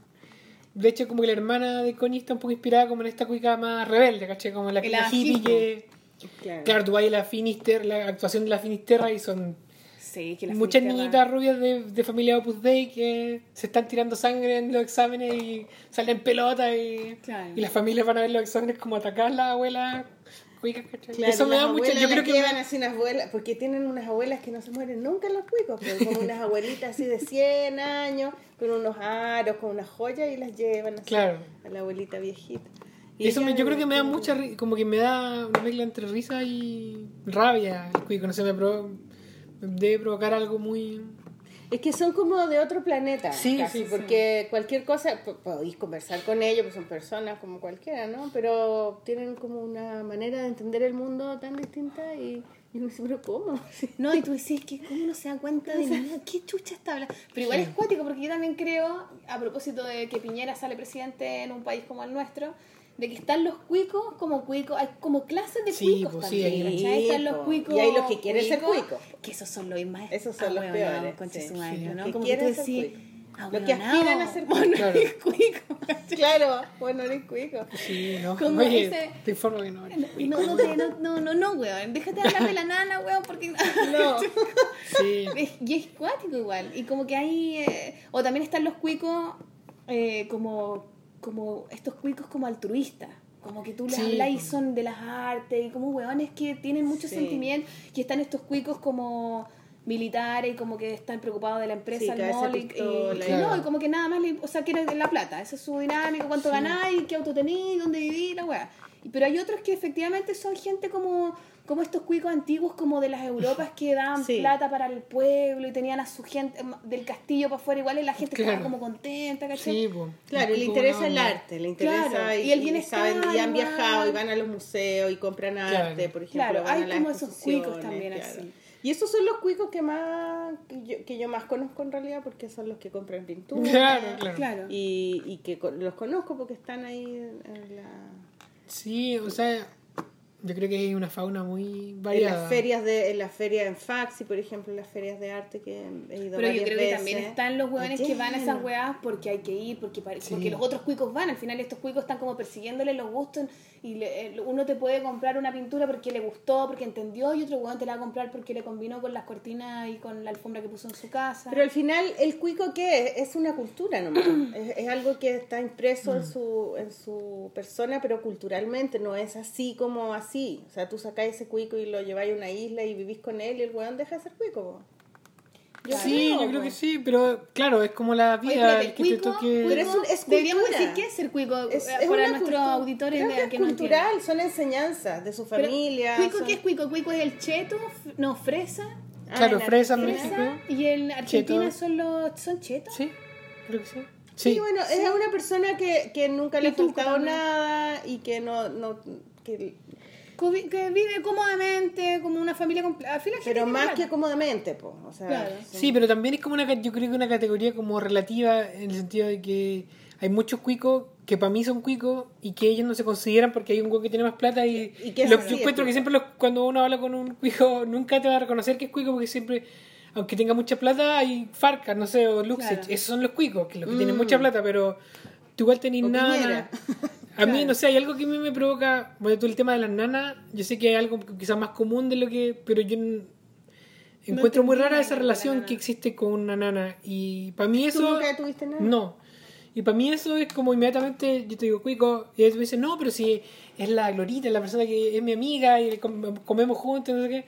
[0.75, 3.27] De hecho, como que la hermana de Connie está un poco inspirada como en esta
[3.27, 4.53] cuica más rebelde, ¿caché?
[4.53, 5.89] Como la, la hippie que...
[6.43, 6.65] Claro.
[6.65, 9.57] Claro, tú vas a la Finisterra, la actuación de la Finisterra y son
[9.99, 13.89] Sí, que la muchas Finisterra- niñitas rubias de, de familia Opus Dei que se están
[13.89, 17.53] tirando sangre en los exámenes y salen en pelota y, Claro.
[17.57, 20.05] y las familias van a ver los exámenes como atacar a la abuela.
[20.61, 21.15] Cuica, ¿cachai?
[21.15, 21.85] Claro, Eso me da mucho.
[21.85, 24.61] abuelas Yo creo que llevan me- así unas abuelas, porque tienen unas abuelas que no
[24.63, 28.71] se mueren nunca en los cuicos, pero como unas abuelitas así de 100 años, con
[28.71, 31.39] unos aros, con unas joyas y las llevan así Claro.
[31.65, 32.63] a la abuelita viejita.
[33.19, 35.83] Y eso me- yo creo que me da mucha como que me da una mezcla
[35.83, 38.97] entre risa y rabia el cuico, no sé, me, provo-
[39.61, 41.03] debe provocar algo muy
[41.71, 43.91] Es que son como de otro planeta, Sí, casi, sí, sí.
[43.91, 48.31] porque cualquier cosa, po- podéis conversar con ellos, pues son personas como cualquiera, ¿no?
[48.33, 52.43] Pero tienen como una manera de entender el mundo tan distinta y,
[52.73, 53.61] y uno dice, pero ¿cómo?
[53.99, 56.95] No, y tú decís que cómo no se da cuenta de nada, qué chucha está
[56.95, 57.15] hablando.
[57.35, 61.45] Pero igual es cuático, porque yo también creo, a propósito de que Piñera sale presidente
[61.45, 62.53] en un país como el nuestro,
[63.01, 66.67] de que están los cuicos como cuicos, hay como clases de Sí, cuicos pues también.
[66.69, 67.75] Están los cuicos.
[67.75, 69.21] Y hay los que quieren ser cuicos, cuicos.
[69.23, 70.13] Que esos son los más.
[70.13, 71.49] Esos son los ahueonados, peores, concha sí.
[71.49, 71.85] su madre, Sí.
[71.87, 72.05] ¿no?
[72.05, 73.11] Que Como quieren que tú decís, cuicos.
[73.53, 74.99] Los que aspiran a ser no Claro.
[75.01, 75.79] eres cuico.
[76.15, 77.67] Claro, bueno, eres cuico.
[77.75, 78.37] Sí, ¿no?
[78.37, 79.87] Como Oye, ese- te informo que no.
[79.87, 80.37] eres cuico.
[80.39, 81.95] No, no, te- no, no, no, no, weón.
[81.95, 83.51] Déjate hablar de la nana, weón, porque.
[83.93, 84.19] No.
[84.99, 85.27] Sí.
[85.37, 86.71] Es- y es cuático igual.
[86.75, 87.57] Y como que hay.
[87.59, 89.35] eh, o también están los cuicos
[89.89, 90.85] eh, como,
[91.21, 93.11] como estos cuicos como altruistas.
[93.43, 96.55] Como que tú les Sí, hablas y son de las artes y como hueones que
[96.57, 97.15] tienen mucho Sí.
[97.15, 97.67] sentimiento.
[97.95, 99.49] Y están estos cuicos como
[99.87, 103.33] militares y como que están preocupados de la empresa, Sí, el mall, y, pistola y-
[103.33, 105.63] y- no, y como que nada más le, o sea, quieren la plata, esa es
[105.63, 108.71] su dinámica, cuánto ganáis, qué auto tenéis, dónde vivís, la weá.
[109.11, 111.35] Pero hay otros que efectivamente son gente como,
[111.67, 114.41] como estos cuicos antiguos como de las Europas que daban Sí.
[114.41, 117.99] plata para el pueblo y tenían a su gente em, del castillo para afuera igual
[117.99, 119.73] y la gente estaba como contenta, ¿cachai?
[119.75, 120.11] Sí, pues.
[120.29, 123.39] Claro, le interesa el arte, le interesa Claro, y, y el y bienestar saben, y
[123.39, 126.13] han viajado y van a los museos y compran arte, Claro.
[126.13, 126.31] por ejemplo.
[126.51, 128.29] Claro, van hay a como esos cuicos también claro.
[128.31, 128.53] así.
[128.83, 132.23] Y esos son los cuicos que más que yo, que yo más conozco en realidad
[132.25, 133.61] porque son los que compran pintura.
[133.71, 134.37] Claro, claro.
[134.37, 134.67] Claro.
[134.71, 137.83] Y, y que los conozco porque están ahí en, en la,
[138.67, 139.67] Sí, o sea,
[140.43, 142.41] yo creo que hay una fauna muy en variada.
[142.43, 145.61] las ferias de en las ferias en Faxi, por ejemplo, en las ferias de arte
[145.61, 148.63] que he ido Pero yo creo que también están los hueones que van a esas
[148.63, 150.31] weas porque hay que ir, porque, Sí.
[150.35, 151.31] porque los otros cuicos van.
[151.31, 153.45] Al final estos cuicos están como persiguiéndole los gustos
[153.83, 157.57] y le- uno te puede comprar una pintura porque le gustó, porque entendió y otro
[157.57, 160.31] hueón te la va a comprar porque le combinó con las cortinas y con la
[160.31, 161.49] alfombra que puso en su casa.
[161.51, 163.29] Pero al final, ¿el cuico qué es?
[163.31, 164.25] Es una cultura nomás.
[164.55, 166.17] es, es algo que está impreso Mm.
[166.17, 170.63] en, su, en su persona, pero culturalmente no es así como así.
[170.67, 173.41] O sea, tú sacáis ese cuico y lo lleváis a una isla y vivís con
[173.41, 174.81] él y el weón deja de ser cuico.
[175.89, 178.87] Yo Sí, creo, yo creo que sí, pero claro, es como la Oye, vida espérate,
[178.87, 179.65] el que cuico, te toque.
[179.67, 182.61] Pero es un- es deberíamos decir qué es ser cuico Es, eh, es para nuestros
[182.61, 186.17] auditores que es que no cultural, son enseñanzas de su Pero, familia.
[186.17, 186.89] ¿Cuico son- qué es cuico?
[186.91, 187.77] Cuico es el cheto,
[188.19, 188.85] no, fresa,
[189.33, 190.39] Ah, Claro, en fresa, Argentina.
[190.39, 190.63] México.
[190.69, 191.71] y en Argentina Cheto.
[191.79, 192.93] son los son chetos.
[192.95, 193.13] Sí,
[193.69, 194.01] creo que sí.
[194.35, 198.41] Sí, Sí, bueno, es una persona que, que nunca le ha faltado nada y que
[198.41, 198.69] no...
[198.71, 198.99] no
[199.45, 199.77] que,
[200.71, 203.15] que vive cómodamente como una familia completa.
[203.15, 204.95] Al final pero más que cómodamente, pues.
[205.07, 205.55] O sea, Claro.
[205.71, 208.97] Sí, pero también es como una, yo creo que una categoría como relativa en el
[208.97, 209.87] sentido de que
[210.21, 213.73] hay muchos cuicos que para mí son cuicos y que ellos no se consideran porque
[213.75, 216.25] hay un cuico que tiene más plata y, Y que yo encuentro que siempre los-
[216.39, 219.27] cuando uno habla con un cuico nunca te va a reconocer que es cuico porque
[219.27, 219.65] siempre
[220.15, 222.81] aunque tenga mucha plata hay Farcas, no sé, o Claro.
[222.89, 223.99] esos son los cuicos, que los que Mm.
[223.99, 224.99] tienen mucha plata, pero
[225.55, 226.69] tú igual tenés O nada.
[227.43, 229.73] A mí, no sé, hay algo que a mí me provoca, bueno, tú el tema
[229.73, 232.81] de las nanas, yo sé que hay algo quizás más común de lo que, pero
[232.83, 232.97] yo
[234.27, 235.67] encuentro muy rara esa relación nana.
[235.67, 238.01] que existe con una nana y para mí eso...
[238.01, 238.81] ¿Tú nunca tuviste nada?
[238.81, 239.17] No.
[239.75, 242.81] Y para mí eso es como inmediatamente, yo te digo, cuico, y ellos me dicen,
[242.81, 243.41] no, pero si
[243.79, 247.23] es la Glorita, es la persona que es mi amiga y com- comemos juntos, no
[247.23, 247.45] sé qué.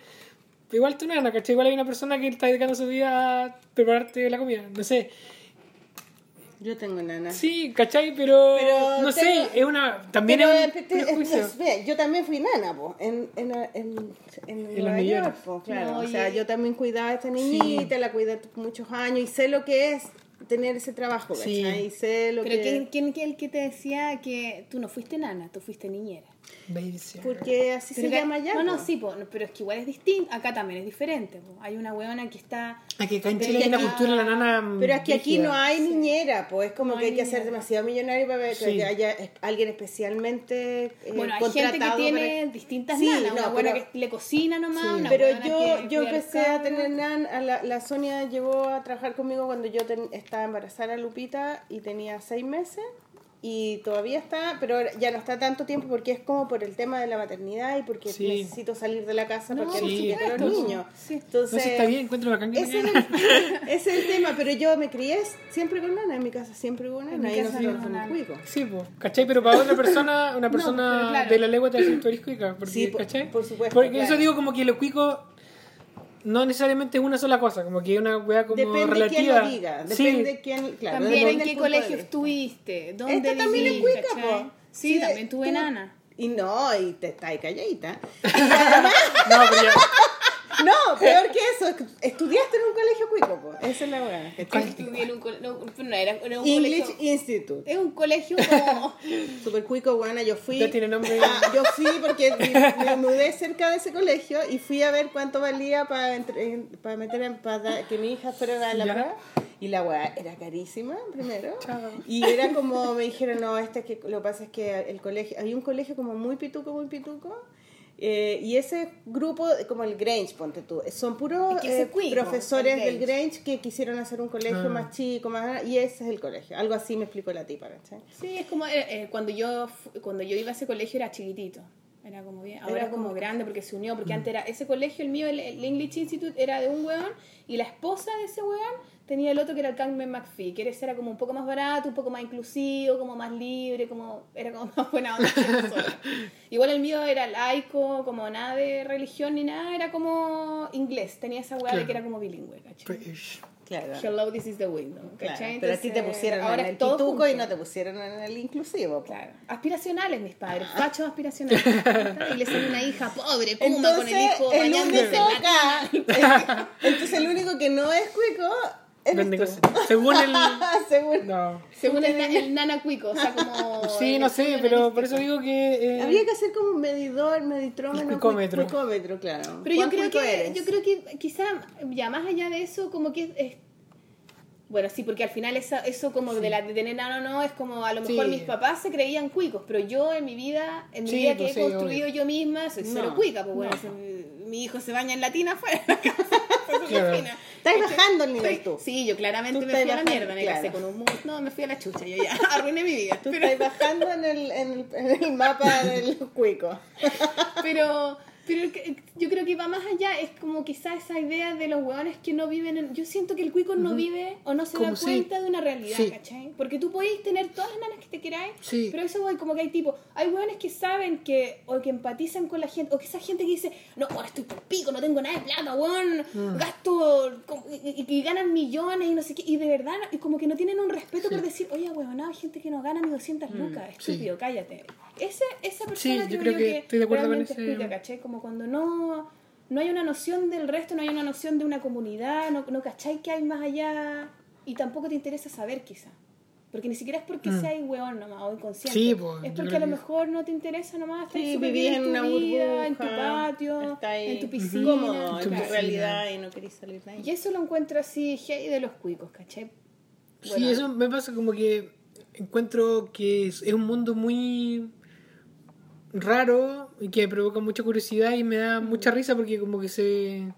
[0.76, 1.53] Igual tú nana, ¿cachai?
[1.55, 5.11] Igual hay una persona que está dedicando su vida a prepararte la comida, no sé.
[6.62, 7.32] Yo tengo nana.
[7.32, 8.14] Sí, ¿cachai?
[8.14, 10.02] Pero, Pero no sé, es una...
[10.12, 11.38] También Pero, es un te- es- prejuicio.
[11.40, 14.12] es- ve, yo también fui nana, po, en, en, en,
[14.46, 15.00] en los Nueva.
[15.02, 15.90] York, po, claro.
[15.92, 19.48] No, o sea, yo también cuidaba a esta niñita, la cuidé muchos años y sé
[19.48, 20.04] lo que es
[20.48, 21.62] tener ese trabajo, Sí.
[21.62, 21.86] ¿cachai?
[21.86, 22.62] Y sé lo Pero que...
[22.62, 26.26] ¿quién, quién, quién el que te decía que tú no fuiste nana, tú fuiste niñera?
[26.68, 27.22] Babysitter.
[27.22, 28.55] Porque así Pero se que- llama ya.
[28.55, 28.84] No, no, po.
[28.84, 30.32] sí, po, no, pero es que igual es distinto.
[30.32, 31.38] Acá también es diferente.
[31.38, 31.57] po.
[31.61, 32.82] Hay una weona que está.
[32.98, 34.61] Aquí acá en Chile hay que una cultura de la nana.
[34.62, 35.88] mm, Pero es que aquí no hay Sí.
[35.88, 37.50] niñera, pues es como No que hay hay que ser niñera.
[37.53, 38.76] demasiado millonario para ver- Sí.
[38.76, 43.07] que haya es- alguien especialmente eh, Bueno, hay gente que contratado tiene para- distintas Sí,
[43.09, 43.34] nanas.
[43.34, 44.82] no, una buena pero- que le cocina nomás.
[44.82, 45.00] Sí.
[45.00, 48.82] una Pero yo, que yo empecé a tener nan, a la, la Sonia llegó a
[48.84, 52.84] trabajar conmigo cuando yo ten- estaba embarazada a Lupita y tenía seis meses
[53.45, 57.01] y todavía está, pero ya no está tanto tiempo porque es como por el tema
[57.01, 58.28] de la maternidad y porque Sí.
[58.28, 60.86] necesito salir de la casa No, porque por necesito a los niños.
[60.95, 61.14] Sí.
[61.14, 62.93] Entonces, No está bien, encuentro bacán que ese es, el,
[63.68, 65.18] es el tema, pero yo me crié
[65.51, 67.90] siempre con nana, en mi casa siempre hubo En nana mi y casa no, somos
[67.90, 68.09] nana.
[68.09, 68.38] cuicos.
[68.45, 69.26] Sí, pues, ¿cachai?
[69.26, 71.30] Pero para otra persona, una persona claro.
[71.30, 74.05] de la legua te decir tú eres cuica, porque, Sí, por- supuesto, Porque claro.
[74.05, 75.18] eso digo como que los cuicos
[76.24, 79.20] no necesariamente es una sola cosa, como que es una weá como Depende relativa.
[79.20, 80.04] quién lo diga, Sí.
[80.04, 84.50] depende quién, claro, También en qué colegio estuviste, dónde Esta también es cuica, po.
[84.70, 85.94] Sí, también tuve tú- nana.
[86.16, 87.98] Y no, y te está ahí calladita.
[89.30, 89.72] No, pero ya.
[90.64, 93.53] No, peor que eso, estudiaste en un colegio cuico, po.
[93.66, 94.34] Esa es la weá.
[94.36, 94.68] ¿cachai?
[94.68, 97.12] Estudié en un cole- no, no, era, era un English colegio.
[97.12, 97.72] Institute.
[97.72, 98.94] Es un colegio como.
[99.44, 100.59] Super cuico, buena, yo fui.
[100.59, 101.18] Ya tiene nombre.
[101.22, 105.09] Ah, yo fui porque me, me mudé cerca de ese colegio y fui a ver
[105.12, 106.22] cuánto valía para
[106.82, 108.92] para meter en, para que mi hija fuera a la Ya.
[108.94, 109.16] prueba.
[109.61, 111.57] Y la weá era carísima, primero.
[111.61, 111.78] Chao.
[112.07, 115.00] Y era como, me dijeron, no, este es que lo que pasa es que el
[115.00, 117.40] colegio, hay un colegio como muy pituco, muy pituco.
[118.05, 122.11] Eh, y ese grupo, como el Grange, ponte tú, son puros Es que ese eh,
[122.11, 124.68] profesores el del Grange que quisieron hacer un colegio Ah.
[124.68, 126.59] más chico, más y ese es el colegio.
[126.59, 127.68] Algo así me explicó la tipa.
[128.20, 129.68] Sí, es como eh, eh, cuando yo
[130.03, 131.61] cuando yo iba a ese colegio era chiquitito.
[132.05, 134.40] Era como bien, ahora Era es como como- grande porque se unió, porque antes era
[134.40, 137.12] ese colegio, el mío, el, el English Institute, era de un weón
[137.46, 138.74] y la esposa de ese weón
[139.12, 141.44] tenía el otro que era el Carmen McPhee, que ese era como un poco más
[141.44, 145.30] barato, un poco más inclusivo, como más libre, como era como más buena onda.
[145.34, 145.96] que nosotros.
[146.48, 151.40] Igual el mío era laico, como nada de religión ni nada, era como inglés, tenía
[151.40, 151.86] esa weá de Claro.
[151.86, 152.86] que era como bilingüe, ¿cachai?
[152.86, 153.40] British.
[153.66, 153.92] Claro.
[154.02, 155.60] Hello, this is the window, Claro, ¿cachai?
[155.60, 158.20] pero a ti te Entonces, pusieron ahora en el pituco y no te pusieron en
[158.20, 158.98] el inclusivo.
[159.00, 159.04] po.
[159.04, 159.32] Claro.
[159.48, 161.62] Aspiracionales mis padres, fachos aspiracionales.
[162.34, 165.42] y le salió una hija pobre, puma, Entonces, con el hijo el bañándose único en
[165.42, 168.50] la acá, entonces el único que no es cuico
[169.05, 169.36] eres tú.
[169.36, 169.86] cosas.
[169.88, 170.32] Según el.
[170.88, 171.62] Según- No.
[171.72, 173.82] Según el, el nana cuico, o sea, como...
[173.98, 175.74] Sí, no sé, pero por eso digo que.
[175.98, 178.64] eh, Habría que hacer como un medidor, meditrómetro, El cuicómetro.
[178.66, 179.61] cuicómetro, claro.
[179.64, 180.55] Pero yo ¿Cuán creo que, eres?
[180.55, 181.44] yo creo que quizá,
[181.90, 183.30] ya más allá de eso, como que es...
[183.36, 183.57] es-
[184.72, 187.52] bueno, sí, porque al final esa- eso como de la de tener nano no, es
[187.52, 188.30] como a lo mejor Sí.
[188.30, 191.44] mis papás se creían cuicos, pero yo en mi vida, en mi Sí, vida que
[191.44, 194.46] pues he construido yo misma, soy cero No, cuica, pues bueno, no.
[194.48, 196.36] mi hijo se baña en latina afuera de la casa,
[196.88, 197.14] Claro.
[197.58, 198.76] Estás bajando el nivel tú.
[198.82, 201.24] Sí, yo claramente Tú me fui a la mierda, me casé bajando, con un mus-
[201.24, 203.18] no, me fui a la chucha, yo ya arruiné mi vida.
[203.22, 206.76] Tú Pero, estás bajando en el, en el, en el mapa del cuico.
[207.62, 211.68] pero, pero que- yo creo que va más allá, es como quizá esa idea de
[211.68, 212.95] los hueones que no viven en...
[212.95, 215.05] Yo siento que el cuico no vive o no se Como da sí.
[215.05, 216.11] cuenta de una realidad, Sí.
[216.11, 216.53] ¿cachai?
[216.57, 218.88] Porque tú podéis tener todas las nanas que te queráis, Sí.
[218.90, 222.49] pero eso voy como que hay tipo, hay hueones que saben que, o que empatizan
[222.49, 225.01] con la gente, o que esa gente que dice, no, ahora estoy por pico, no
[225.01, 226.57] tengo nada de plata, weón, Mm.
[226.59, 227.43] gasto,
[228.09, 230.80] y, ganan millones y no sé qué, y de verdad, y como que no tienen
[230.80, 233.84] un respeto por decir, oye, weón, no, hay gente que no gana ni 200 lucas,
[233.88, 234.12] Mm, sí.
[234.12, 234.84] estúpido, cállate.
[235.18, 238.18] Ese, esa persona yo creo que estoy de acuerdo con realmente ese- es cuica, ¿cachai?
[238.20, 239.28] Como cuando no,
[239.68, 242.83] no hay una noción del resto, no hay una noción de una comunidad, no, no
[242.83, 244.30] cachai que hay más allá
[244.64, 246.11] y tampoco te interesa saber quizá.
[246.70, 247.61] Porque ni siquiera es porque Mm.
[247.61, 248.99] seas hueón nomás o inconsciente.
[248.99, 251.91] Sí, pues, es porque a lo mejor no te interesa nomás estar Sí, súper vivís
[251.91, 253.16] bien en tu una vida, en tu burbuja,
[253.51, 254.85] patio, en tu piscina.
[254.91, 255.68] cómodo en tu claro.
[255.70, 257.22] realidad y no querés salir de ahí.
[257.26, 259.70] Y eso lo encuentro así, hey, de los cuicos, ¿cachai?
[260.41, 261.91] Sí, Bueno, eso me pasa como que
[262.33, 264.91] encuentro que es, es un mundo muy
[266.12, 270.52] raro y que provoca mucha curiosidad y me da mucha risa porque como que se,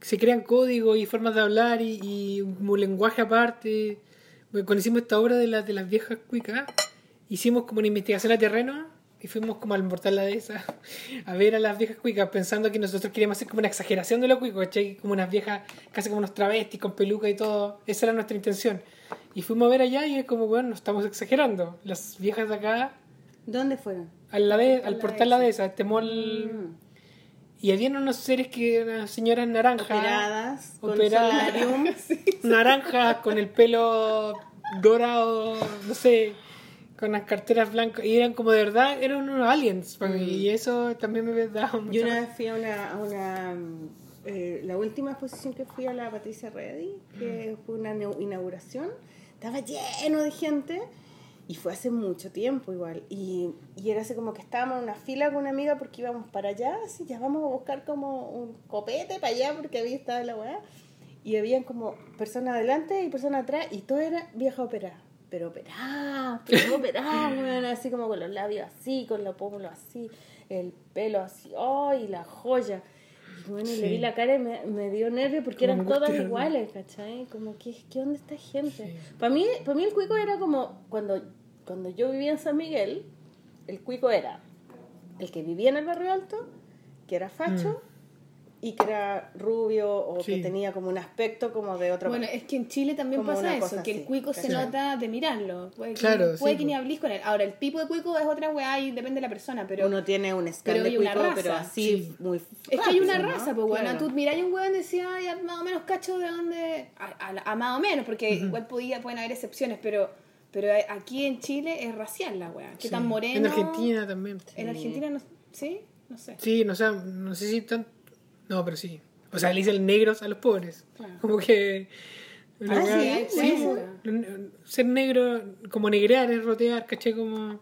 [0.00, 3.98] se crean códigos y formas de hablar y, y un lenguaje aparte.
[4.52, 6.64] Bueno, Cuando hicimos esta obra de, las de las viejas cuicas,
[7.28, 8.86] hicimos como una investigación a terreno
[9.20, 10.62] y fuimos como al portal la dehesa
[11.24, 14.28] a ver a las viejas cuicas pensando que nosotros queríamos hacer como una exageración de
[14.28, 14.96] los cuicos, ¿cachai?
[14.96, 15.62] Como unas viejas,
[15.92, 17.80] casi como unos travestis con peluca y todo.
[17.86, 18.82] Esa era nuestra intención.
[19.34, 21.78] Y fuimos a ver allá y es como, bueno, no estamos exagerando.
[21.84, 22.92] Las viejas de acá,
[23.46, 24.08] ¿Dónde fueron?
[24.34, 26.50] Al, la de- al La portal la dehesa, este mall.
[26.52, 26.76] Mm.
[27.60, 29.86] Y habían unos seres que, unas señoras naranjas.
[29.90, 31.30] Operadas, con Operadas.
[31.52, 31.84] solarium.
[32.42, 34.34] naranjas con el pelo
[34.82, 35.56] dorado,
[35.88, 36.32] no sé,
[36.98, 38.04] con las carteras blancas.
[38.04, 39.96] Y eran como de verdad, eran unos aliens.
[39.96, 42.96] para mí, Y eso también me daba mucha Yo una vez fui a una, a
[42.98, 43.88] una mm,
[44.26, 48.88] eh, la última exposición que fui a la Patricia Reddy, que fue una inauguración,
[49.34, 50.82] estaba lleno de gente
[51.46, 53.02] Y fue hace mucho tiempo igual.
[53.08, 56.28] Y, y era así como que estábamos en una fila con una amiga porque íbamos
[56.30, 60.22] para allá, así ya vamos a buscar como un copete para allá porque había estado
[60.24, 60.60] la weá.
[61.22, 65.00] Y habían como personas adelante y personas atrás y todo era vieja operada.
[65.30, 70.10] Pero operada, pero operada, así como con los labios así, con los pómulos así,
[70.48, 72.08] el pelo así, ¡ay!
[72.08, 72.82] la joya.
[73.48, 73.88] Bueno, y le Sí.
[73.94, 76.22] vi la cara y me, me dio nervio porque eran Angustia, todas ¿no?
[76.26, 77.26] iguales, ¿cachai?
[77.26, 78.70] Como, ¿qué, qué onda esta gente?
[78.86, 79.14] Sí.
[79.18, 81.22] Para mí, para mí el cuico era como cuando,
[81.66, 83.04] cuando yo vivía en San Miguel,
[83.66, 84.40] el cuico era
[85.18, 86.46] el que vivía en el barrio alto,
[87.06, 87.80] que era facho
[88.66, 90.42] y que era rubio o que Sí.
[90.42, 93.82] tenía como un aspecto como de otro Bueno, es que en Chile también pasa eso,
[93.82, 94.64] que el así, cuico se ¿cachai?
[94.64, 95.70] nota de mirarlo.
[95.76, 96.78] Puede que, Claro, puede sí, que ni po.
[96.78, 97.20] hablís con él.
[97.24, 100.02] Ahora, el tipo de cuico es otra weá y depende de la persona, pero uno
[100.02, 102.16] tiene un escándalo pero hay de una cuico, raza, pero así sí.
[102.18, 103.28] muy Es que hay una ¿no?
[103.28, 103.98] raza, pues bueno, Claro.
[104.06, 107.04] tú miráis un weón y decías, ay, a más o menos cacho de dónde, a,
[107.28, 110.08] a- a más o menos, porque igual podía, pueden haber excepciones, pero
[110.52, 112.70] pero aquí en Chile es racial la weá.
[112.78, 112.88] Que Sí.
[112.90, 113.40] tan moreno.
[113.40, 114.38] En Argentina también.
[114.56, 115.20] En Argentina no,
[115.52, 115.80] ¿sí?
[116.08, 116.36] No sé.
[116.38, 117.84] Sí, no, sé, no sé si tan...
[118.48, 119.00] No, pero sí.
[119.32, 120.84] O sea, le dicen negros a los pobres.
[120.96, 121.14] Claro.
[121.20, 121.88] Como que...
[122.68, 123.64] Ah, sí, sí,
[124.02, 124.48] cuenta.
[124.64, 127.60] ser negro, como negrear es rotear, caché como...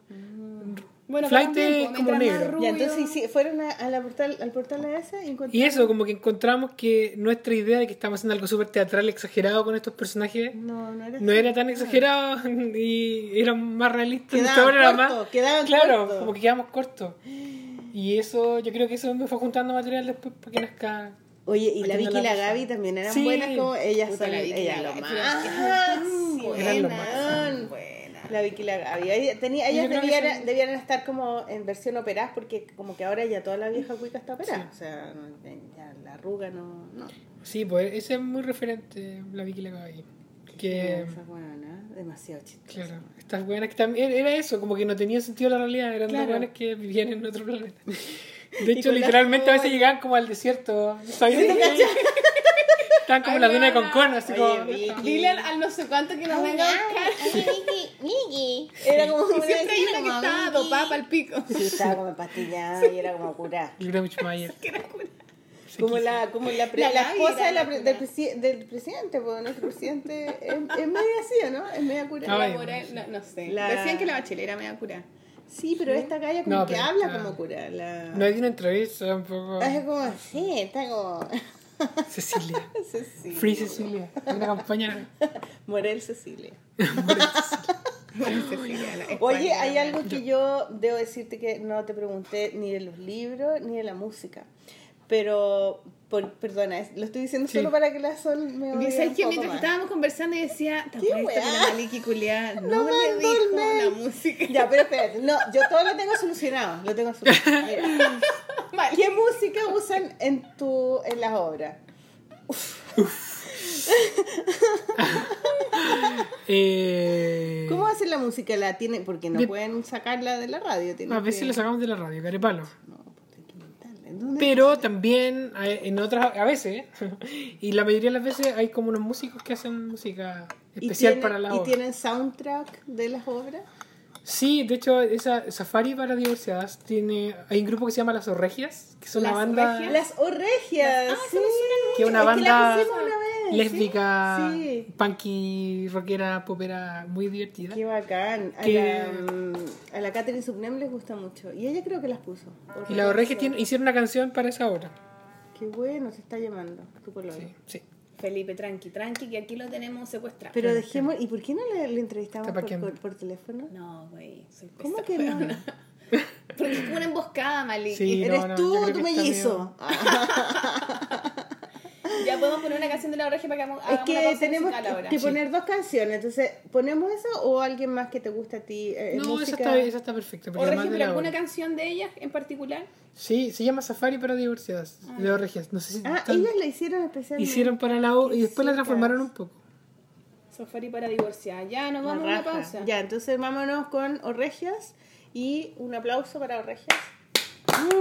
[1.08, 2.58] Bueno, Flight es pues, como negro.
[2.62, 5.54] Ya, entonces sí, fueron a, a la portal, al portal ese y encontraron...
[5.54, 9.08] Y eso, como que encontramos que nuestra idea de que estamos haciendo algo súper teatral,
[9.08, 11.38] exagerado con estos personajes, No, no era no así.
[11.38, 14.36] era tan exagerado y era más realista.
[14.36, 15.28] Quedaban era más...
[15.28, 16.18] quedaban claro, cortos.
[16.20, 17.14] como que quedamos cortos.
[17.92, 21.12] Y eso, yo creo que eso me fue juntando material después para que nazca...
[21.44, 22.34] Oye, y la Vicky y la.
[22.36, 23.24] Gaby también eran Sí.
[23.24, 25.12] buenas como ellas Puta, son ellas la lo más.
[25.12, 28.30] eran lo buenas, más.
[28.30, 29.10] La Vicky y la Gaby.
[29.10, 33.24] Ella- tenía- ellas debieran, son- debieran estar como en versión operadas porque como que ahora
[33.24, 34.68] ya toda la vieja cuica está operada.
[34.72, 36.86] O sea, no- ya la arruga no...
[36.94, 37.08] no.
[37.42, 40.04] Sí, pues ese es muy referente, la Vicky y la Gaby.
[40.56, 41.02] Que...
[41.02, 41.24] Esa
[42.02, 42.72] demasiado chistosa.
[42.86, 46.08] Claro, estas buenas que también era eso, como que no tenía sentido la realidad, eran
[46.10, 46.24] Claro.
[46.26, 47.74] dos buenas que vivían en otro planeta.
[48.66, 50.98] De hecho, literalmente a veces llegaban como al desierto.
[51.08, 51.38] ¿sabes?
[53.00, 54.64] Estaban como en la duna de Concón, así como.
[55.02, 57.12] Dile al, al no sé cuánto que nos venga a buscar.
[58.86, 61.42] Era como Y siempre hay una que estaba dopada para el pico.
[61.48, 63.74] Sí, estaba como pastillada y era como curada.
[63.80, 64.54] El Greenwich Mayer.
[65.80, 69.68] Como la, como la, pre- La esposa de la del, presi- del presidente, porque nuestro
[69.68, 71.68] presidente es, es media así, ¿o ¿no?
[71.70, 73.48] Es media Morel- no, no sé.
[73.48, 75.02] La- Decían que la bachilera me iba a curar.
[75.48, 77.68] Sí, pero esta calle como No, que pero habla como cura.
[77.70, 78.04] La...
[78.14, 79.60] No hay una entrevista tampoco.
[79.60, 81.28] Es como así, está como...
[82.08, 82.70] Cecilia.
[82.90, 83.38] Cecilia.
[83.38, 84.10] Free Cecilia.
[84.26, 85.08] Una campaña.
[85.66, 86.52] Morel Cecilia.
[88.14, 92.70] Bueno, Cecilia, Oye, España, hay algo que yo debo decirte que no te pregunté ni
[92.72, 94.44] de los libros ni de la música.
[95.12, 97.58] Pero, por, perdona, lo estoy diciendo Sí.
[97.58, 99.56] solo para que la Sol me odie ¿Sabes un que mientras más.
[99.62, 102.00] estábamos conversando y decía, ¿Qué la Maliki
[102.62, 103.84] no, No el dijo mail.
[103.84, 104.46] la música?
[104.48, 107.66] Ya, pero espérate, no, yo todo lo tengo solucionado, lo tengo solucionado.
[108.96, 111.76] ¿Qué música usan en tu en las obras?
[116.48, 118.56] Eh, ¿Cómo hacen la música?
[118.56, 121.46] La tienen porque no De- pueden sacarla de la radio, a veces que...
[121.46, 122.64] lo sacamos de la radio, carepalo.
[122.86, 124.08] No, pues hay que inventarla.
[124.08, 124.40] ¿En dónde?
[124.40, 126.84] Pero también en otras, a veces,
[127.60, 131.18] y la mayoría de las veces hay como unos músicos que hacen música ¿Y especial
[131.18, 131.64] para la ¿Y obra.
[131.64, 133.62] tienen soundtrack de las obras?
[134.24, 137.34] Sí, de hecho, esa Safari para diversidades tiene.
[137.50, 139.92] Hay un grupo que se llama Las Orregias, que es una ¿Las banda Orregias?
[139.92, 141.12] Las Orregias.
[141.12, 141.38] Ah, sí.
[141.96, 144.86] que es una Es que la banda pusimos una vez, lésbica, Sí.
[144.96, 147.74] punky, rockera, popera, muy divertida.
[147.74, 148.52] Qué bacán.
[148.58, 149.52] A Que- la, mm,
[149.96, 151.52] a la Catherine Subnem les gusta mucho.
[151.52, 152.46] Y ella creo que las puso.
[152.88, 154.90] Y las Orregias tiene- hicieron una canción para esa obra.
[155.58, 156.82] Qué bueno, se está llamando.
[157.04, 157.32] Tu color.
[157.34, 157.82] Sí, sí.
[158.22, 160.54] Felipe, tranqui, tranqui, que aquí lo tenemos secuestrado.
[160.54, 161.16] Pero dejemos.
[161.18, 162.80] ¿Y por qué no le, le entrevistamos ¿Para por, quién?
[162.80, 163.68] por, por teléfono?
[163.72, 165.38] No, güey, soy ¿Cómo que no?
[166.56, 167.96] Porque es como una emboscada, Maliki.
[167.96, 168.24] Sí.
[168.24, 169.74] ¿Eres no, no, tú o tu mellizo?
[172.26, 174.72] Ya podemos poner una canción de la oreja para que hagamos Es una que tenemos
[175.10, 176.14] que poner dos canciones.
[176.16, 178.94] Entonces, ¿ponemos eso o alguien más que te guste a ti?
[178.96, 179.56] eh, No, esa música?
[179.56, 180.50] está, esa está perfecta.
[180.50, 182.84] O además Regi, de pero la alguna canción de ellas en particular.
[183.14, 184.98] Sí, se llama Safari para diversidades.
[185.18, 185.72] de Orregias.
[185.72, 187.50] No sé si Ah, están- ellas la hicieron especialmente.
[187.50, 189.50] hicieron para la obra y después la transformaron un poco.
[190.56, 191.66] Safari para divorciar.
[191.68, 192.84] Ya, nos vamos a una pausa.
[192.84, 194.94] Ya, entonces vámonos con Orregias
[195.34, 196.98] y un aplauso para Orregias.
[197.66, 197.96] Cuando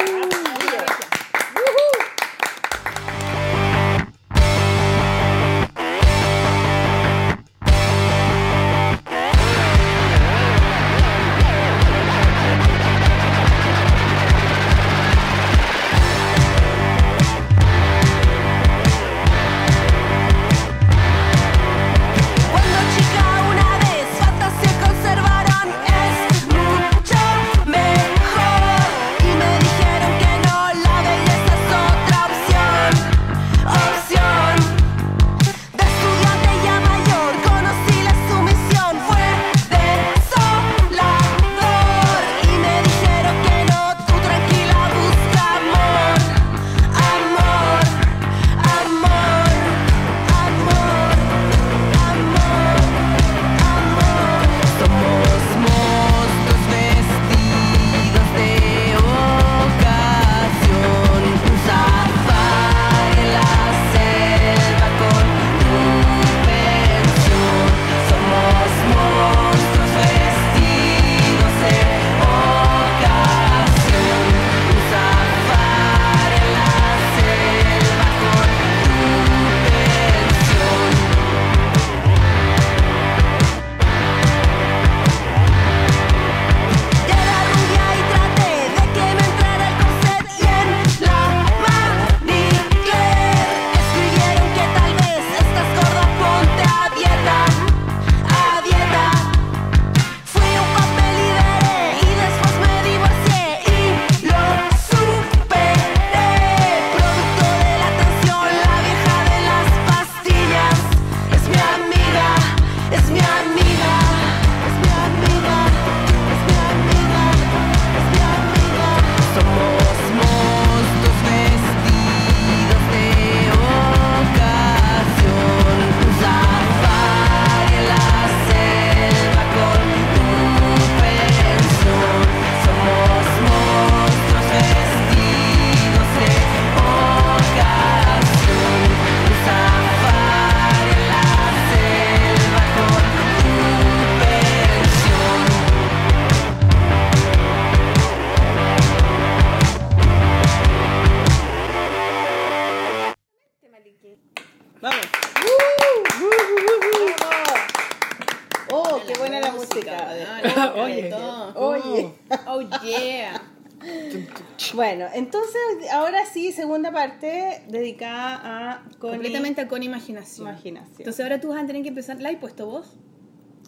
[167.72, 169.16] dedicada a Connie.
[169.16, 170.48] Completamente con imaginación.
[170.48, 170.98] Imaginación.
[171.00, 172.22] Entonces ahora tú vas a tener que empezar.
[172.22, 172.98] ¿La has puesto vos?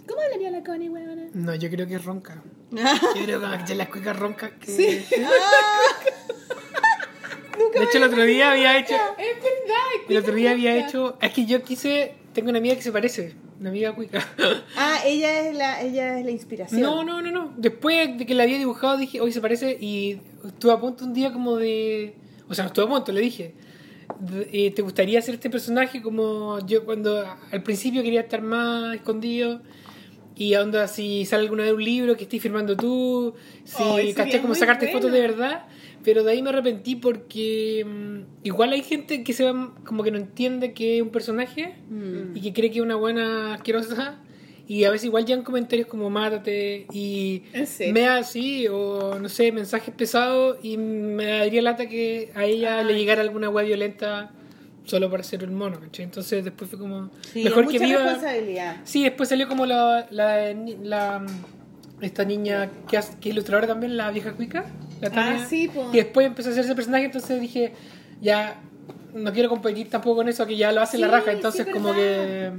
[0.07, 1.27] ¿Cómo hablaría la Connie, huevona?
[1.33, 2.43] No, yo creo que es ronca.
[2.71, 4.71] Yo creo que las cuicas roncas que...
[4.71, 5.05] Sí.
[7.73, 8.95] De hecho, el otro día había hecho...
[9.17, 10.09] Es verdad.
[10.09, 11.17] El otro día había hecho...
[11.21, 12.15] Es que yo quise...
[12.33, 13.35] Tengo una amiga que se parece.
[13.59, 14.27] Una amiga cuica.
[14.75, 16.81] Ah, ella es la, ella es la inspiración.
[16.81, 17.53] No, no, no, no.
[17.57, 21.13] Después de que la había dibujado dije, hoy se parece y estuve a punto un
[21.13, 22.15] día como de...
[22.49, 23.53] O sea, no estuve a punto, le dije.
[24.19, 28.95] De- eh, ¿Te gustaría hacer este personaje como yo cuando al principio quería estar más
[28.95, 29.61] escondido?
[30.35, 33.35] Y a onda, si sale alguna vez un libro que estés firmando tú,
[33.65, 34.99] si caché como sacarte bueno.
[34.99, 35.65] fotos de verdad.
[36.03, 40.11] Pero de ahí me arrepentí porque mm, igual hay gente que se va, como que
[40.11, 42.35] no entiende que es un personaje Mm.
[42.35, 44.19] y que cree que es una buena asquerosa
[44.67, 47.43] y a veces igual llegan comentarios como mátate y
[47.91, 52.83] me así o no sé mensajes pesados y me daría lata que a ella Ah,
[52.83, 54.31] le llegara alguna web violenta
[54.85, 56.05] solo para ser un mono ¿cachai?
[56.05, 58.77] entonces después fue como Sí, mejor que viva responsabilidad.
[58.85, 61.25] sí después salió como la, la, la-
[62.01, 64.65] esta niña que, es ilustradora también la vieja cuica
[65.01, 65.89] la Tania, Ah, sí, po.
[65.93, 67.73] y después empezó a hacer ese personaje entonces dije
[68.21, 68.61] ya
[69.13, 71.93] no quiero competir tampoco con eso que ya lo hace la raja sí, entonces como
[71.93, 72.51] que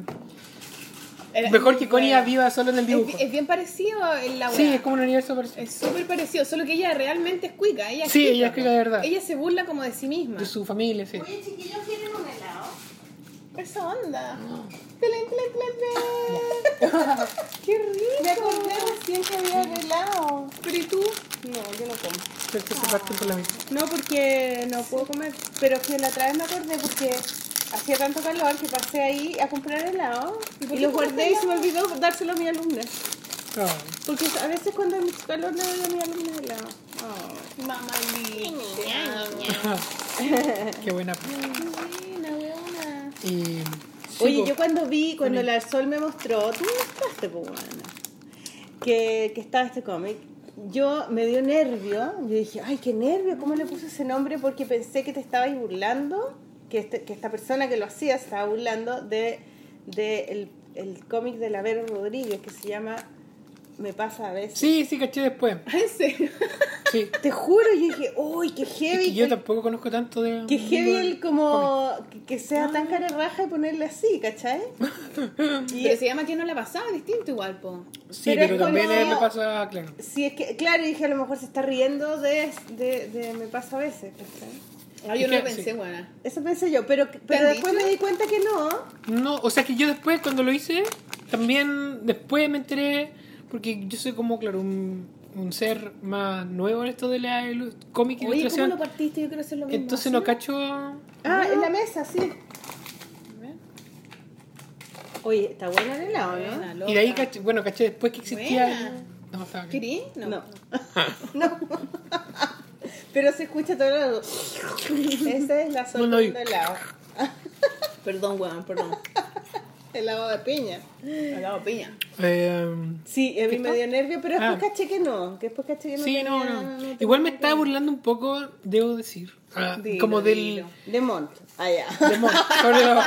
[1.51, 2.25] Mejor que Connie buena.
[2.25, 3.17] viva solo en el Es, dibujo.
[3.19, 5.63] bi- es bien parecido en la Sí, es como un universo parecido.
[5.63, 7.91] Es súper parecido, solo que ella realmente es cuica.
[7.91, 9.05] Ella es Sí, cuica, ella es cuica de verdad.
[9.05, 10.39] Ella se burla como de sí misma.
[10.39, 11.19] De su familia, sí.
[11.21, 12.67] Oye, chiquillos, ¿quieren un helado?
[13.57, 14.39] Esa onda.
[17.65, 18.23] ¡Qué rico!
[18.23, 20.47] Me acordé recién que había helado.
[20.63, 21.01] Pero ¿y tú?
[21.01, 22.17] No, yo no como.
[22.53, 23.55] Pero que se parten por la mitad.
[23.71, 25.33] No, porque no puedo comer.
[25.61, 27.17] Pero que la otra vez me acordé porque
[27.75, 31.47] hacía tanto calor que pasé ahí a comprar helado ¿Y y los guardé y se
[31.47, 32.83] me olvidó dárselo a mi alumna.
[33.57, 33.67] No.
[34.07, 36.69] Porque a veces cuando hay mucho calor le doy a mi alumna helado.
[37.67, 37.93] Mamá
[40.85, 41.13] Qué buena.
[41.15, 43.11] Buena, weona.
[43.23, 43.63] Y.
[44.21, 47.51] Oye, yo cuando vi, cuando la Sol me mostró, tú me mostraste, pues,
[48.81, 50.17] que, que estaba este cómic,
[50.71, 52.15] yo me dio nervio.
[52.21, 54.39] Yo dije, ay, qué nervio, ¿cómo le puse ese nombre?
[54.39, 56.35] Porque pensé que te estabais burlando,
[56.75, 59.39] que, este- que esta persona que lo hacía estaba burlando de,
[59.87, 62.97] de el, el cómic de la Vero Rodríguez que se llama
[63.79, 64.59] Me pasa a veces.
[64.59, 65.57] Sí, sí, caché después.
[65.73, 66.31] ¿En serio?
[66.91, 67.09] Sí.
[67.23, 69.05] Te juro, yo dije, uy, qué Es heavy.
[69.07, 70.47] que yo que- tampoco conozco tanto de.
[70.49, 72.71] que heavy el como que, que sea Ah.
[72.73, 74.61] tan cara raja y ponerle así, ¿cachai?
[75.73, 77.85] Y Pero se llama que no la pasaba distinto igual, po.
[78.11, 79.89] Sí, Pero pero, es también como- me pasa, claro.
[80.01, 83.47] Sí, es que, claro, dije a lo mejor se está riendo de, de, de me
[83.47, 84.74] pasa a veces, ¿cachai?
[85.09, 85.73] Ah, yo no lo pensé, sí.
[85.73, 86.09] buena.
[86.23, 87.85] Eso pensé yo, pero, pero después dicho?
[87.85, 89.21] me di cuenta que no.
[89.21, 90.83] No, o sea que yo después, cuando lo hice,
[91.31, 93.13] también después me enteré,
[93.51, 95.07] porque yo soy como, claro, un,
[95.37, 98.71] un ser más nuevo en esto de la ilu- cómic y Oye, ¿cómo ilustración.
[98.71, 99.21] lo partiste?
[99.23, 99.81] Yo quiero hacer lo mismo.
[99.83, 100.11] Entonces ¿sí?
[100.11, 100.57] no cacho.
[100.59, 102.33] Ah, en la mesa, sí.
[105.23, 106.87] Oye, está bueno el helado, Buena, ¿no?
[106.89, 108.65] Y de ahí caché, bueno, caché después que existía.
[108.67, 108.93] Buena.
[109.33, 109.71] No, estaba bien.
[109.81, 110.03] ¿Querí?
[110.17, 110.29] No.
[110.29, 110.43] No.
[111.35, 111.59] no.
[113.13, 114.21] pero se escucha todo el lado.
[114.21, 116.75] Esa es la No, sola no, y- de helado.
[118.05, 118.97] Perdón, weón, perdón.
[119.95, 120.81] Helado de piña.
[121.03, 121.97] Al lado piña.
[122.19, 124.69] Eh, Sí, a mí ¿Qué me dio nervio, pero después Ah.
[124.69, 125.39] caché que no.
[125.39, 126.77] Que después caché que no sí, tenía- no, no.
[126.79, 129.33] tenía Igual me estaba burlando un poco, debo decir.
[129.55, 130.35] ah, Dilo, como del.
[130.37, 130.67] dilo.
[130.87, 131.31] De Mont.
[131.57, 131.87] Allá.
[132.11, 132.31] de Mon-
[132.61, 133.01] sobre lo-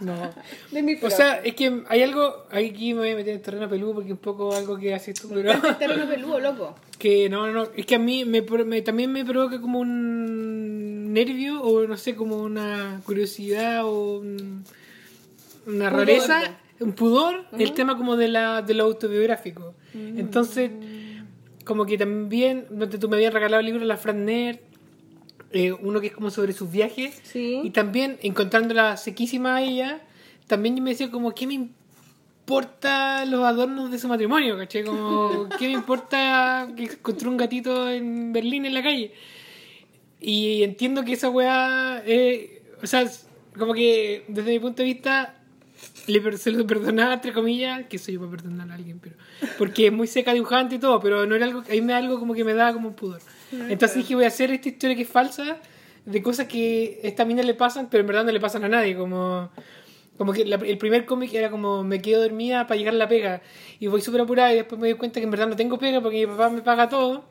[0.00, 0.30] No.
[0.72, 2.46] De mi O sea, es que hay algo.
[2.50, 5.28] Aquí me voy a meter en terreno peludo porque un poco algo que haces tú,
[5.28, 5.52] pero.
[5.78, 6.74] Terreno peludo, loco.
[6.98, 7.68] que no, no, no.
[7.76, 11.96] Es que a mí me, pro- me- también me provoca como un nervio o no
[11.96, 14.64] sé, como una curiosidad o un-
[15.66, 19.74] una Pudor, rareza, un pudor, el tema como de, la, de lo autobiográfico.
[19.94, 20.18] Mm.
[20.18, 20.70] Entonces,
[21.64, 24.58] como que también, donde tú me habías regalado el libro La Fran Nerd,
[25.52, 27.60] eh, uno que es como sobre sus viajes, Sí.
[27.62, 30.00] y también encontrándola sequísima a ella,
[30.46, 34.56] también yo me decía como, ¿qué me importa los adornos de su matrimonio?
[34.56, 34.84] ¿Caché?
[34.84, 39.12] Como, ¿qué me importa que encontró un gatito en Berlín en la calle?
[40.20, 43.08] Y entiendo que esa weá, eh, o sea,
[43.58, 45.34] como que desde mi punto de vista,
[46.06, 49.16] le, se lo perdonaba, entre comillas, que soy yo para perdonar a alguien, pero
[49.58, 52.18] porque es muy seca dibujante y todo, pero no era algo, a me da algo
[52.18, 53.20] como que me da como un pudor.
[53.52, 55.58] Entonces dije, voy a hacer esta historia que es falsa,
[56.04, 58.68] de cosas que a esta mina le pasan, pero en verdad no le pasan a
[58.68, 59.50] nadie, como...
[60.16, 63.40] Como que el primer cómic era como me quedo dormida para llegar a la pega
[63.78, 66.02] y voy súper apurada y después me doy cuenta que en verdad no tengo pega
[66.02, 67.24] porque mi papá me paga todo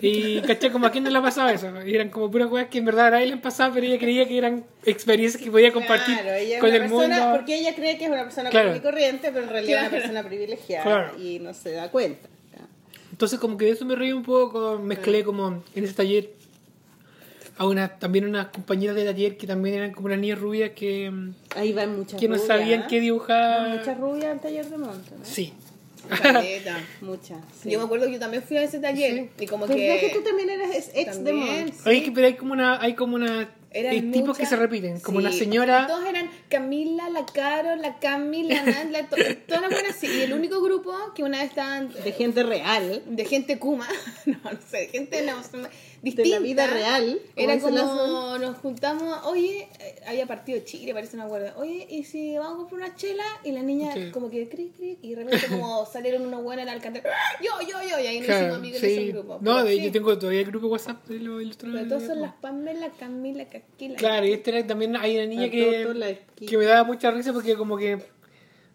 [0.00, 1.68] Y caché como a quién no le ha pasado eso.
[1.86, 3.98] Y eran como puras weas que en verdad a nadie le han pasado, pero ella
[3.98, 7.36] creía que eran experiencias que podía compartir Claro, ella es con una el persona, mundo.
[7.36, 8.68] porque ella cree que es una persona Claro.
[8.68, 9.96] común y corriente, pero en realidad es Claro.
[9.96, 11.18] una persona privilegiada Claro.
[11.22, 12.28] y no se da cuenta.
[13.10, 16.30] Entonces como que de eso me reí un poco, mezclé como en ese taller
[17.58, 21.12] a una, también unas compañeras de taller que también eran como unas niñas rubias que,
[21.54, 22.86] Ahí van muchas que no rubias, sabían ¿eh?
[22.88, 23.68] qué dibujar.
[23.78, 25.24] Muchas rubias al taller de monte, ¿no?
[25.24, 25.52] Sí.
[26.08, 26.78] Caleta.
[27.00, 27.38] Muchas.
[27.62, 27.70] sí.
[27.70, 30.08] Yo me acuerdo que yo también fui a ese taller y como ¿Verdad que...
[30.08, 31.72] que tú también eres ex de También, monte?
[31.72, 32.02] sí.
[32.02, 35.00] Que- pero hay como una, hay como una Eran hay tipos muchas- que se repiten,
[35.00, 35.26] como sí.
[35.26, 35.86] una señora.
[35.86, 39.16] Todos eran Camila, la Caro, la Cami, la Nan, la to-
[39.46, 40.02] todas las buenas.
[40.04, 43.02] Y el único grupo que una vez estaban De gente real.
[43.06, 43.88] de gente Kuma,
[44.26, 45.34] no, no sé, gente no,
[46.02, 46.28] distinta.
[46.28, 47.20] De la vida real.
[47.36, 51.52] Era como nos juntamos, oye, eh, había partido Chile, parece una acuerdo.
[51.58, 53.24] Oye, ¿y si vamos a comprar una chela?
[53.44, 54.10] Y la niña Sí.
[54.10, 57.02] como que cric, cric, y de repente como salieron unos buenos al alcance.
[57.40, 58.94] Yo, yo, yo, y ahí nos hicimos Claro, amigos en sí.
[58.96, 59.38] ese grupo.
[59.40, 61.84] No, de, sí, yo tengo todavía el grupo WhatsApp de los ilustradores.
[61.84, 63.96] Pero todos son las Pamela, Camila, Caquila.
[63.96, 65.86] Claro, y este era también hay una niña que,
[66.46, 67.98] que me daba mucha risa porque como que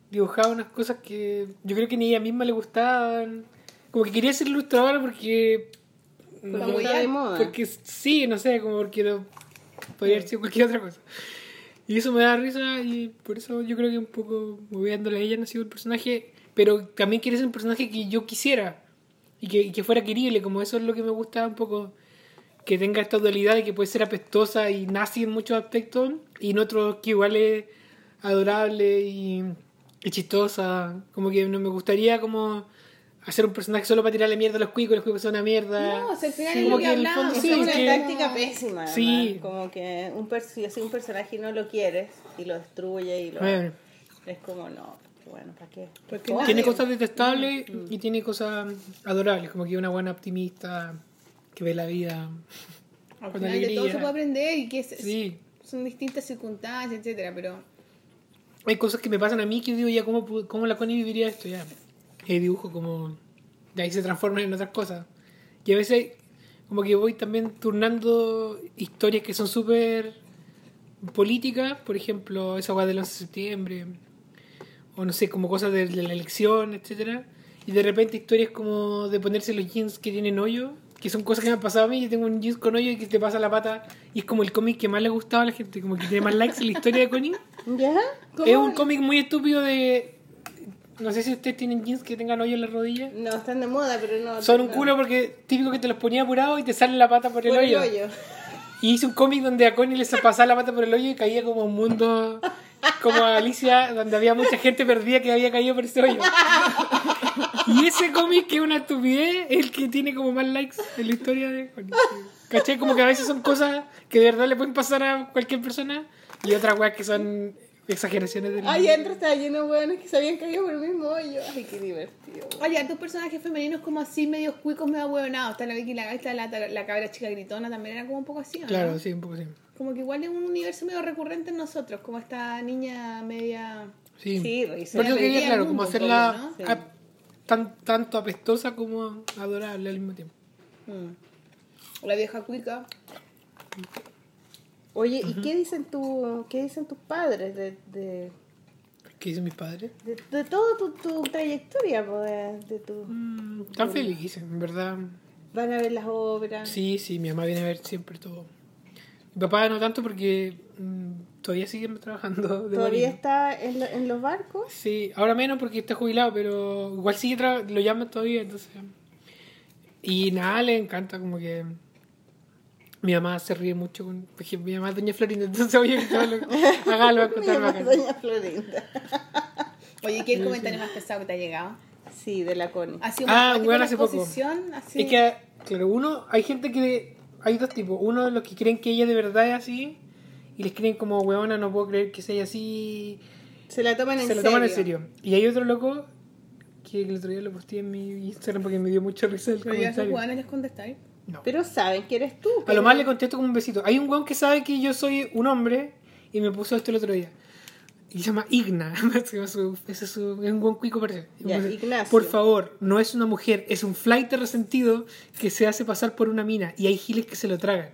[0.09, 3.45] dibujaba unas cosas que yo creo que ni ella misma le gustaban.
[3.91, 5.71] Como que quería ser ilustradora porque...
[6.41, 7.37] Porque no- está de moda.
[7.37, 9.25] Porque sí, no sé, como porque no-
[9.97, 10.99] podría haber sido cualquier otra cosa.
[11.87, 15.21] Y eso me da risa y por eso yo creo que un poco moviéndole a
[15.21, 18.83] ella sido el personaje, pero también quiere ser un personaje que yo quisiera
[19.39, 21.93] y que, y que fuera querible, como eso es lo que me gusta un poco,
[22.65, 26.11] que tenga esta dualidad de que puede ser apestosa y nazi en muchos aspectos
[26.41, 27.63] y en otros que igual es
[28.21, 29.43] adorable y,
[30.03, 32.67] y chistosa, como que no me gustaría como
[33.25, 35.99] hacer un personaje solo para tirarle mierda a los cuicos, los cuicos son una mierda.
[36.01, 37.37] No, o sea, al final Sí, es como lo que que hablamos.
[37.37, 38.69] sí, es una que- táctica pésima.
[38.83, 38.93] además.
[38.95, 39.39] Sí.
[39.41, 43.21] Como que un per- si haces un personaje y no lo quieres y lo destruye
[43.21, 43.39] y lo.
[43.41, 43.71] Bueno.
[44.25, 44.97] Es como, no,
[45.29, 45.87] bueno, ¿para qué?
[46.09, 46.33] Porque.
[46.45, 48.73] Tiene cosas detestables y tiene cosas
[49.03, 50.93] adorables, como que una buena optimista
[51.55, 52.29] que ve la vida
[53.19, 55.37] Al con final de todo se puede aprender y que es- Sí.
[55.65, 57.59] son distintas circunstancias, etcétera, pero
[58.65, 60.97] Hay cosas que me pasan a mí que digo ya, ¿cómo, pu- cómo la Connie
[60.97, 61.47] viviría esto?
[61.47, 61.65] Ya,
[62.35, 63.17] el dibujo como...
[63.75, 65.05] De ahí se transforman en otras cosas.
[65.65, 66.13] Y a veces
[66.69, 70.15] como que voy también turnando historias que son súper
[71.13, 73.85] políticas, por ejemplo, esa guay del 11 de septiembre,
[74.95, 77.23] o no sé, como cosas de, de la elección, etcétera
[77.65, 81.43] Y de repente historias como de ponerse los jeans que tienen hoyo, que son cosas
[81.43, 82.01] que me han pasado a mí.
[82.01, 83.83] Yo tengo un jeans con hoyo y que te pasa la pata,
[84.13, 86.21] y es como el cómic que más le gustaba a la gente, como que tiene
[86.21, 87.35] más likes en la historia de Connie.
[87.77, 87.95] ¿Ya?
[88.35, 88.45] ¿Cómo?
[88.45, 90.15] Es un cómic muy estúpido de.
[90.99, 93.09] No sé si ustedes tienen jeans que tengan hoyo en la rodilla.
[93.13, 94.41] No, están de moda, pero no.
[94.41, 94.73] Son un no.
[94.73, 97.53] culo porque típico que te los ponía apurado y te sale la pata por el,
[97.53, 98.07] Por el hoyo.
[98.81, 101.15] Y hice un cómic donde a Connie le pasaba la pata por el hoyo y
[101.15, 102.39] caía como un mundo
[103.01, 106.19] como Alicia, donde había mucha gente perdida que había caído por ese hoyo.
[107.67, 111.07] Y ese cómic, que es una estupidez, es el que tiene como más likes en
[111.07, 111.91] la historia de Connie.
[112.49, 112.77] ¿Cachai?
[112.77, 116.05] Como que a veces son cosas que de verdad le pueden pasar a cualquier persona
[116.43, 117.53] y otras weas que son
[117.87, 121.07] exageraciones del Ay, adentro estaba lleno de hueones que se habían caído por el mismo
[121.07, 121.39] hoyo.
[121.53, 122.47] Ay, qué divertido.
[122.61, 125.51] Hay hartos personajes femeninos como así, medios cuicos, medio huevonados.
[125.51, 128.41] Está la Vicky la está la, la cabra chica gritona, también era como un poco
[128.41, 128.67] así, ¿o no?
[128.67, 129.43] Claro, sí, un poco sí.
[129.77, 133.85] Como que igual es un universo medio recurrente en nosotros, como esta niña media...
[134.17, 136.51] Sí, Sí, reírse Por eso quería, claro, como hacerla
[137.45, 140.33] tan, tanto apestosa como adorable al mismo tiempo.
[140.87, 142.85] mm, La vieja cuica.
[144.99, 148.31] Oye, ¿y qué dicen tu, qué dicen tus padres de, de,
[149.19, 149.91] ¿Qué dicen mis padres?
[150.03, 152.93] de, de toda tu, tu trayectoria, de, de tu...
[153.07, 154.97] Mm, Están felices, en verdad.
[155.53, 156.67] Van a ver las obras.
[156.67, 158.45] Sí, sí, mi mamá viene a ver siempre todo.
[159.35, 161.11] Mi papá no tanto porque mm,
[161.43, 163.15] todavía sigue trabajando de ¿Todavía marino.
[163.15, 164.73] está en, lo- en los barcos?
[164.73, 167.37] Sí, ahora menos porque está jubilado, pero igual sigue
[167.67, 168.69] lo llaman todavía, entonces.
[170.01, 171.65] Y nada, le encanta como que
[173.07, 175.97] mi mamá se ríe mucho con porque mi mamá es doña Florinda, entonces oye,
[176.85, 177.81] hágalo a Mi contar mamá.
[177.81, 178.83] Doña Florinda.
[180.03, 181.75] Oye, ¿qué comentario más pesado que te ha llegado?
[182.15, 182.99] Sí, de la Connie.
[183.01, 184.15] ¿Ha sido Ah, más bueno, la hace poco.
[184.15, 184.73] exposición?
[184.75, 185.01] Así...
[185.01, 185.33] Es que,
[185.65, 187.97] claro, uno, hay gente que, hay dos tipos.
[188.01, 189.97] Uno de los que creen que ella de verdad es así
[190.55, 193.19] y les creen como, huevona, no puedo creer que sea así.
[193.69, 194.51] Se la toman en se lo serio.
[194.51, 195.01] toman en serio.
[195.23, 196.05] Y hay otro loco
[196.89, 199.59] que el otro día lo posté en mi Instagram porque me dio mucha risa el
[199.61, 200.35] Pero ya esos comentario.
[200.35, 200.97] les contestáis.
[201.27, 201.41] No.
[201.43, 202.49] Pero saben que eres tú.
[202.49, 203.81] A lo pero- más le contesto como un besito.
[203.85, 205.93] Hay un weón que sabe que yo soy un hombre
[206.31, 207.29] y me puso esto el otro día.
[208.09, 208.93] Y se llama Igna.
[209.15, 211.27] Ese es su- ese es su- es un buen cuico parece.
[212.09, 215.05] Por favor, no es una mujer, es un flight resentido
[215.39, 217.89] que se hace pasar por una mina y hay giles que se lo tragan.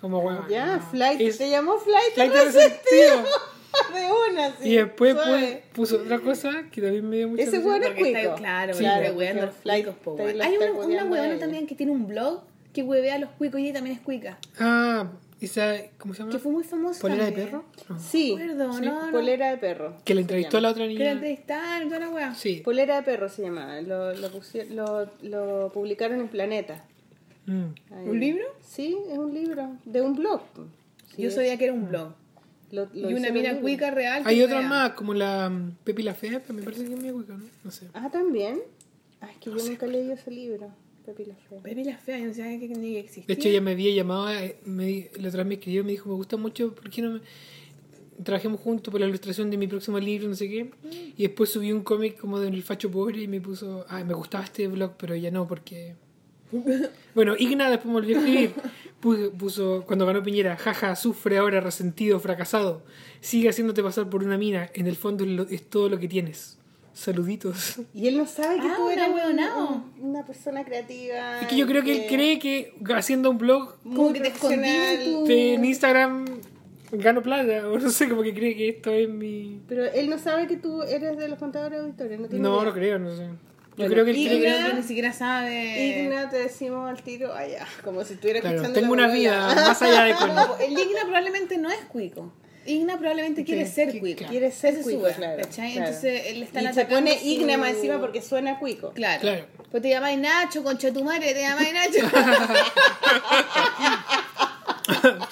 [0.00, 0.44] Como weón.
[0.48, 0.82] Ya, no.
[0.90, 1.20] Flight.
[1.20, 2.14] Es Te llamó Flight.
[2.14, 2.72] flight resentido.
[3.16, 3.24] resentido.
[3.94, 4.68] De una, sí.
[4.68, 5.62] y después pu- suave.
[5.72, 8.34] puso otra cosa que también me dio mucha Ese weón es Porque está- cuico.
[8.36, 9.86] claro, Sí, claro, los flight-
[10.42, 12.42] Hay una, una huevona también que tiene un blog
[12.72, 14.38] que huevea a los cuicos y ella también es cuica.
[14.58, 15.10] Ah,
[15.40, 16.32] esa, ¿cómo se llama?
[16.32, 17.00] Que fue muy famosa.
[17.00, 17.64] ¿Polera de perro?
[17.88, 17.98] No.
[17.98, 19.12] Sí, Recuerdo, Sí, no, no.
[19.12, 19.96] polera de perro.
[20.04, 21.12] Que la entrevistó a la otra Que la niña.
[21.12, 22.34] entrevistaron toda la weá.
[22.34, 22.60] Sí.
[22.64, 23.80] Polera de perro se llamaba.
[23.80, 24.30] Lo, lo,
[24.70, 26.84] lo, lo publicaron en Planeta.
[27.46, 27.64] Mm.
[28.08, 28.44] ¿Un libro?
[28.62, 29.76] Sí, es un libro.
[29.84, 30.42] De un blog.
[31.16, 32.12] Sí, Yo es- sabía que era un blog.
[32.70, 34.22] lo- lo y una mina cuica real.
[34.22, 36.98] que Hay otras más, como la mm, Pepi la Fea, pero me parece que es
[37.00, 37.44] medio cuica, ¿no?
[37.64, 37.88] No sé.
[37.94, 38.60] Ah, también.
[39.22, 40.70] Ah, es que yo nunca leí ese libro.
[41.04, 41.60] Pepi la Fea.
[41.62, 43.24] Pepi la fea, yo no sabía que ni que existía.
[43.26, 45.90] De hecho, ella me había llamado, eh, me, la otra vez me escribió y me
[45.92, 47.20] dijo, me gusta mucho, ¿por qué no me...
[48.22, 50.70] Trabajemos juntos por la ilustración de mi próximo libro, no sé qué.
[51.16, 54.44] Y después subí un cómic como del facho pobre y me puso, ah, me gustaba
[54.44, 55.94] este blog, pero ya no, porque...
[57.14, 58.52] Bueno, Igna después me volvió a escribir.
[59.00, 62.82] Puso, puso, cuando ganó Piñera, jaja, sufre ahora, resentido, fracasado.
[63.20, 64.70] Sigue haciéndote pasar por una mina.
[64.74, 66.58] En el fondo es, lo- es todo lo que tienes.
[66.92, 67.76] Saluditos.
[67.94, 69.68] Y él no sabe que Ah, tú una eras un- huevonao.
[70.00, 71.40] un- una persona creativa.
[71.40, 74.28] Es que yo creo que él cree que haciendo un blog muy Como que te
[74.28, 75.04] escondí en profesional.
[75.22, 76.24] tu- de- en Instagram
[76.92, 77.68] gano plata.
[77.68, 79.60] O no sé, como que cree que esto es mi...
[79.68, 82.18] Pero él no sabe que tú eres de los contadores auditores.
[82.20, 82.64] No, tiene No, idea.
[82.64, 83.28] no creo, no sé.
[83.76, 84.54] Yo creo que él y cree Yo que...
[84.56, 86.02] creo que ni siquiera sabe.
[86.02, 89.54] Igna, te decimos al tiro, allá, como si estuviera Claro, escuchando tengo la una vida
[89.54, 90.12] más allá de.
[90.34, 92.30] No, el Igna probablemente no es cuico.
[92.66, 94.24] Igna probablemente quiere Sí, ser cuico.
[94.26, 95.72] Quiere ser cuico, claro, ¿cachai?
[95.72, 95.86] claro.
[95.88, 98.90] Entonces él está Y se pone su- Igna más encima porque suena cuico.
[98.92, 99.20] Claro.
[99.20, 99.46] Claro.
[99.70, 102.06] Pues te llamáis Nacho, concha tu madre, te llamáis Nacho.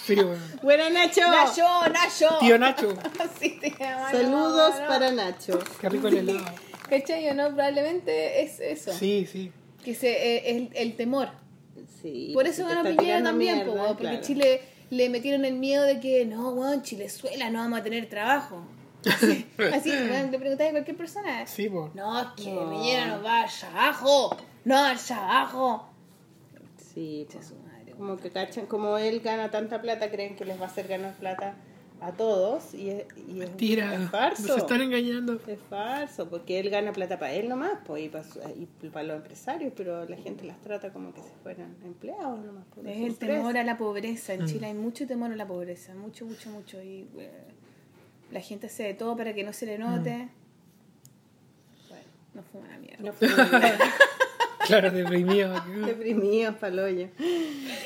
[0.07, 0.43] Pero bueno.
[0.63, 1.21] Buena Nacho.
[1.23, 2.39] Nacho, Nacho.
[2.41, 4.89] Tío Nacho, Así te llaman, Saludos no, no.
[4.89, 5.59] para Nacho.
[5.81, 6.45] qué rico el helado.
[6.89, 7.29] ¿Cachai?
[7.29, 8.93] o No, probablemente es eso.
[8.93, 9.53] Sí, sí.
[9.85, 11.29] Que se, eh, el, el temor.
[12.03, 14.21] Sí, Por porque eso ganó Piñera también, mierda, po, porque.
[14.21, 14.61] Chile
[14.91, 18.63] le metieron el miedo de que no, weón, Chilezuela, no vamos a tener trabajo.
[19.07, 21.47] Así, así weón, le preguntáis a cualquier persona.
[21.47, 21.91] Sí, po.
[21.95, 22.71] No, es que No.
[22.71, 24.37] Piñera nos va al trabajo.
[24.65, 25.89] No, al trabajo.
[26.77, 30.59] Sí, pues, su madre, como que cachan, como él gana tanta plata, creen que les
[30.61, 31.55] va a hacer ganar plata
[32.01, 34.57] a todos y es, y es, Tira, es nos falso.
[34.57, 35.41] están engañando.
[35.47, 39.05] Es falso, porque él gana plata para él nomás pues, y, para, su- y para
[39.07, 42.65] los empresarios, pero la gente las trata como que si fueran empleados nomás.
[42.75, 44.35] pues, Es el temor a la pobreza.
[44.35, 44.41] Mm.
[44.41, 45.95] En Chile hay mucho temor a la pobreza.
[45.95, 46.81] Mucho, mucho, mucho.
[46.83, 47.31] Y eh,
[48.31, 50.17] la gente hace de todo para que no se le note.
[50.17, 50.29] Mm.
[51.89, 52.05] Bueno,
[52.35, 53.03] no fuma la mierda.
[53.05, 53.73] No fue muy bien.
[54.67, 55.55] Claro, deprimido.
[55.87, 57.09] Deprimidos paloyo.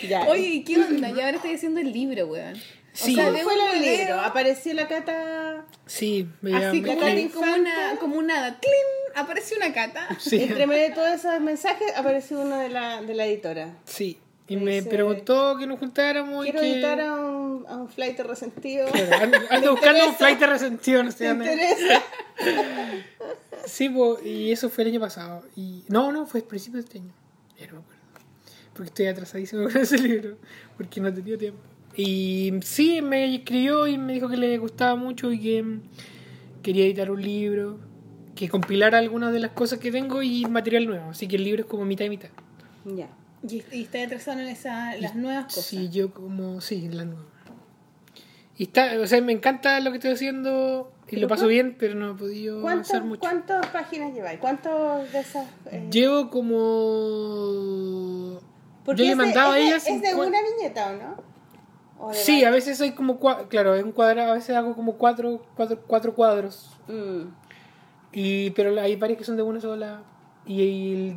[0.08, 0.26] Ya.
[0.28, 1.10] Oye, ¿y qué onda?
[1.10, 2.54] Ya ahora estoy haciendo el libro, weón.
[2.92, 3.12] Sí.
[3.12, 4.20] O sea, ¿Cómo veo fue un libro?
[4.20, 8.58] Apareció la cata Sí, me Así me- como, Cata me- como una, como un nada.
[8.60, 9.14] ¡Cling!
[9.16, 10.08] Apareció una cata.
[10.20, 13.76] Sí, Entre medio de todos esos mensajes apareció uno de la, de la editora.
[13.84, 14.18] sí.
[14.48, 16.72] Y Me dice, preguntó que nos juntáramos y Quiero que...
[16.74, 18.86] editar a un, a un flight resentido.
[18.88, 21.52] Claro, ando, ando buscando un flight de resentido, no sé ¿Te dónde.
[21.52, 22.02] interesa?
[23.64, 25.44] Sí, po, y eso fue el año pasado.
[25.56, 27.12] Y no, no, fue el principio de este año.
[27.58, 28.02] Ya no me acuerdo.
[28.74, 30.36] Porque estoy atrasadísimo con ese libro.
[30.76, 31.60] Porque no tenía tiempo.
[31.96, 35.64] Y sí, me escribió y me dijo que le gustaba mucho y que
[36.62, 37.78] quería editar un libro.
[38.34, 41.10] Que compilara algunas de las cosas que tengo y material nuevo.
[41.10, 42.30] Así que el libro es como mitad y mitad.
[42.86, 43.08] Ya.
[43.48, 45.66] Y, y está atrasado en esa, las nuevas cosas.
[45.66, 46.60] Sí, yo como...
[46.62, 47.26] Sí, las nuevas.
[48.56, 51.94] Y está, o sea, me encanta lo que estoy haciendo y lo paso bien, pero
[51.94, 53.20] no he podido ¿Cuántas, avanzar mucho.
[53.20, 54.38] ¿Cuántas páginas lleváis?
[54.40, 55.46] ¿Cuántos de esas?
[55.70, 56.56] eh, Llevo como.
[58.84, 59.76] porque Yo le es de- mandaba a es de- ella.
[59.76, 61.31] ¿Es de cincua- una viñeta o no?
[62.04, 63.18] ¿O de Sí, a veces hay como.
[63.20, 66.70] cua- Claro, en un cuadrado, a veces hago como cuatro, cuatro, cuatro cuadros.
[66.88, 67.28] Mm.
[68.12, 70.02] Y, pero hay varias que son de una sola.
[70.46, 71.16] Y, el-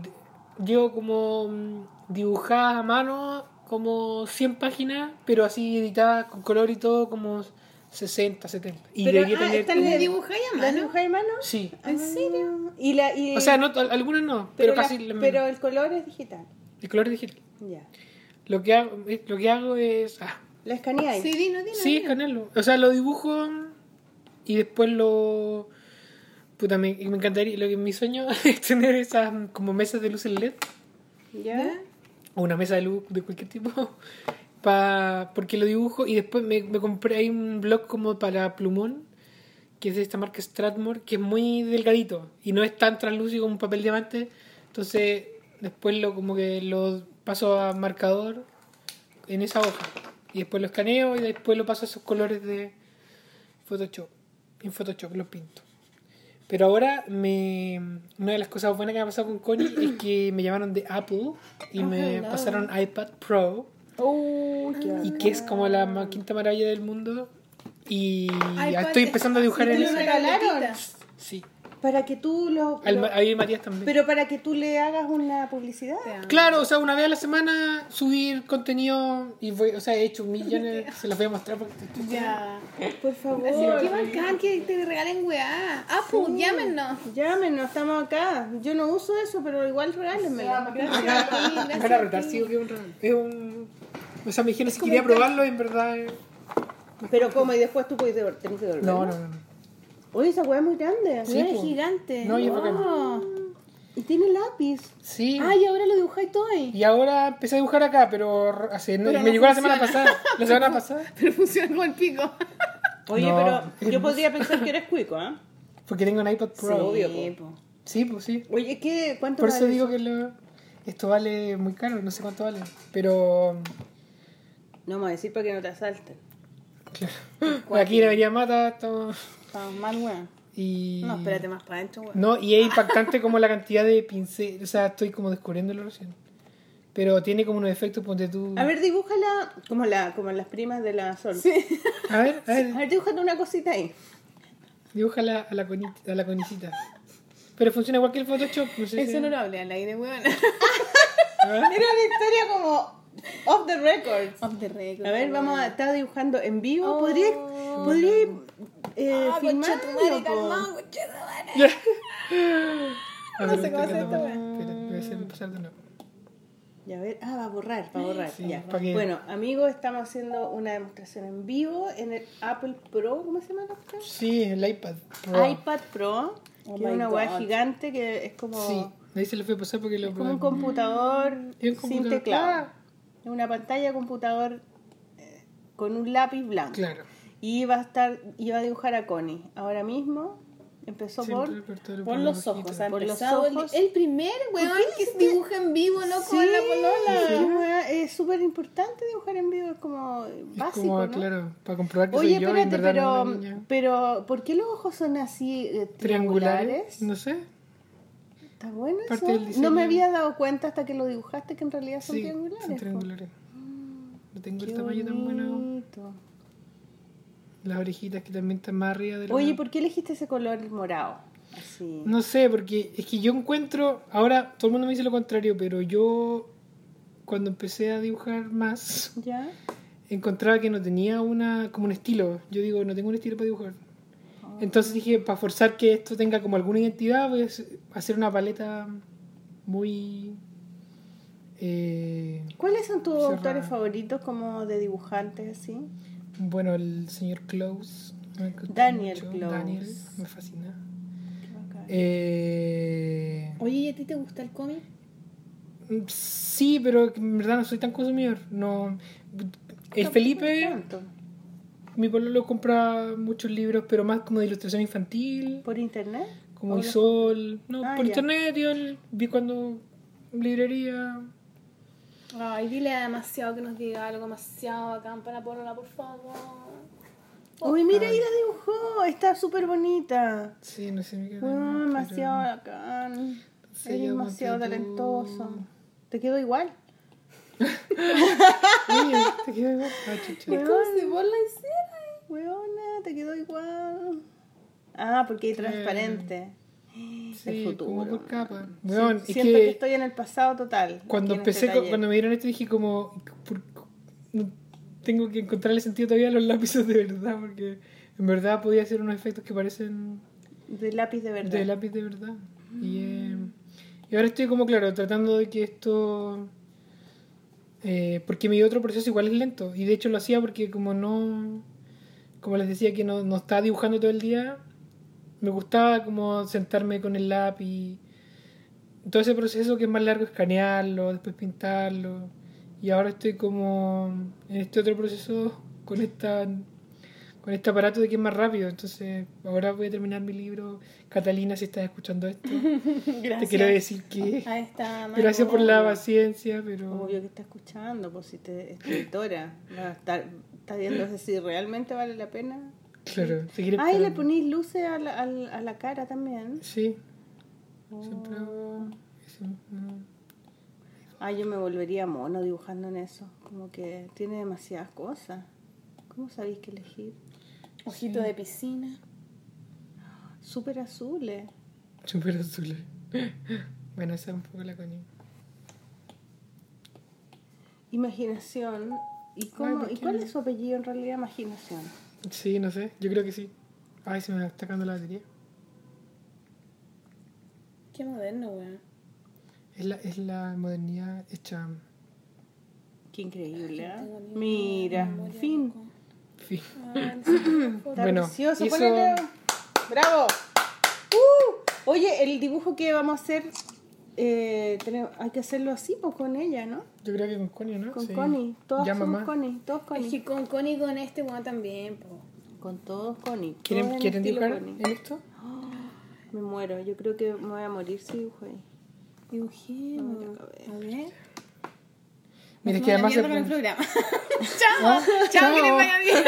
[0.64, 6.76] llevo como mm, dibujadas a mano, como 100 páginas, pero así editadas con color y
[6.76, 7.44] todo, como
[7.90, 8.80] 60, 70.
[8.94, 9.56] Y Pero, ah, tener.
[9.62, 10.78] están ¿Y le dibujáis a ¿Las mano?
[10.82, 11.28] dibujáis a mano?
[11.42, 11.72] Sí.
[11.84, 12.74] ¿En serio?
[12.78, 15.00] Y la, y, O sea, no, algunas no, pero, casi.
[15.00, 16.46] la- pero el color es digital.
[16.82, 17.42] El color es digital.
[17.62, 17.82] Ya.
[18.48, 20.22] Lo que hago, eh, lo que hago es.
[20.22, 21.22] Ah, ¿La escaneáis?
[21.22, 21.76] Sí, dino, dino.
[21.76, 22.02] Sí, dino.
[22.02, 22.50] escanearlo.
[22.56, 23.48] O sea, lo dibujo
[24.46, 25.70] y después lo.
[26.58, 27.56] Puta, me, me encantaría.
[27.58, 30.54] Lo que mi sueño es tener esas como mesas de luz en LED
[31.44, 31.80] ¿Ya?
[32.34, 33.72] o una mesa de luz de cualquier tipo.
[34.62, 39.04] Pa, porque lo dibujo y después me, me compré hay un blog como para plumón
[39.80, 43.44] que es de esta marca Stratmore que es muy delgadito y no es tan translúcido
[43.44, 44.32] como un papel diamante.
[44.68, 45.26] Entonces,
[45.62, 48.44] después lo como que lo paso a marcador
[49.28, 49.86] en esa hoja
[50.36, 52.74] y después lo escaneo y después lo paso a esos colores de
[53.68, 54.10] Photoshop.
[54.62, 55.62] En Photoshop los pinto.
[56.48, 57.80] Pero ahora me
[58.20, 60.74] una de las cosas buenas que me ha pasado con Connie es que me llamaron
[60.74, 61.32] de Apple
[61.72, 62.30] y Oh, me hello.
[62.30, 63.66] pasaron iPad Pro
[63.98, 67.30] Oh, y que es como la quinta maravilla del mundo
[67.88, 68.28] Y
[68.78, 70.64] estoy empezando a dibujar ¿Sí en lo regalaron?
[71.18, 71.44] Sí.
[71.86, 72.82] Para que tú lo...
[72.84, 73.86] Al- lo- ahí Matías también.
[73.86, 75.98] pero para que tú le hagas una publicidad.
[76.28, 80.04] Claro, o sea, una vez a la semana subir contenido y voy, o sea, he
[80.04, 81.74] hecho millones, se los voy a mostrar porque
[82.10, 82.58] Ya.
[83.04, 83.48] Por favor.
[83.48, 85.86] Así que qué bacán que te regalen weá.
[85.88, 86.98] Ah, pues, llámenos.
[87.14, 88.50] Llámenos, estamos acá.
[88.64, 90.52] Yo no uso eso, pero igual regálenmelo.
[91.88, 92.70] Retar, sí, que es un.
[93.00, 93.68] Es un.
[94.26, 95.98] O sea, me dijeron si quería un probarlo y en verdad.
[96.00, 96.12] es-
[97.12, 99.06] Pero como y después tú puedes tenés que devolverlo.
[99.06, 99.45] No, no, no.
[100.18, 101.24] Oye, esa weá es muy grande.
[101.26, 101.62] Sí, Weá po.
[101.62, 102.26] gigante.
[102.26, 102.76] No, y es bacán.
[102.78, 103.22] Oh.
[103.98, 104.80] Y tiene lápiz.
[105.02, 105.40] Sí.
[105.42, 106.72] Ay, ahora lo dibujáis todo ahí.
[106.74, 109.80] Y ahora empecé a dibujar acá, pero hace, no- Pero me no llegó la semana
[109.80, 110.10] pasada.
[110.40, 111.04] La semana pasada.
[111.20, 112.32] Pero funciona como el pico.
[113.10, 115.40] Oye, No, pero es yo podría pensar que eres cuico, ¿ah?
[115.86, 116.76] Porque tengo un iPad Pro.
[116.76, 117.46] Sí, obvio, Sí, po.
[117.46, 117.54] po.
[117.84, 118.44] Sí, pues sí.
[118.50, 119.18] Oye, ¿qué?
[119.20, 120.32] ¿Cuánto Por eso vale digo que lo-
[120.86, 122.60] esto vale muy caro, no sé cuánto vale.
[122.92, 123.58] Pero.
[124.88, 126.16] No me voy a decir para que no te asalten.
[126.94, 127.76] Claro.
[127.76, 129.18] Aquí en Avenida Mata estamos.
[129.56, 130.30] Estamos mal, weón.
[130.58, 131.02] Y.
[131.06, 132.14] No, espérate más para adentro, weón.
[132.20, 134.62] No, y es impactante como la cantidad de pinceles.
[134.64, 136.14] O sea, estoy como descubriéndolo recién.
[136.94, 138.54] Pero tiene como unos efectos, ponte tú.
[138.58, 141.36] A ver, dibújala como, la, como las primas de la Sol.
[141.36, 141.54] Sí.
[142.10, 143.94] A ver, a A ver, ver, dibújate una cosita ahí.
[144.94, 146.72] dibújala a la, coni- a la conicita.
[147.58, 148.68] Pero funciona igual que el Photoshop.
[148.78, 150.22] No sé Eso si- no lo hablé al aire, weón.
[150.24, 150.34] Ver.
[151.48, 153.05] Era una historia como
[153.46, 154.42] off the records.
[154.42, 155.08] Off the record.
[155.08, 156.88] A ver, vamos a estar dibujando en vivo.
[156.96, 157.00] Oh.
[157.00, 157.32] ¿Podría,
[157.84, 158.12] podría
[158.96, 159.48] eh, Ah, po?
[159.48, 161.52] calmado, conchetumare.
[161.56, 161.70] Ya.
[163.38, 165.76] No A ver, sé cómo hacer tratando- Espera, voy a hacer pasar de nuevo.
[166.86, 168.30] Ya, a ver, ah, va a borrar, va a borrar.
[168.30, 168.64] Sí, ya.
[168.64, 173.42] pa' que- Bueno, amigos, estamos haciendo una demostración en vivo en el Apple Pro, ¿cómo
[173.42, 174.02] se llama la cuestión?
[174.04, 175.48] Sí, el iPad Pro.
[175.50, 176.36] iPad Pro,
[176.68, 178.86] Oh que es una weá gigante que es como, Sí,
[179.16, 182.10] ahí se lo fui a pasar porque lo es como un computador un sin computador.
[182.10, 182.46] teclado.
[182.52, 182.74] Ah.
[183.26, 184.62] Es una pantalla de computador
[185.18, 185.44] eh,
[185.76, 186.74] con un lápiz blanco.
[186.74, 187.04] Claro.
[187.42, 189.44] Y va a estar, iba a dibujar a Connie.
[189.56, 190.40] Ahora mismo
[190.86, 191.78] empezó Siempre por.
[191.78, 193.74] Por por los ojos, ha Por los empezado el- ojos.
[193.74, 197.84] El, primer weón que se dibuja en vivo, no Sí, con la polola.
[197.88, 201.12] sí, es súper importante dibujar en vivo, es como Es básico, como, ¿no?
[201.12, 204.54] claro, para comprobar que Oye, soy yo en espérate, verdad no pero, pero ¿por qué
[204.56, 206.98] los ojos son así eh, triangulares?
[206.98, 207.55] Triangulares, no sé.
[209.58, 212.66] No me había dado cuenta hasta que lo dibujaste que en realidad son Sí, triangulares.
[212.66, 212.80] son po.
[212.80, 213.30] triangulares.
[214.34, 215.82] No tengo el tamaño tan bueno.
[217.64, 220.70] Las orejitas que también están más arriba de la Oye, ¿por qué elegiste ese color
[220.70, 221.18] morado?
[221.58, 222.02] Así.
[222.06, 225.56] No sé, porque es que yo encuentro, ahora todo el mundo me dice lo contrario,
[225.58, 226.48] pero yo
[227.24, 229.50] cuando empecé a dibujar más, ¿Ya?
[230.10, 232.40] encontraba que no tenía una como un estilo.
[232.52, 233.74] Yo digo, no tengo un estilo para dibujar.
[234.62, 237.48] Entonces dije, para forzar que esto tenga como alguna identidad, voy a
[237.98, 238.88] hacer una paleta
[239.66, 240.36] muy...
[241.60, 243.36] eh, ¿Cuáles son tus Cerrada.
[243.36, 245.78] autores favoritos como de dibujantes así?
[246.38, 248.14] bueno, el señor Close.
[248.40, 249.32] me Daniel mucho.
[249.32, 249.56] Close.
[249.56, 249.88] Daniel,
[250.18, 250.76] me fascina.
[251.88, 254.80] Eh, Oye, ¿y a ti te gusta el cómic?
[256.08, 258.40] Sí, pero en verdad no soy tan consumidor.
[258.50, 258.98] No.
[259.96, 261.02] El No Felipe, tanto.
[261.96, 266.28] Mi pueblo compra muchos libros, pero más como de ilustración infantil, ¿Por internet?
[266.60, 267.60] como ¿O Isol.
[267.68, 268.10] No, Ah, por ya.
[268.12, 269.78] internet, yo el- vi cuando
[270.32, 271.22] librería.
[272.38, 276.34] Ay, dile demasiado que nos diga algo demasiado bacán para la polola, por favor.
[277.62, 279.04] Uy, mira, ahí la dibujó.
[279.06, 280.56] Está súper bonita.
[280.62, 281.16] Sí, no sé.
[281.18, 283.42] me Uy, mal, demasiado bacán.
[283.72, 285.50] Sí, Eres demasiado talentoso.
[286.10, 286.72] ¿Te quedó igual?
[289.46, 289.92] Te quedó igual.
[290.08, 290.14] Ah.
[290.14, 291.92] Es la hicieras.
[292.30, 294.22] Weona, te quedó igual.
[294.96, 296.54] Ah, porque hay transparente.
[296.94, 297.90] Sí, el futuro.
[297.92, 298.68] como por capa.
[298.86, 299.66] Es Siento que...
[299.66, 301.02] que estoy en el pasado total.
[301.08, 303.62] cuando este empecé, cuando me dieron esto dije como, ¿por-
[304.32, 304.50] no
[305.04, 307.80] tengo que encontrarle sentido todavía a los lápices de verdad, porque
[308.18, 310.20] en verdad podía hacer unos efectos que parecen
[310.70, 311.52] De lápiz de verdad.
[311.52, 312.34] de lápiz de verdad.
[312.82, 313.38] Y, eh,
[314.10, 316.48] y ahora estoy como, claro, tratando de que esto...
[317.88, 319.76] eh, porque mi otro proceso igual es lento.
[319.76, 321.64] Y de hecho lo hacía porque como no...
[322.42, 324.58] Como les decía que no, no estaba dibujando todo el día,
[325.42, 327.98] me gustaba como sentarme con el lápiz.
[329.10, 332.30] Todo ese proceso que es más largo, escanearlo, después pintarlo.
[332.82, 334.14] Y ahora estoy como
[334.50, 336.48] en este otro proceso con esta
[337.46, 338.68] con este aparato de que es más rápido.
[338.68, 340.80] Entonces, ahora voy a terminar mi libro.
[341.10, 342.50] Catalina, si estás escuchando esto,
[343.40, 348.12] te quiero decir que A esta gracias por la paciencia, pero Obvio que está escuchando,
[348.12, 349.54] pues si te es tu editora.
[349.78, 350.26] Va a estar,
[350.60, 352.60] está viendo si realmente vale la pena.
[353.04, 356.58] claro, seguiré Ah, y le ponís luces a la, al- a la cara también.
[356.64, 356.96] Sí,
[358.02, 358.88] siempre hago
[359.28, 360.00] eso, no.
[361.20, 363.30] Ah, yo me volvería mono dibujando en eso.
[363.44, 365.46] Como que tiene demasiadas cosas.
[366.10, 367.14] ¿Cómo sabéis qué elegir?
[367.86, 369.00] Ojito de piscina.
[370.42, 371.48] Súper azules.
[372.04, 372.76] Súper azul.
[373.96, 375.00] Bueno, esa es un poco la coña.
[377.92, 378.92] Imaginación.
[379.38, 381.18] ¿Y, cómo, ¿por ¿y cuál es su apellido en realidad?
[381.18, 381.80] Imaginación.
[382.30, 382.92] Sí, no sé.
[383.00, 383.50] Yo creo que sí.
[384.04, 385.22] Ay, se me está sacando la batería.
[387.94, 388.80] Qué moderno, weón.
[389.76, 391.70] Es la, es la modernidad hecha.
[393.14, 393.96] Qué increíble, ¿eh?
[394.34, 395.10] ni Mira,
[395.40, 395.72] fin.
[396.48, 396.62] Fin.
[396.96, 397.16] Ah.
[397.20, 398.64] Está Bueno, precioso.
[398.66, 399.16] eso- ponele-
[399.90, 400.28] ¡Bravo!
[401.14, 401.90] ¡Uh!
[401.90, 403.44] Oye, el dibujo que vamos a hacer,
[404.18, 406.84] eh, tenemos- hay que hacerlo así, pues con ella, ¿no?
[407.04, 407.92] Yo creo que con Connie, ¿no?
[407.92, 408.14] Con Sí.
[408.14, 408.56] Connie.
[408.68, 409.24] Todas Ya, somos.
[409.24, 409.60] Connie.
[409.66, 410.10] Todos Es Connie.
[410.10, 412.20] que con Connie y con este weón también, po.
[412.60, 413.56] Con todos Connie.
[413.64, 414.76] ¿Quieren, todos en ¿quieren dibujar Connie.
[414.80, 415.20] en esto?
[416.32, 416.80] Me muero.
[416.82, 418.58] Yo creo que me voy a morir si dibujo ahí.
[419.30, 420.72] Cabeza.
[420.74, 421.14] A ver.
[422.66, 423.14] Mira, que además.
[423.14, 423.78] se con el programa.
[424.84, 425.78] Ah, chao, chao, que les chao.
[425.78, 426.24] vaya bien.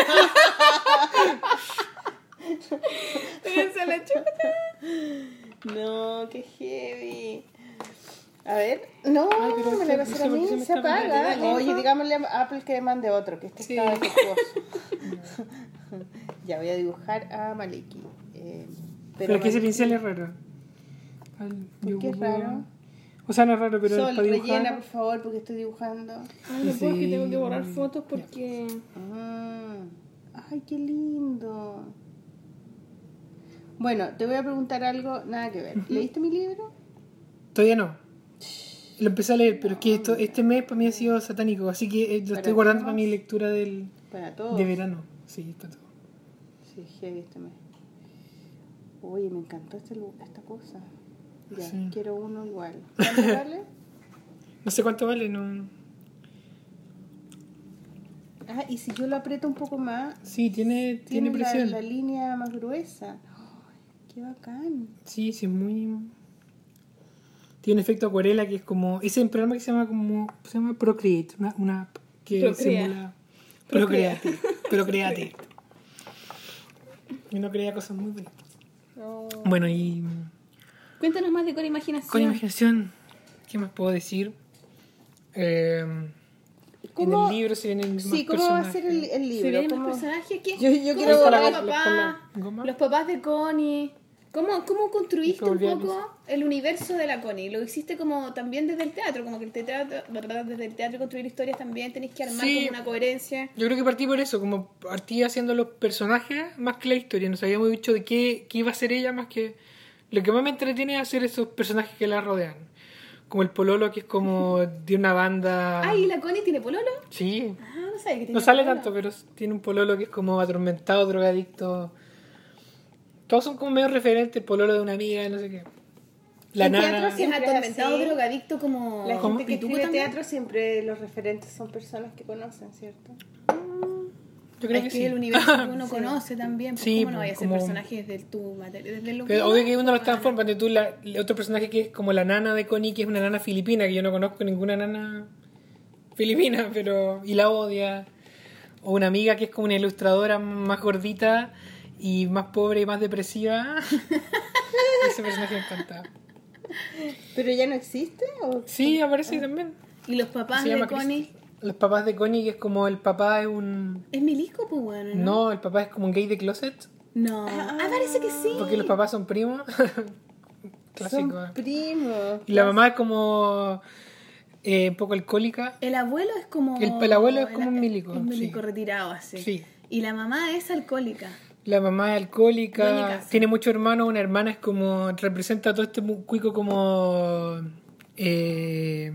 [3.88, 5.74] La chuta.
[5.76, 7.46] No, qué heavy.
[8.46, 11.38] A ver, no, Ay, pero me la va a mí, se se apaga.
[11.54, 13.78] Oye, digámosle a Apple que mande otro, que este Sí.
[13.78, 15.46] está defectuoso.
[16.46, 18.02] ya voy a dibujar a Maliki.
[18.34, 18.66] Eh,
[19.18, 20.34] Pero es que ese pincel es raro.
[21.82, 22.64] ¿Por qué es raro?
[23.30, 24.48] O sea, no es raro, pero Sol, para dibujar.
[24.48, 26.14] rellena, por favor, porque estoy dibujando.
[26.50, 27.72] Ay, no puedo, es que tengo que borrar Sí.
[27.74, 28.68] fotos porque.
[29.14, 29.76] Ah,
[30.50, 31.84] ay, qué lindo.
[33.80, 35.78] Bueno, te voy a preguntar algo, nada que ver.
[35.90, 36.72] ¿Leíste mi libro?
[37.54, 37.96] Todavía no.
[39.00, 41.70] Lo empecé a leer, pero es que esto, este mes para mí ha sido satánico,
[41.70, 42.86] así que eh, lo ¿Para estoy guardando todos?
[42.86, 44.58] para mi lectura del, Para todos.
[44.58, 45.04] de verano.
[45.28, 45.82] Sí, para todo.
[46.74, 47.52] Sí, heavy este mes.
[49.04, 49.94] Oye, me encantó este,
[50.24, 50.80] esta cosa.
[51.56, 51.90] Ya, Sí.
[51.94, 52.74] quiero uno igual.
[52.96, 53.62] ¿Cuánto vale?
[54.66, 55.66] No sé cuánto vale, no.
[58.50, 61.70] Ah, y si yo lo aprieto un poco más, Sí, tiene, tiene, presión.
[61.72, 63.18] la línea más gruesa.
[63.36, 64.88] Ay, qué bacán.
[65.04, 65.98] Sí, sí, es muy.
[67.62, 68.98] Tiene un efecto acuarela que es como.
[69.02, 70.28] Ese es un programa que se llama como.
[70.44, 72.86] Se llama Procreate, una, una app que Procrea.
[72.86, 73.14] simula.
[73.70, 74.38] Procreate.
[74.70, 75.36] Procreate.
[77.30, 78.34] Y uno crea cosas muy bonitas.
[79.46, 80.02] Bueno, y.
[81.00, 82.10] Cuéntanos más de Con Imaginación.
[82.10, 82.92] Con imaginación,
[83.50, 84.34] ¿qué más puedo decir?
[85.36, 86.14] Eh, en
[86.94, 89.12] ¿Cómo- el libro se vienen Sí, más ¿cómo va a ser personajes.
[89.14, 89.50] el, el Se libro?
[89.52, 90.52] vienen ¿Cómo- más personajes que.
[90.58, 92.66] Yo- yo ¿Cómo quiero los la goma.
[92.66, 93.92] Los papás de Connie.
[94.32, 97.50] ¿Cómo, cómo construiste un poco el universo de la Connie?
[97.50, 100.46] Lo hiciste como también desde el teatro, como que el teatro, ¿verdad?
[100.46, 102.56] Desde el teatro construir historias también tenéis que armar Sí.
[102.56, 103.50] como una coherencia.
[103.56, 107.30] Yo creo que partí por eso, como partí haciendo los personajes más que la historia.
[107.30, 109.56] No sabíamos dicho de qué, qué iba a ser ella más que...
[110.12, 112.56] Lo que más me entretiene es hacer esos personajes que la rodean.
[113.28, 115.82] Como el Pololo, que es como de una banda...
[115.82, 116.88] Ay, ¿y la Connie tiene pololo?
[117.10, 118.76] Sí, Ah, no sabía que tiene no sale pololo.
[118.82, 121.92] tanto, pero tiene un Pololo que es como atormentado, drogadicto.
[123.28, 125.64] Todos son como medio referentes, el Pololo de una amiga, no sé qué.
[126.54, 127.12] La nana...
[127.12, 128.06] Siempre es atormentado, así.
[128.06, 129.06] drogadicto como...
[129.08, 129.38] La ¿Cómo?
[129.40, 133.12] gente que teatro siempre los referentes son personas que conocen, ¿cierto?
[134.60, 135.06] Yo creo es que, que, sí.
[135.06, 136.76] el universo que uno conoce también.
[136.76, 138.94] Pues, Sí, ¿Cómo no vaya a ser personajes de tu materia?
[138.94, 140.44] Desde lo que obvio que uno los transforma.
[140.44, 143.08] de tú, la, el otro personaje que es como la nana de Connie, que es
[143.08, 145.28] una nana filipina, que yo no conozco ninguna nana
[146.16, 147.22] filipina, pero.
[147.24, 148.06] y la odia.
[148.84, 151.52] O una amiga que es como una ilustradora más gordita
[152.00, 153.76] y más pobre y más depresiva.
[155.10, 156.04] Ese personaje me encanta.
[157.36, 158.26] ¿Pero ya no existe?
[158.42, 158.64] ¿O?
[158.66, 159.74] Sí, aparece ahí también.
[160.08, 161.32] Y los papás de Connie...
[161.62, 164.06] Los papás de Connie, que es como el papá es un.
[164.12, 165.16] ¿Es milisco, pues bueno?
[165.16, 165.24] ¿no?
[165.46, 166.88] No, el papá es como un gay de closet.
[167.16, 167.48] No.
[167.50, 168.50] Ah, parece que sí.
[168.60, 169.62] Porque los papás son primos.
[170.94, 171.32] Clásico.
[171.46, 172.42] Son primos.
[172.46, 173.82] Y la mamá es como
[174.64, 175.78] eh, un poco alcohólica.
[175.82, 176.78] El abuelo es como...
[176.80, 178.66] El- el abuelo es como un milico, Un milico sí.
[178.66, 179.38] retirado, así.
[179.38, 179.64] Sí.
[179.90, 181.30] Y la mamá es alcohólica.
[181.66, 182.84] La mamá es alcohólica,
[183.18, 183.30] casa.
[183.30, 187.58] tiene muchos hermanos, una hermana es como, representa a todo este cuico como
[188.16, 189.12] eh,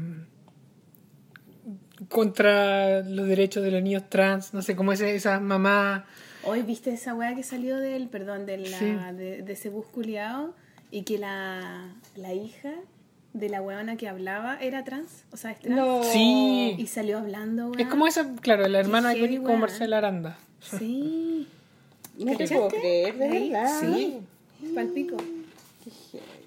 [2.08, 6.04] contra los derechos de los niños trans, no sé, como ese, esa mamá,
[6.44, 8.96] Hoy viste esa weá que salió del, perdón, de, la, Sí.
[9.16, 10.52] de, de ese bus culiao
[10.90, 12.72] y que la, la hija
[13.32, 15.76] de la weona que hablaba era trans, o sea, es trans.
[15.76, 16.02] No.
[16.02, 16.74] Sí.
[16.78, 17.82] Y salió hablando, weá.
[17.84, 19.56] es como esa, claro, la hermana Connie como.
[19.58, 20.36] Marcela Aranda.
[20.60, 21.46] Sí.
[22.18, 23.80] No te puedo creer, de verdad.
[23.80, 24.18] Sí,
[24.74, 25.16] palpico.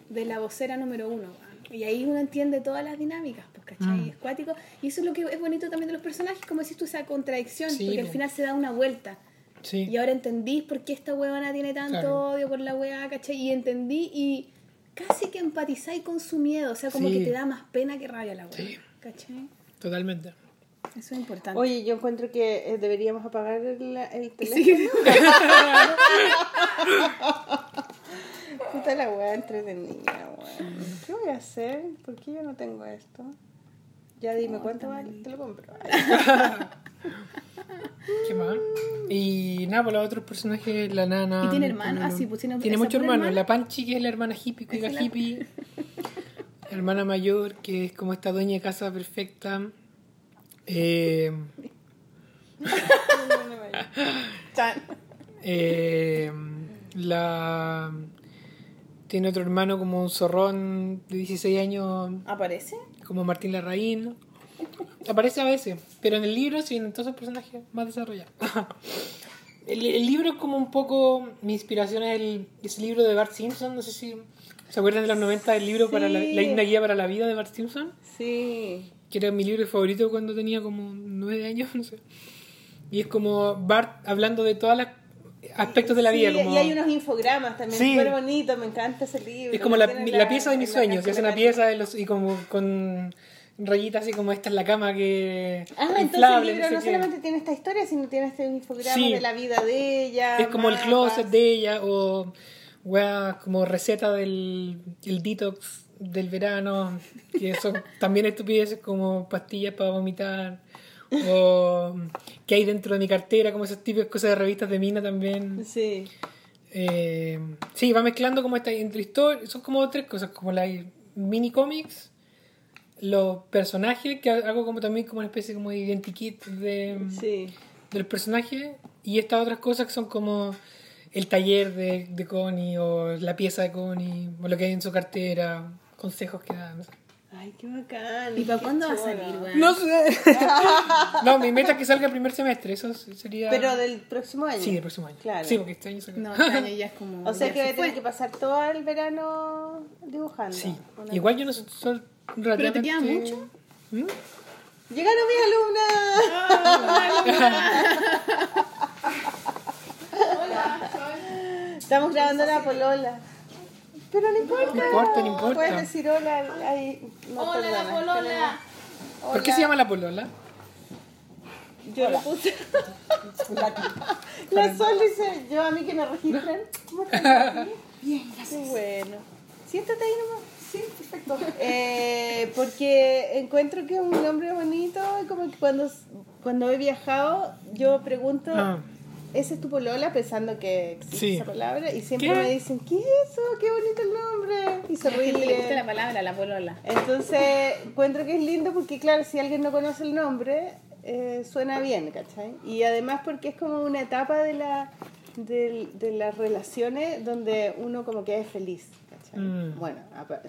[0.09, 1.27] De la vocera número uno.
[1.71, 3.87] Y ahí uno entiende todas las dinámicas, ¿cachai?
[3.87, 4.09] Mm.
[4.09, 4.53] Es cuático.
[4.81, 7.05] Y eso es lo que es bonito también de los personajes, como decís tú, esa
[7.05, 9.17] contradicción, Sí, porque al final se da una vuelta.
[9.63, 9.87] Sí.
[9.89, 12.31] Y ahora entendís por qué esta huevona tiene tanto Claro.
[12.33, 13.35] odio por la hueá, ¿cachai?
[13.35, 14.49] Y entendí y
[14.93, 17.17] casi que empatizáis con su miedo, o sea, como Sí.
[17.19, 18.77] que te da más pena que rabia la hueá, Sí.
[18.99, 19.47] ¿cachai?
[19.79, 20.33] Totalmente.
[20.95, 21.59] Eso es importante.
[21.59, 24.63] Oye, yo encuentro que eh, deberíamos apagar el, el teléfono.
[24.63, 24.89] Sí.
[28.71, 30.75] Puta la weá entretenida, weón.
[31.05, 31.83] ¿Qué voy a hacer?
[32.05, 33.23] ¿Por qué yo no tengo esto?
[34.25, 35.71] Ya dime cuánto vale, te lo compro.
[38.27, 38.55] ¿Qué más?
[39.07, 41.43] Y nada, por los otros personajes, la nana.
[41.45, 41.99] ¿Y tiene hermanos?
[41.99, 42.07] Pamela.
[42.07, 43.31] Ah, sí, pues tiene- Tiene muchos hermanos.
[43.35, 45.45] La Panchi, que es la hermana hippie, cuica Esa es la- hippie.
[46.71, 49.61] hermana mayor, que es como esta dueña de casa perfecta.
[50.65, 51.31] Eh,
[54.55, 54.81] Chan.
[55.43, 56.31] eh,
[56.95, 57.91] la.
[59.07, 62.75] Tiene otro hermano como un zorrón de 16 años, ¿Aparece?
[63.05, 64.15] Como Martín Larraín.
[65.07, 68.31] Aparece a veces, pero en el libro sí, en todos los personajes más desarrollados.
[69.67, 71.29] el, el libro es como un poco.
[71.41, 73.75] Mi inspiración es el, ese libro de Bart Simpson.
[73.75, 74.15] No sé si
[74.69, 77.35] se acuerdan de los 90 el libro para la, la guía para la vida de
[77.35, 78.91] Bart Simpson, Sí.
[79.09, 81.97] que era mi libro favorito cuando tenía como 9 años, no sé.
[82.91, 84.87] Y es como Bart hablando de todos los
[85.55, 86.29] aspectos de la vida.
[86.31, 87.91] Sí, Como, Y hay unos infogramas también, Sí.
[87.95, 89.53] súper bonitos, me encanta ese libro.
[89.53, 91.05] Es como la, la pieza de mis sueños.
[91.07, 93.13] Hace una pieza de los, y como con
[93.57, 97.19] rayitas así como esta es la cama que Ah, entonces el inflable, libro no solamente
[97.19, 99.13] tiene esta historia, sino tiene este infograma Sí.
[99.13, 100.37] de la vida de ella.
[100.39, 102.33] Es como el closet de ella o
[102.83, 106.99] weá, como receta del el detox del verano,
[107.39, 110.59] que son también estupideces como pastillas para vomitar
[111.29, 111.95] o
[112.45, 115.65] que hay dentro de mi cartera, como esas típicas cosas de revistas de mina también.
[115.65, 116.05] Sí.
[116.71, 117.39] Eh,
[117.73, 120.67] sí, va mezclando como esta entre historias, son como tres cosas, como la
[121.15, 122.11] mini cómics,
[122.99, 127.47] los personajes, que hago como también como una especie como de identikit de, Sí.
[127.91, 130.53] del personaje y estas otras cosas que son como
[131.13, 134.81] el taller de, de Connie o la pieza de Connie o lo que hay en
[134.81, 136.77] su cartera, consejos que dan.
[136.79, 136.91] No sé.
[137.37, 138.37] Ay, qué bacán.
[138.37, 139.59] ¿Y para cuándo va a salir, weón?
[139.59, 140.17] No sé.
[141.25, 143.49] no, mi meta es que salga el primer semestre, eso sería...
[143.49, 144.61] Pero del próximo año.
[144.61, 145.17] Sí, del próximo año.
[145.21, 145.47] Claro.
[145.47, 146.17] Sí, porque este año sale.
[146.17, 147.29] No, este año ya es como.
[147.29, 150.55] O sea que voy a tener que pasar todo el verano dibujando.
[150.55, 150.75] Sí.
[151.11, 152.01] Igual yo no soy, soy
[152.37, 152.81] relativamente...
[152.81, 153.49] queda mucho?
[153.91, 154.05] ¿Mm?
[154.93, 155.95] ¡Llegaron mis alumnas!
[161.77, 163.19] Estamos grabando la polola.
[164.11, 164.73] Pero no importa.
[164.73, 165.53] No importa, no importa.
[165.55, 167.11] Puedes decir hola ahí.
[167.33, 168.59] No, Hola, perdona, la polola.
[169.31, 170.27] ¿Por qué se llama la polola?
[171.93, 172.53] Yo lo puse.
[174.51, 176.61] la Sol dice, yo a mí que me registren.
[176.89, 177.67] ¿Cómo estás?
[178.01, 178.67] Bien, gracias.
[178.69, 179.17] bueno.
[179.69, 180.43] Siéntate ahí nomás.
[180.71, 181.37] Sí, perfecto.
[181.59, 185.89] Eh, porque encuentro que es un nombre bonito y como que cuando,
[186.43, 188.79] cuando he viajado yo pregunto, Ah.
[189.39, 190.11] ¿Ese es tu polola?
[190.13, 191.35] Pensando que existe Sí.
[191.35, 192.35] esa palabra y siempre ¿Qué?
[192.35, 193.41] me dicen, ¿qué es eso?
[193.59, 194.81] ¡Qué bonito el nombre!
[194.89, 195.85] Y se gente le gusta la ríen.
[195.85, 196.79] palabra, la polola.
[196.83, 201.79] Entonces, encuentro que es lindo porque, claro, si alguien no conoce el nombre, eh, suena
[201.79, 202.55] bien, ¿cachai?
[202.65, 204.91] Y además porque es como una etapa de, la,
[205.37, 208.87] de, de las relaciones donde uno como que es feliz,
[209.35, 209.43] ¿cachai?
[209.43, 209.79] Mm.
[209.79, 209.99] Bueno,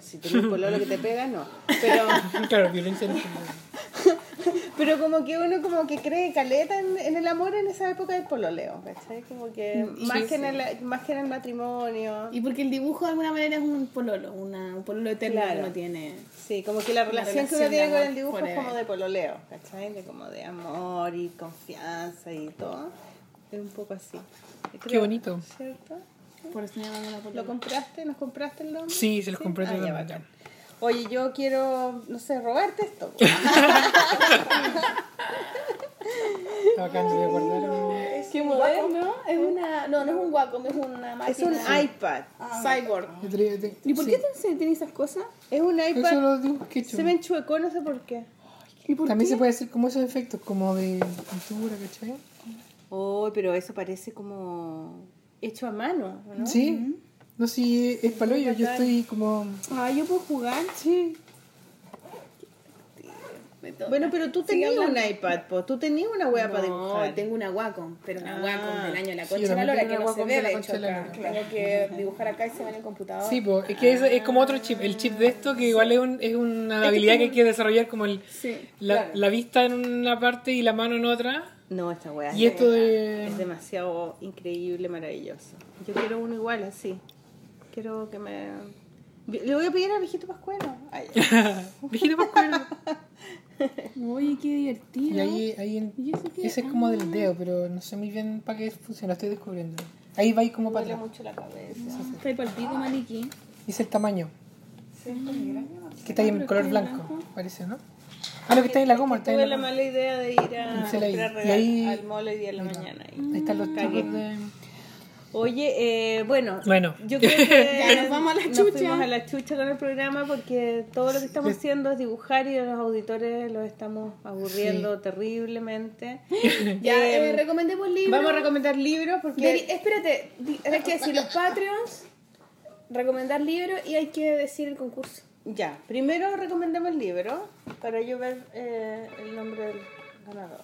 [0.01, 1.45] si tienes un pololo que te pega, no.
[1.81, 2.07] Pero,
[2.49, 3.17] claro, violencia en
[4.77, 8.13] pero como que uno como que cree caleta en, en el amor en esa época
[8.13, 9.21] del pololeo, ¿cachai?
[9.23, 12.29] Como que más, que en el, más que en el matrimonio.
[12.31, 15.53] Y porque el dibujo de alguna manera es un pololo, una, un pololo eterno Claro.
[15.55, 16.15] que uno tiene.
[16.37, 19.35] Sí, como que la relación, que uno tiene con el dibujo es como de pololeo,
[19.49, 19.93] ¿cachai?
[19.93, 22.89] De como de amor y confianza y todo.
[23.51, 24.19] Es un poco así.
[24.87, 25.39] Qué bonito.
[25.57, 25.97] ¿Cierto?
[26.53, 28.05] Por eso llama la ¿Lo compraste?
[28.05, 28.93] ¿Nos compraste el nombre?
[28.93, 30.21] Sí, se los compré Ah, ya.
[30.79, 33.11] Oye, yo quiero, no sé, robarte esto.
[36.79, 39.13] Acá de es Qué moderno.
[39.27, 39.87] Es una.
[39.87, 41.21] No, no es un Wacom, es una Wacom.
[41.27, 41.47] Es máquina.
[41.77, 42.21] un iPad.
[42.61, 43.21] Cyborg.
[43.29, 44.11] Tenía- te- ¿Y por sí.
[44.11, 45.23] qué te- tiene esas cosas?
[45.49, 46.13] Es un Eso iPad.
[46.13, 46.95] lo dibujos que he hecho.
[46.97, 48.25] Se me enchuecó, no sé por qué.
[48.87, 49.33] ¿Y por También qué?
[49.33, 50.99] se puede hacer como esos efectos, como de
[51.31, 52.15] pintura, ¿cachai?
[52.89, 54.93] Oh, pero eso parece como
[55.41, 56.45] hecho a mano, ¿no?
[56.45, 56.95] Sí.
[57.37, 58.51] No, sí, es paloyo.
[58.53, 59.45] Yo estoy como.
[59.71, 60.63] Ah, yo puedo jugar.
[60.75, 61.15] Sí.
[63.89, 65.65] Bueno, pero tú tenías un iPad, po.
[65.65, 67.15] Tú tenías una wea para No, dibujar.
[67.15, 68.41] tengo una Wacom, pero una Ah.
[68.41, 71.11] Wacom del año de la concha la lora que no se ve de hecho acá.
[71.11, 73.29] Tengo que dibujar acá y se ve en el computador.
[73.29, 74.79] Sí, pues, es que es, es como otro chip.
[74.81, 77.87] El chip de esto, que igual es, un- es una habilidad que hay que desarrollar
[77.87, 79.09] como el, Sí, la, claro.
[79.15, 81.43] la vista en una parte y la mano en otra.
[81.69, 85.55] No, esta wea Y es- esto de- es demasiado increíble, maravilloso.
[85.85, 86.97] Yo quiero uno igual, así.
[87.73, 88.47] Quiero que me...
[89.27, 90.73] Le voy a pedir a viejito Pascuero.
[91.91, 92.65] Dijiste Pascual.
[94.09, 95.15] Oye, qué divertido.
[95.15, 96.47] Y ahí, ahí en- ¿Y qué?
[96.47, 99.83] ese es como del dedo, pero no sé muy bien para qué funciona, estoy descubriendo.
[100.15, 101.09] Ahí va ahí como para duele atrás.
[101.09, 101.99] mucho la cabeza.
[102.23, 103.29] El pico, maniquí.
[103.67, 104.29] Y es el tamaño.
[105.03, 107.19] Que está ahí en pero color en blanco, blanco.
[107.35, 107.77] parece, ¿no?
[108.49, 109.69] Ah, lo que está en la goma, está tuve la la goma.
[109.69, 113.05] mala idea de ir a comprar ahí- al mall hoy día en la mañana.
[113.15, 114.35] y- Ahí están los de...
[115.33, 115.73] Oye,
[116.19, 116.95] eh, bueno, Bueno.
[117.05, 118.77] yo creo que Ya nos vamos a la nos chucha.
[118.77, 122.47] fuimos a la chucha con el programa porque todo lo que estamos haciendo es dibujar
[122.47, 126.21] y a los auditores los estamos aburriendo terriblemente.
[126.81, 128.11] Ya, Eh, eh, recomendemos libros.
[128.11, 130.31] Vamos a recomendar libros porque Deri- espérate,
[130.71, 132.05] hay que decir los Patreons,
[132.89, 135.23] recomendar libros y hay que decir el concurso.
[135.55, 137.47] Ya, primero recomendamos el libro
[137.81, 139.79] para yo ver eh, el nombre del
[140.27, 140.59] ganador.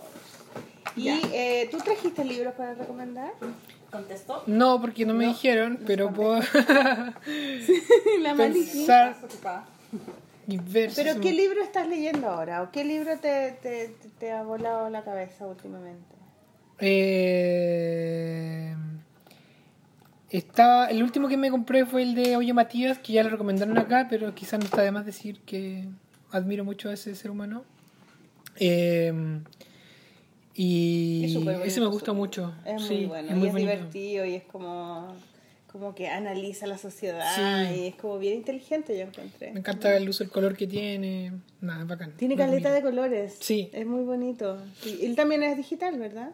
[0.96, 3.32] Y eh, tú trajiste libros para recomendar.
[3.92, 4.44] ¿Contestó?
[4.48, 6.40] No, porque no me dijeron, pero puedo
[8.22, 8.66] La Maliki.
[8.66, 9.16] pensar
[10.48, 12.64] y ver Pero ¿qué me- libro estás leyendo ahora?
[12.64, 16.14] ¿O qué libro te, te, te- te ha volado la cabeza últimamente?
[16.80, 18.76] Eh,
[20.38, 23.78] está, el último que me compré fue el de Oye Matías, que ya lo recomendaron
[23.78, 25.86] acá, pero quizás no está de más decir que
[26.32, 27.64] admiro mucho a ese ser humano.
[28.58, 29.14] Eh,
[30.56, 31.36] y Es
[31.74, 32.54] ese me gusta mucho.
[32.66, 33.30] Es sí, muy bueno.
[33.30, 35.16] es muy y es divertido y es como,
[35.72, 37.26] como que analiza la sociedad
[37.74, 37.80] Sí.
[37.82, 39.52] y es como bien inteligente, yo encontré.
[39.52, 41.32] Me encanta el uso del color que tiene.
[41.62, 42.12] Nada, bacán.
[42.18, 43.36] Tiene caleta de colores.
[43.40, 43.70] Sí.
[43.74, 44.60] Es muy bonito.
[44.82, 45.00] Sí.
[45.04, 46.32] Él también es digital, ¿verdad?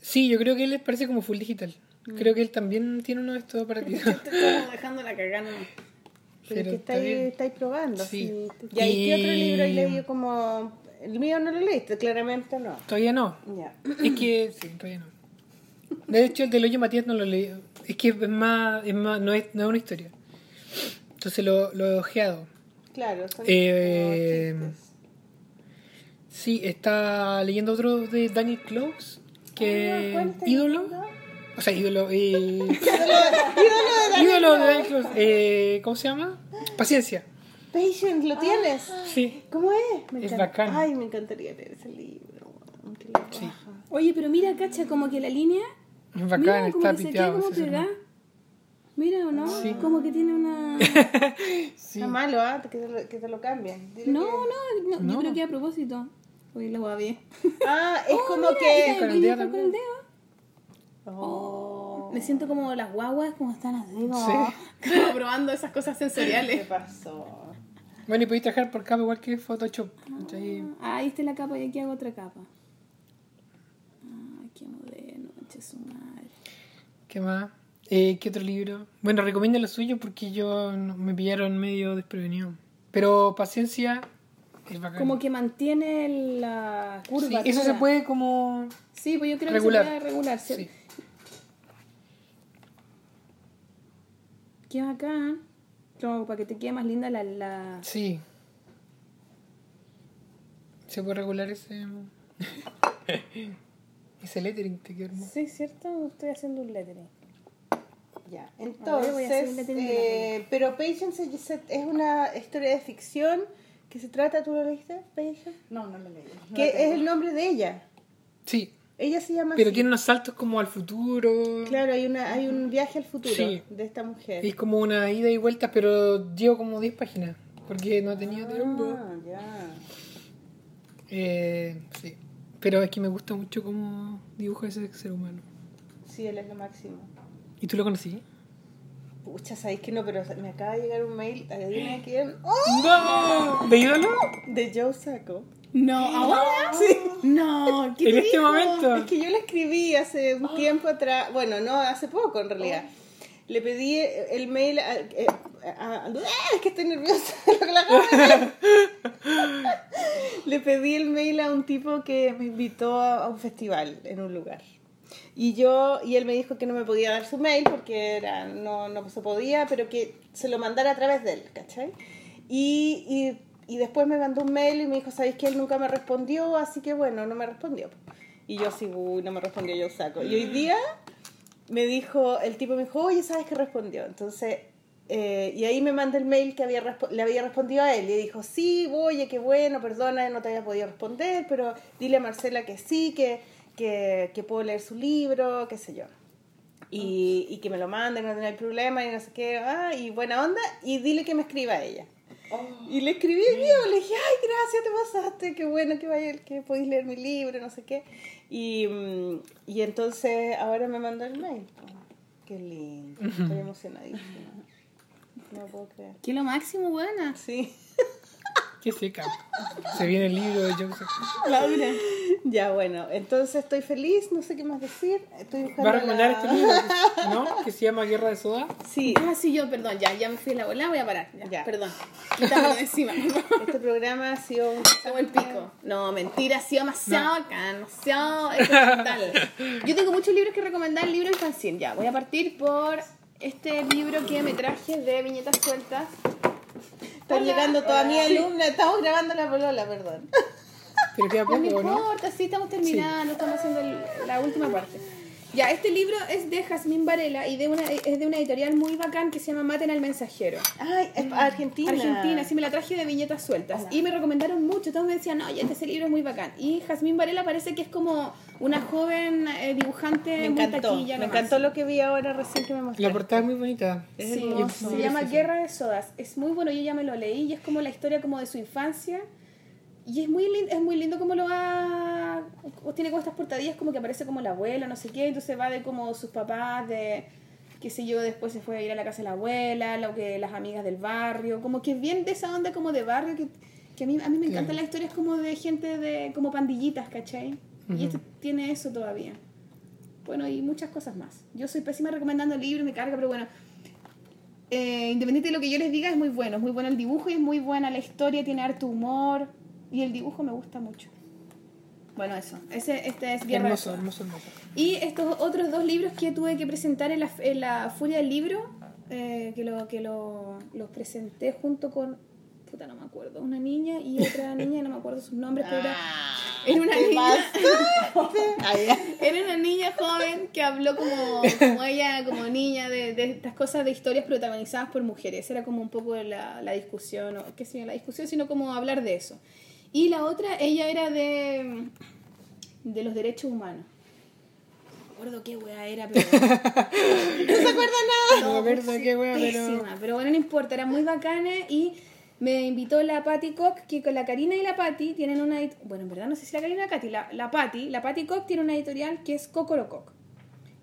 [0.00, 1.72] Sí, yo creo que él les parece como full digital.
[2.04, 3.92] Creo que él también tiene uno de estos aparatos.
[3.92, 5.48] Te estamos dejando la cagada.
[5.50, 8.04] Pero, es Pero que está estáis, estáis probando.
[8.04, 8.32] Sí.
[8.72, 10.72] ¿y qué otro libro hay leído como...
[11.02, 12.76] El mío no lo leíste, claramente no.
[12.86, 13.36] Todavía no.
[13.58, 13.74] Ya.
[14.02, 15.06] Es que, sí, todavía no.
[16.06, 17.50] De hecho, el del Oye Matías no lo leí.
[17.86, 20.10] Es que es más, es más no, es, no es una historia.
[21.14, 22.46] Entonces lo, lo he ojeado.
[22.94, 24.54] Claro, son Eh.
[26.30, 29.20] Sí, está leyendo otro de Daniel Close,
[29.54, 30.82] que Ah, ¿cuál estás ídolo.
[30.82, 31.03] leyendo?
[31.56, 32.08] O sea, ídolo.
[32.10, 32.58] Eh,
[34.22, 35.08] ídolo de Daniel Close.
[35.14, 36.38] Eh, ¿Cómo se llama?
[36.76, 37.24] Paciencia.
[37.72, 38.92] Patient, ¿lo tienes?
[39.06, 39.42] Sí.
[39.50, 40.12] ¿Cómo es?
[40.12, 40.74] Me Es bacán.
[40.74, 42.52] Ay, me encantaría leer ese libro.
[42.84, 43.50] lo Sí.
[43.90, 45.64] Oye, pero mira, cacha, como que la línea.
[46.14, 47.40] Es bacán, mira, como está que se queda piteado.
[47.40, 48.04] como.
[48.96, 49.48] Mira, ¿o no?
[49.62, 49.74] Sí.
[49.80, 50.78] Como que tiene una.
[51.76, 52.00] Sí.
[52.00, 52.60] Está malo, ¿ah?
[52.62, 53.92] Que, te lo, que te lo cambien.
[53.94, 55.18] No, que- no, no, yo No.
[55.20, 56.08] creo que a propósito.
[56.54, 57.18] Oye, la voy bien.
[57.66, 58.96] Ah, es Oh, como mira, que...
[58.98, 59.64] Con el y dedo con también.
[59.66, 60.03] el dedo.
[61.06, 64.32] Oh, Me siento como las guaguas, como están así, como, Sí.
[65.02, 66.66] como probando esas cosas ¿Qué sensoriales.
[66.66, 67.26] pasó?
[68.06, 69.88] Bueno, y podéis trabajar por capa igual que Photoshop.
[70.80, 72.40] Ah, ahí está la capa y aquí hago otra capa.
[74.02, 76.28] Ay, qué moderno, che su madre.
[77.08, 77.50] ¿Qué más?
[77.90, 78.86] Eh, ¿Qué otro libro?
[79.02, 82.52] Bueno, recomiendo lo suyo porque yo me pillaron medio desprevenido.
[82.90, 84.00] Pero paciencia
[84.70, 84.98] es bacán.
[84.98, 87.28] Como que mantiene la curva.
[87.42, 88.68] Sí, eso se puede como...
[88.92, 89.84] Sí, pues yo creo regular.
[89.84, 90.38] que se puede regular.
[90.38, 90.68] ¿sí?
[94.74, 95.40] Qué bacán.
[96.00, 97.22] Como para que te quede más linda la...
[97.22, 97.78] la...
[97.84, 98.18] Sí.
[100.88, 101.86] Se puede regular ese...
[104.24, 105.30] ese lettering, te queda hermoso.
[105.32, 106.08] Sí, ¿cierto?
[106.08, 107.06] Estoy haciendo un lettering.
[108.28, 111.22] Ya, A ver, voy a hacer entonces, eh, pero Patience
[111.68, 113.42] es una historia de ficción
[113.88, 115.02] que se trata, ¿tú lo leíste?
[115.14, 115.54] Patience.
[115.70, 116.24] No, no lo leí.
[116.50, 117.82] No Que es el nombre de ella.
[118.44, 119.74] Sí, Ella se llama pero así.
[119.74, 121.30] tiene unos saltos como al futuro.
[121.68, 123.62] Claro, hay, una, hay un viaje al futuro Sí.
[123.68, 124.44] de esta mujer.
[124.44, 127.36] Es como una ida y vuelta, pero llevo como 10 páginas.
[127.66, 128.94] Porque no tenía tiempo.
[128.96, 129.40] Ah, ya.
[131.10, 132.14] Eh, sí.
[132.60, 135.40] Pero es que me gusta mucho cómo dibuja ese ser humano.
[136.06, 136.96] Sí, él es lo máximo.
[137.60, 138.22] ¿Y tú lo conocí?
[139.24, 143.60] Pucha, sabéis que no, pero me acaba de llegar un mail, adivina quién, ¡Oh!
[143.62, 143.68] ¡No!
[143.68, 144.08] ¿De ídolo?
[144.48, 145.42] de Joe Sacco.
[145.74, 146.72] No, ¿ahora?
[146.72, 146.96] Sí.
[147.24, 148.42] No, ¿qué En te este dijo?
[148.50, 148.96] momento.
[148.96, 152.84] Es que yo le escribí hace un tiempo atrás, bueno, no, hace poco en realidad.
[153.48, 154.94] Le pedí el mail a...
[154.94, 155.26] eh,
[155.62, 156.48] a- a- ¡Ah!
[156.54, 157.34] es que estoy nerviosa.
[157.46, 158.48] lo que
[160.46, 164.20] le pedí el mail a un tipo que me invitó a, a un festival en
[164.20, 164.62] un lugar.
[165.36, 168.46] Y yo, y él me dijo que no me podía dar su mail porque era,
[168.46, 171.92] no, no se podía, pero que se lo mandara a través de él, ¿cachai?
[172.48, 175.78] Y, y, y después me mandó un mail y me dijo, ¿sabéis que él nunca
[175.78, 176.56] me respondió?
[176.56, 177.90] Así que bueno, no me respondió.
[178.46, 180.22] Y yo así, uy, no me respondió, yo saco.
[180.22, 180.76] Y hoy día
[181.68, 184.04] me dijo, el tipo me dijo, oye, ¿sabes que respondió?
[184.04, 184.58] Entonces,
[185.08, 188.08] eh, y ahí me manda el mail que había le había respondido a él.
[188.08, 192.20] Y dijo, sí, oye, qué bueno, perdona, no te había podido responder, pero dile a
[192.20, 193.40] Marcela que sí, que,
[193.76, 196.04] que, que puedo leer su libro, qué sé yo.
[196.90, 200.10] Y, y que me lo mande, no hay problema, y no sé qué, ah, y
[200.10, 202.06] buena onda, y dile que me escriba a ella.
[202.88, 206.62] Y le escribí yo, le dije, ay, gracias, te pasaste, qué bueno que vaya, que
[206.62, 208.04] podéis leer mi libro, no sé qué.
[208.50, 211.66] Y, mm, y entonces ahora me mandó el mail.
[212.46, 214.20] Qué lindo, estoy emocionadísima.
[215.52, 216.14] No lo puedo creer.
[216.22, 217.34] Que lo máximo, buena.
[217.36, 217.72] Sí.
[218.84, 219.24] Qué seca.
[219.96, 221.08] Se viene el libro de Joseph.
[221.48, 221.86] Laura.
[222.44, 225.22] Ya, bueno, entonces estoy feliz, no sé qué más decir.
[225.38, 226.72] Estoy buscando ¿Va a recomendar la- este libro?
[227.30, 227.64] ¿No?
[227.64, 228.66] Que se llama Guerra de Soda.
[228.92, 231.30] Sí, Ah, sí, yo, perdón, ya, ya me fui a la bola, voy a parar.
[231.32, 231.64] Ya, Ya.
[231.64, 231.90] perdón.
[232.38, 233.12] De encima.
[233.14, 235.72] este programa ha sido un Como el pico.
[235.82, 239.32] No, mentira, ha sido demasiado bacán, demasiado experimental.
[239.86, 241.78] Yo tengo muchos libros que recomendar, libro y fanzine.
[241.78, 242.98] Ya, voy a partir por
[243.40, 246.04] este libro que me traje de viñetas sueltas.
[247.20, 247.46] Están Hola.
[247.46, 250.28] llegando toda mi alumna, estamos grabando la polola, perdón.
[251.16, 251.92] Pero queda No me poco, ¿no?
[251.98, 254.98] importa, sí, estamos terminando, estamos haciendo el- la última parte.
[255.54, 258.96] Ya, este libro es de Jazmín Varela y de una, es de una editorial muy
[258.96, 260.58] bacán que se llama Maten al Mensajero.
[260.80, 261.92] Ay, es Argentina.
[261.92, 263.82] Argentina, sí me la traje de viñetas sueltas.
[263.90, 266.52] Y me recomendaron mucho, todos me decían, oye, este libro es muy bacán.
[266.58, 271.18] Y Jazmín Varela parece que es como una joven eh, dibujante Me muy encantó, taquilla
[271.18, 271.36] me nomás.
[271.40, 273.02] encantó lo que vi ahora recién que me mostraste.
[273.02, 274.04] La portada es muy bonita.
[274.18, 274.90] Es Sí, hermoso.
[274.90, 276.08] se llama Guerra de Sodas.
[276.16, 278.46] Es muy bueno, yo ya me lo leí y es como la historia como de
[278.46, 279.20] su infancia.
[280.06, 282.42] Y es muy lindo, es muy lindo como lo va...
[282.94, 285.28] Tiene como estas portadillas como que aparece como la abuela, no sé qué.
[285.28, 287.24] Entonces va de como sus papás, de
[287.80, 290.14] qué sé yo, después se fue a ir a la casa de la abuela, lo
[290.14, 291.60] que las amigas del barrio.
[291.62, 293.48] Como que es bien de esa onda como de barrio que,
[293.96, 294.76] que a, mí, a mí me encantan Claro.
[294.76, 296.32] las historias como de gente de...
[296.34, 297.58] como pandillitas, ¿cachai?
[297.88, 299.32] Y este tiene eso todavía.
[300.26, 301.44] Bueno, y muchas cosas más.
[301.54, 303.46] Yo soy pésima recomendando libros, me carga, pero bueno,
[304.70, 306.56] eh, independiente de lo que yo les diga, es muy bueno.
[306.56, 309.48] Es muy bueno el dibujo y es muy buena la historia, tiene harto humor.
[309.94, 311.08] Y el dibujo me gusta mucho.
[312.16, 312.58] Bueno, eso.
[312.68, 314.44] Ese, este es Guerra Hermoso, hermoso, hermoso.
[314.74, 318.28] Y estos otros dos libros que tuve que presentar en la, en la Furia del
[318.28, 318.68] Libro,
[319.10, 322.18] eh, que, lo, que lo, los presenté junto con,
[322.68, 325.82] puta, no me acuerdo, una niña y otra niña, no me acuerdo sus nombres, pero
[325.82, 325.96] era,
[326.66, 327.22] era una ¿qué niña...
[328.14, 328.30] Ah.
[329.20, 333.84] Era una niña joven que habló como, como ella, como niña, de, de estas cosas
[333.84, 335.48] de historias protagonizadas por mujeres.
[335.50, 338.74] Era como un poco la, la discusión, o qué sé yo, la discusión, sino como
[338.74, 339.38] hablar de eso.
[339.94, 341.84] Y la otra, ella era de,
[342.82, 343.86] de los derechos humanos.
[343.86, 346.26] No me acuerdo qué wea era, pero...
[346.32, 348.40] No se acuerda nada.
[348.40, 349.66] No me acuerdo qué wea, pero.
[349.66, 351.92] Pésima, pero bueno, no importa, era muy bacana y
[352.40, 355.60] me invitó la Patty Cock, que con la Karina y la Patty tienen una...
[355.84, 358.02] Bueno, en verdad no sé si la Karina o la Katy, la, la Patty, la
[358.02, 360.12] Patty Cock tiene una editorial que es Cocorococ.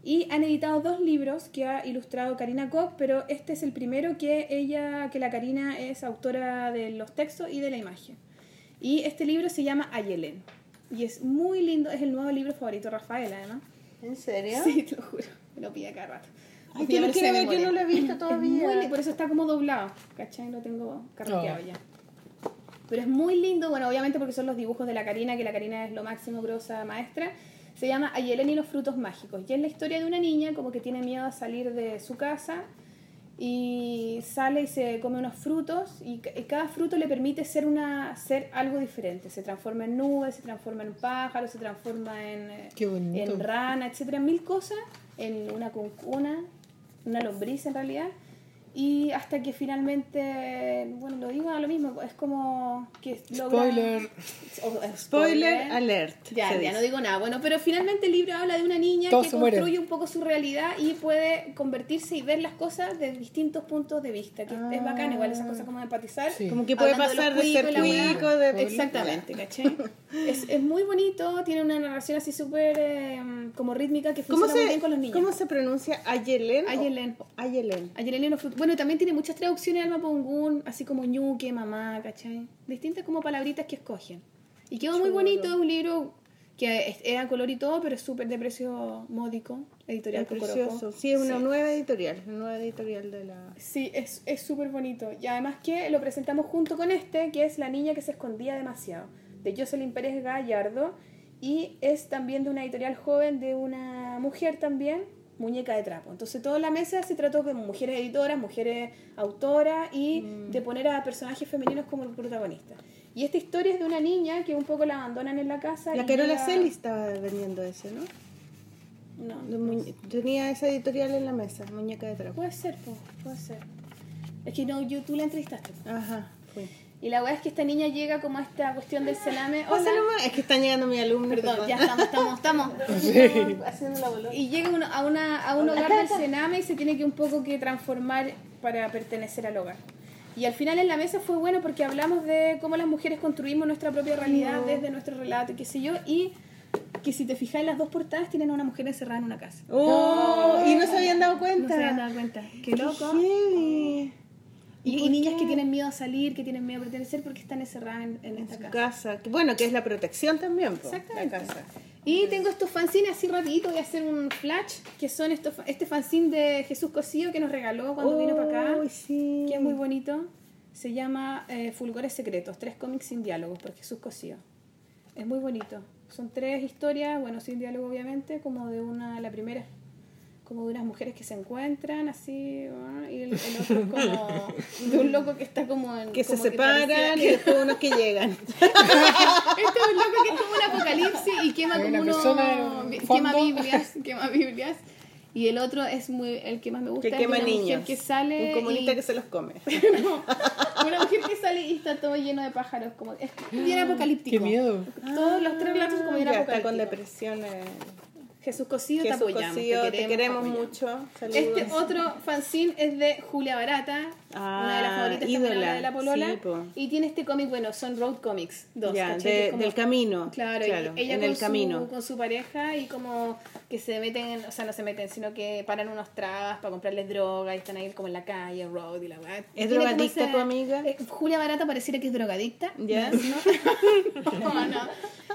[0.06, 4.18] Y han editado dos libros que ha ilustrado Karina Koch, pero este es el primero
[4.18, 8.16] que ella, que la Karina es autora de los textos y de la imagen.
[8.82, 10.42] Y este libro se llama Ayelen.
[10.90, 13.62] Y es muy lindo, es el nuevo libro favorito de Rafael, además.
[14.02, 14.58] ¿En serio?
[14.64, 15.24] Sí, te lo juro.
[15.56, 16.28] Me lo pide cada rato.
[16.74, 18.64] Ay, yo lo quiero ver, yo no lo he visto Es todavía.
[18.68, 20.50] muy por eso está como doblado, ¿cachai?
[20.52, 21.66] Lo tengo carreteado Oh.
[21.68, 21.74] ya.
[22.90, 25.52] Pero es muy lindo, bueno, obviamente porque son los dibujos de la Karina, que la
[25.54, 27.32] Karina es lo máximo grosa maestra.
[27.76, 29.44] Se llama Ayelen y los frutos mágicos.
[29.48, 32.18] Y es la historia de una niña como que tiene miedo a salir de su
[32.18, 32.64] casa
[33.44, 37.66] y sale y se come unos frutos y ca- y cada fruto le permite ser
[37.66, 39.32] una ser algo diferente.
[39.32, 42.70] Se transforma en nube, se transforma en pájaro, se transforma en, eh,
[43.20, 44.78] en rana, etcétera, mil cosas,
[45.18, 46.44] en una cuncuna,
[47.04, 48.10] una lombriz en realidad.
[48.74, 53.60] Y hasta que finalmente, bueno, lo digo a lo mismo, es como que logra...
[53.70, 54.10] Spoiler.
[54.64, 56.16] o- eh, Spoiler alert.
[56.32, 56.72] Ya, ya dice.
[56.74, 57.18] no digo nada.
[57.18, 59.60] Bueno, pero finalmente el libro habla de una niña Todos que se mueren.
[59.60, 64.02] construye un poco su realidad y puede convertirse y ver las cosas desde distintos puntos
[64.02, 64.46] de vista.
[64.46, 66.32] Que es bacán, igual esas cosas como de empatizar.
[66.32, 66.48] Sí.
[66.48, 68.62] Como que puede pasar los de ser cuico, de...
[68.62, 69.76] Exactamente, ¿cachai?
[70.28, 73.22] es, es muy bonito, tiene una narración así súper eh,
[73.56, 75.14] como rítmica que ¿Cómo funciona muy se, bien con los niños.
[75.16, 76.02] ¿Cómo se pronuncia?
[76.06, 76.66] ¿Ayelen?
[76.66, 77.18] o- Ayelen.
[77.38, 77.92] Ayelen.
[77.96, 78.22] Ayelen.
[78.62, 82.48] Bueno, también tiene muchas traducciones al mapungún, así como ñuque, mamá, ¿cachai?
[82.68, 84.22] Distintas como palabritas que escogen.
[84.70, 85.14] Y quedó muy Chulo.
[85.16, 86.14] bonito, es un libro
[86.58, 90.92] que es- era color y todo, pero es súper de precio módico, editorial Es precioso.
[90.92, 91.44] Sí, es una Sí.
[91.44, 92.22] nueva editorial.
[92.28, 93.52] Una nueva editorial de la...
[93.58, 95.10] Sí, es es súper bonito.
[95.20, 98.54] Y además que lo presentamos junto con este, que es La niña que se escondía
[98.54, 99.08] demasiado,
[99.42, 100.94] de Jocelyn Pérez Gallardo.
[101.42, 105.06] Y es también de una editorial joven, de una mujer también,
[105.42, 106.12] muñeca de trapo.
[106.12, 110.52] Entonces toda la mesa se trató como mujeres editoras, mujeres autoras y Mm.
[110.52, 112.78] de poner a personajes femeninos como protagonistas.
[113.14, 115.94] Y esta historia es de una niña que un poco la abandonan en la casa.
[115.96, 118.02] La Carola llega- Celi estaba vendiendo ese, ¿no?
[119.28, 122.36] No, De muñe- Tenía esa editorial en la mesa, Muñeca de Trapo.
[122.36, 123.60] puede ser, po, puede ser.
[124.46, 125.70] Es que no, yo, tú la entrevistaste.
[125.88, 126.68] Ajá, fue.
[127.04, 129.66] Y la weá es que esta niña llega como a esta cuestión del salame.
[129.68, 130.24] Pasa Hola.
[130.24, 131.30] es que están llegando mis alumnos.
[131.40, 132.70] Perdón, ya estamos, estamos, estamos.
[133.66, 134.36] Haciendo la bolota.
[134.36, 137.12] Y llega uno- a, una, a un hogar del cename y se tiene que un
[137.12, 139.78] poco que transformar para pertenecer al hogar.
[140.38, 143.66] Y al final en la mesa fue bueno porque hablamos de cómo las mujeres construimos
[143.68, 145.94] nuestra propia realidad desde nuestro relato y qué sé yo.
[146.06, 146.34] Y
[147.04, 149.64] que si te fijas las dos portadas tienen a una mujer encerrada en una casa.
[149.72, 151.68] Oh, y no se habían dado No cuenta.
[151.70, 152.42] se habían dado cuenta.
[152.64, 153.12] Qué Qué loco.
[153.12, 154.14] heavy.
[154.84, 157.42] Y, ¿Por y niñas que tienen miedo a salir, que tienen miedo a pertenecer porque
[157.42, 158.72] están encerradas en, en esta Su casa.
[159.18, 159.30] casa.
[159.30, 161.38] Bueno, que es la protección también, po, la Exactamente.
[161.38, 161.64] casa.
[162.04, 165.86] Y tengo estos fanzines así rapidito, voy a hacer un flash, que son estos, este
[165.86, 169.46] fanzine de Jesús Cosío que nos regaló cuando vino para acá, sí.
[169.48, 170.26] que es muy bonito.
[170.74, 174.38] Se llama eh, Fulgores Secretos, tres cómics sin diálogos por Jesús Cosío.
[175.16, 175.84] Es muy bonito.
[176.10, 179.62] Son tres historias, bueno, sin diálogo obviamente, como de una, la primera
[180.52, 184.54] como de unas mujeres que se encuentran así, ah, y el, el otro es como
[184.92, 186.12] de un loco que está como en...
[186.12, 188.32] Que se como separan parecía- y después unos que llegan.
[188.60, 192.36] Este es un loco que es como un apocalipsis y quema Hay como uno
[193.14, 194.76] quema Biblias, quema Biblias.
[195.34, 197.80] Y el otro es muy el que más me gusta Que es quema una niños.
[197.80, 199.54] mujer que sale Un comunista y- que se los come.
[200.86, 204.32] una mujer que sale y está todo lleno de pájaros, como es bien apocalíptico.
[204.36, 204.84] Qué miedo.
[205.16, 206.82] Todos los tres relatos como bien está con apocalípticos.
[208.42, 208.42] Depresión.
[208.42, 208.44] eh.
[208.44, 210.68] Jesús te Jesús apoyamos, Cosío, te queremos, apoyamos.
[210.68, 210.88] mucho.
[211.20, 211.36] Saludos.
[211.42, 215.82] Este otro fanzine es de Julia Barata, Ah, una de las favoritas también ídola, de
[215.82, 216.30] la polola.
[216.32, 216.58] sí, po.
[216.76, 220.30] y tiene este cómic, bueno, son road comics, dos, es como- del camino.
[220.32, 221.80] Claro, y ella en con, el camino.
[221.82, 223.38] Su, con su pareja y como
[223.70, 227.08] que se meten, o sea, no se meten, sino que paran unos trabas para comprarles
[227.10, 229.18] droga y están ahí como en la calle, road y la.
[229.20, 230.82] Tiene como drogadicta tu amiga?
[230.86, 232.74] eh, Julia Barata pareciera que es drogadicta.
[232.78, 233.10] ¿Ya?
[233.12, 234.40] ¿no?
[234.40, 234.90] no, no.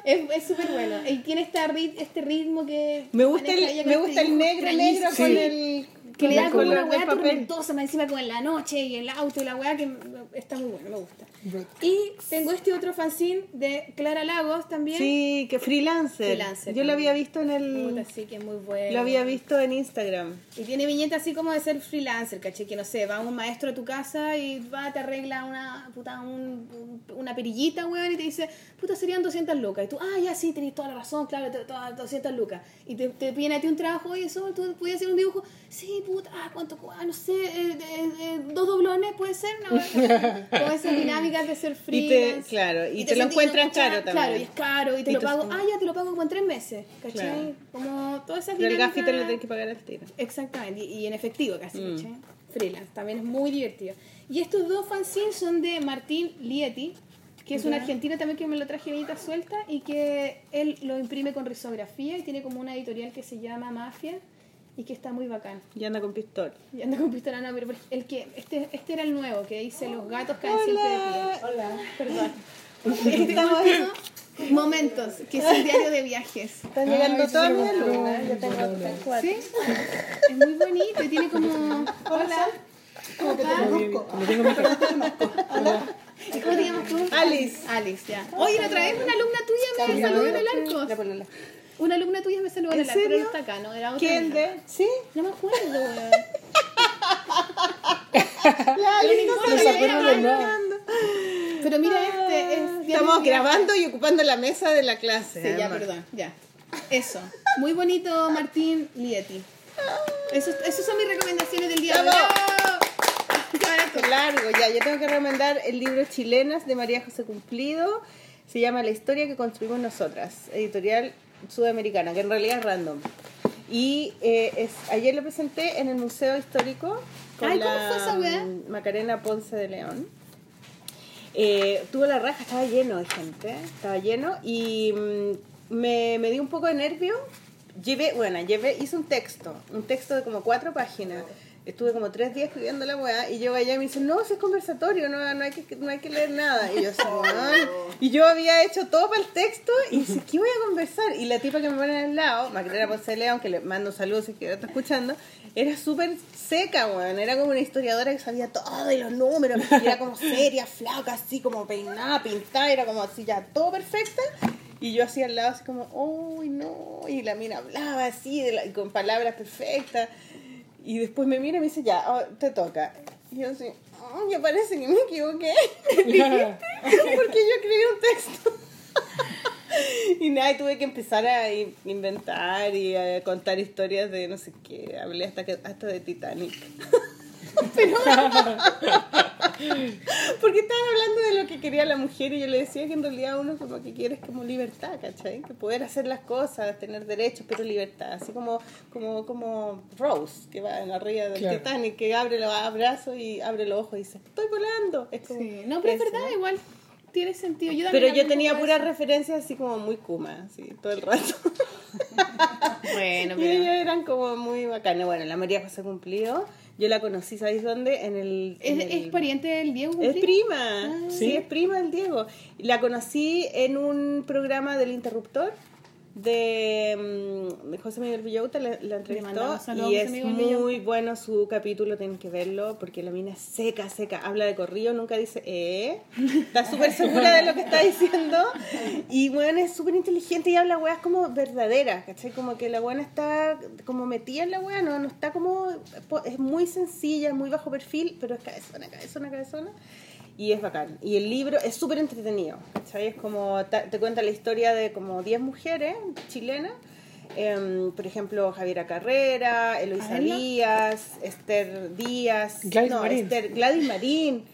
[0.04, 0.96] Es es súper bueno.
[1.08, 3.06] Y tiene este, rit- este ritmo que.
[3.12, 5.86] Me gusta el, me este gusta el dibujo negro, negro con el
[6.16, 8.96] Que con le da como una weá tormentosa, más encima como en la noche y
[8.96, 9.88] el auto y la weá que
[10.32, 11.26] está muy bueno, me gusta.
[11.82, 14.98] Y tengo este otro fanzine de Clara Lagos también.
[14.98, 16.26] Sí, que freelancer.
[16.36, 17.10] Freelancer Yo lo también.
[17.10, 18.92] había visto en el sí, que es muy bueno.
[18.94, 20.34] lo había visto en Instagram.
[20.56, 23.70] Y tiene viñeta así como de ser freelancer, caché, que no sé, va un maestro
[23.70, 26.68] a tu casa y va, te arregla una puta, un-
[27.08, 28.48] un- una perillita, weón, y te dice,
[28.80, 29.84] puta, serían 200 lucas.
[29.84, 32.62] Y tú, ah, ya sí, tenés toda la razón, claro, todas 200 lucas.
[32.86, 35.44] Y te, te piden a ti un trabajo, oye, eso, tú podías hacer un dibujo,
[35.68, 36.78] sí, puta, ah, ¿cuánto?
[36.78, 39.68] cu- Ah, no sé, eh, dos doblones, puede ser, no,
[40.50, 42.42] como esas dinámicas de ser Y freelance.
[42.42, 44.14] te, claro, y, te, lo sentís encuentran cachai, caro también.
[44.24, 46.22] Claro, y es caro, y te Y lo pago, ah, ya te lo pago como
[46.22, 47.12] en tres meses, ¿cachai?
[47.12, 47.54] Claro.
[47.72, 48.96] Como todas esas Pero el dinámicas.
[48.96, 50.06] gafi te lo tienes que pagar al tiro.
[50.16, 51.96] Exactamente, y, y en efectivo casi, Mm.
[51.96, 52.14] ¿cachai?
[52.52, 53.94] Freelance, también es muy divertido.
[54.30, 56.94] Y estos dos fanzines son de Martín Lieti,
[57.44, 60.98] que es un argentino también que me lo traje ahorita suelta y que él lo
[60.98, 64.18] imprime con risografía y tiene como una editorial que se llama Mafia
[64.76, 65.60] y que está muy bacán.
[65.74, 66.52] Y anda con pistola.
[66.72, 69.88] Y anda con pistola, no, pero el que, este, este era el nuevo, que dice
[69.88, 71.44] Los gatos caen siempre de pie.
[71.44, 71.76] Hola.
[71.98, 72.32] Perdón.
[73.30, 73.88] Estamos Último,
[74.50, 76.64] Momentos, que es un diario de viajes.
[76.64, 78.28] Están llegando ese todas mis alumnas.
[78.28, 78.56] Yo tengo
[79.04, 79.30] cuatro.
[79.30, 79.36] ¿Sí?
[80.28, 81.48] Es muy bonito y tiene como...
[82.10, 82.46] Hola.
[83.18, 83.64] ¿Cómo que te Hola.
[83.64, 84.06] conozco?
[84.26, 85.06] Tengo en mi.
[86.34, 87.08] ¿Y ¿Cómo te llamas tú?
[87.12, 87.66] Alice.
[87.68, 88.26] Alice, ya.
[88.36, 90.94] Oye, la otra vez una alumna tuya me saludó en el La arco.
[91.78, 93.74] Una alumna tuya me saludó en ¿En el pero no está acá, ¿no?
[93.74, 94.60] Era otra ¿Quién de?
[94.66, 94.88] ¿Sí?
[95.14, 96.10] No me acuerdo, weón.
[98.78, 100.58] La Alice no importa, se de nada.
[101.62, 102.60] Pero mira, este es...
[102.60, 105.42] Ah, Estamos grabando y ocupando la mesa de la clase.
[105.42, 106.32] Sí, ya, perdón, ya.
[106.90, 107.20] Eso.
[107.58, 109.42] Muy bonito, Martín Lieti.
[110.32, 112.16] Eso, esas son mis recomendaciones del día de hoy.
[114.08, 114.68] Largo, ya.
[114.68, 118.02] Yo tengo que recomendar el libro Chilenas de María José Cumplido.
[118.46, 121.12] Se llama La historia que construimos nosotras, editorial
[121.48, 122.98] sudamericana, que en realidad es random.
[123.70, 127.00] Y eh, es, ayer lo presenté en el Museo Histórico
[127.38, 128.44] con Ay, ¿cómo la fue esa weá?
[128.44, 130.06] mm, Macarena Ponce de León.
[131.34, 136.40] Eh, tuvo la raja, estaba lleno de gente, estaba lleno y mm, me, me dio
[136.40, 137.14] un poco de nervio.
[137.82, 141.24] Llevé, bueno, llevé, hice un texto, un texto de como cuatro páginas.
[141.66, 144.34] Estuve como tres días escribiendo la weá y yo allá y me dicen, no, eso
[144.34, 146.72] es conversatorio, no, no, hay, que, no hay que leer nada.
[146.72, 147.02] Y yo, así,
[148.00, 151.16] y yo había hecho todo para el texto y dice, ¿qué voy a conversar?
[151.16, 153.90] Y la tipa que me pone al lado, Macarena Ponce de León, que le mando
[153.90, 155.16] saludos si es que está escuchando,
[155.56, 156.16] era súper
[156.48, 157.18] seca, weón.
[157.18, 159.60] Era como una historiadora que sabía todo y los números.
[159.68, 164.22] y era como seria, flaca, así como peinada, pintada, era como así ya todo perfecta.
[164.78, 167.00] Y yo así al lado, así como, uy, no.
[167.08, 170.10] Y la mina hablaba así, de la- con palabras perfectas.
[170.86, 172.94] Y después me mira y me dice, ya, oh, te toca.
[173.32, 173.66] Y yo así,
[174.00, 175.52] oh, me parece que me equivoqué.
[175.96, 178.56] Porque yo escribí un texto.
[180.20, 184.38] Y nada, y tuve que empezar a in- inventar y a contar historias de no
[184.38, 184.96] sé qué.
[184.98, 186.54] Hablé hasta, que, hasta de Titanic.
[187.74, 187.96] Pero-
[190.40, 193.02] Porque estaban hablando de lo que quería la mujer y yo le decía que en
[193.02, 195.40] realidad uno como que quiere es como libertad, ¿cachai?
[195.42, 198.12] Que poder hacer las cosas, tener derechos, pero libertad.
[198.12, 198.60] Así como,
[198.92, 201.58] como, como Rose, que va en la ría del Claro.
[201.58, 205.08] Titanic, que abre los brazos y abre los ojos y dice, estoy volando.
[205.10, 205.62] Es como Sí.
[205.66, 206.58] No, pero es verdad, igual
[207.12, 207.72] tiene sentido.
[207.72, 211.22] Yo Pero yo tenía puras referencias así como muy kuma, así, todo el rato.
[212.92, 213.50] Bueno, Y pero...
[213.50, 215.06] ellas eran como muy bacanas.
[215.06, 216.46] Bueno, la María José Cumplido
[216.78, 218.04] Yo la conocí, ¿sabéis dónde?
[218.04, 218.58] En el...
[218.60, 220.02] en ¿Es, el- es pariente del Diego?
[220.02, 221.18] Es prima, sí.
[221.18, 221.32] ¿Sí?
[221.36, 222.26] es prima del Diego.
[222.58, 225.54] La conocí en un programa del Interruptor
[226.16, 231.46] de, mm, de José Miguel Villauta, la, la entrevistó saludos y es muy bueno su
[231.46, 235.42] capítulo, tienen que verlo porque la mina es seca, seca, habla de corrido, nunca dice
[235.44, 238.38] eh, está súper segura de lo que está diciendo.
[239.10, 242.30] Y bueno, es súper inteligente y habla weas como verdaderas, ¿cachai?
[242.30, 245.68] Como que la buena está como metida en la wea, no, no está como,
[246.24, 249.70] es muy sencilla, muy bajo perfil, pero es cabezona, cabezona, cabezona
[250.38, 250.98] y es bacán.
[251.02, 253.06] Y el libro es súper entretenido, ¿cachai?
[253.08, 255.96] Es como, te cuenta la historia de como 10 mujeres
[256.28, 256.72] chilenas,
[257.36, 260.18] em, por ejemplo, Javiera Carrera, Eloisa.
[260.18, 263.18] Díaz, Esther Díaz, Gladys no, Marín.
[263.28, 264.44] Esther- Gladys Marín.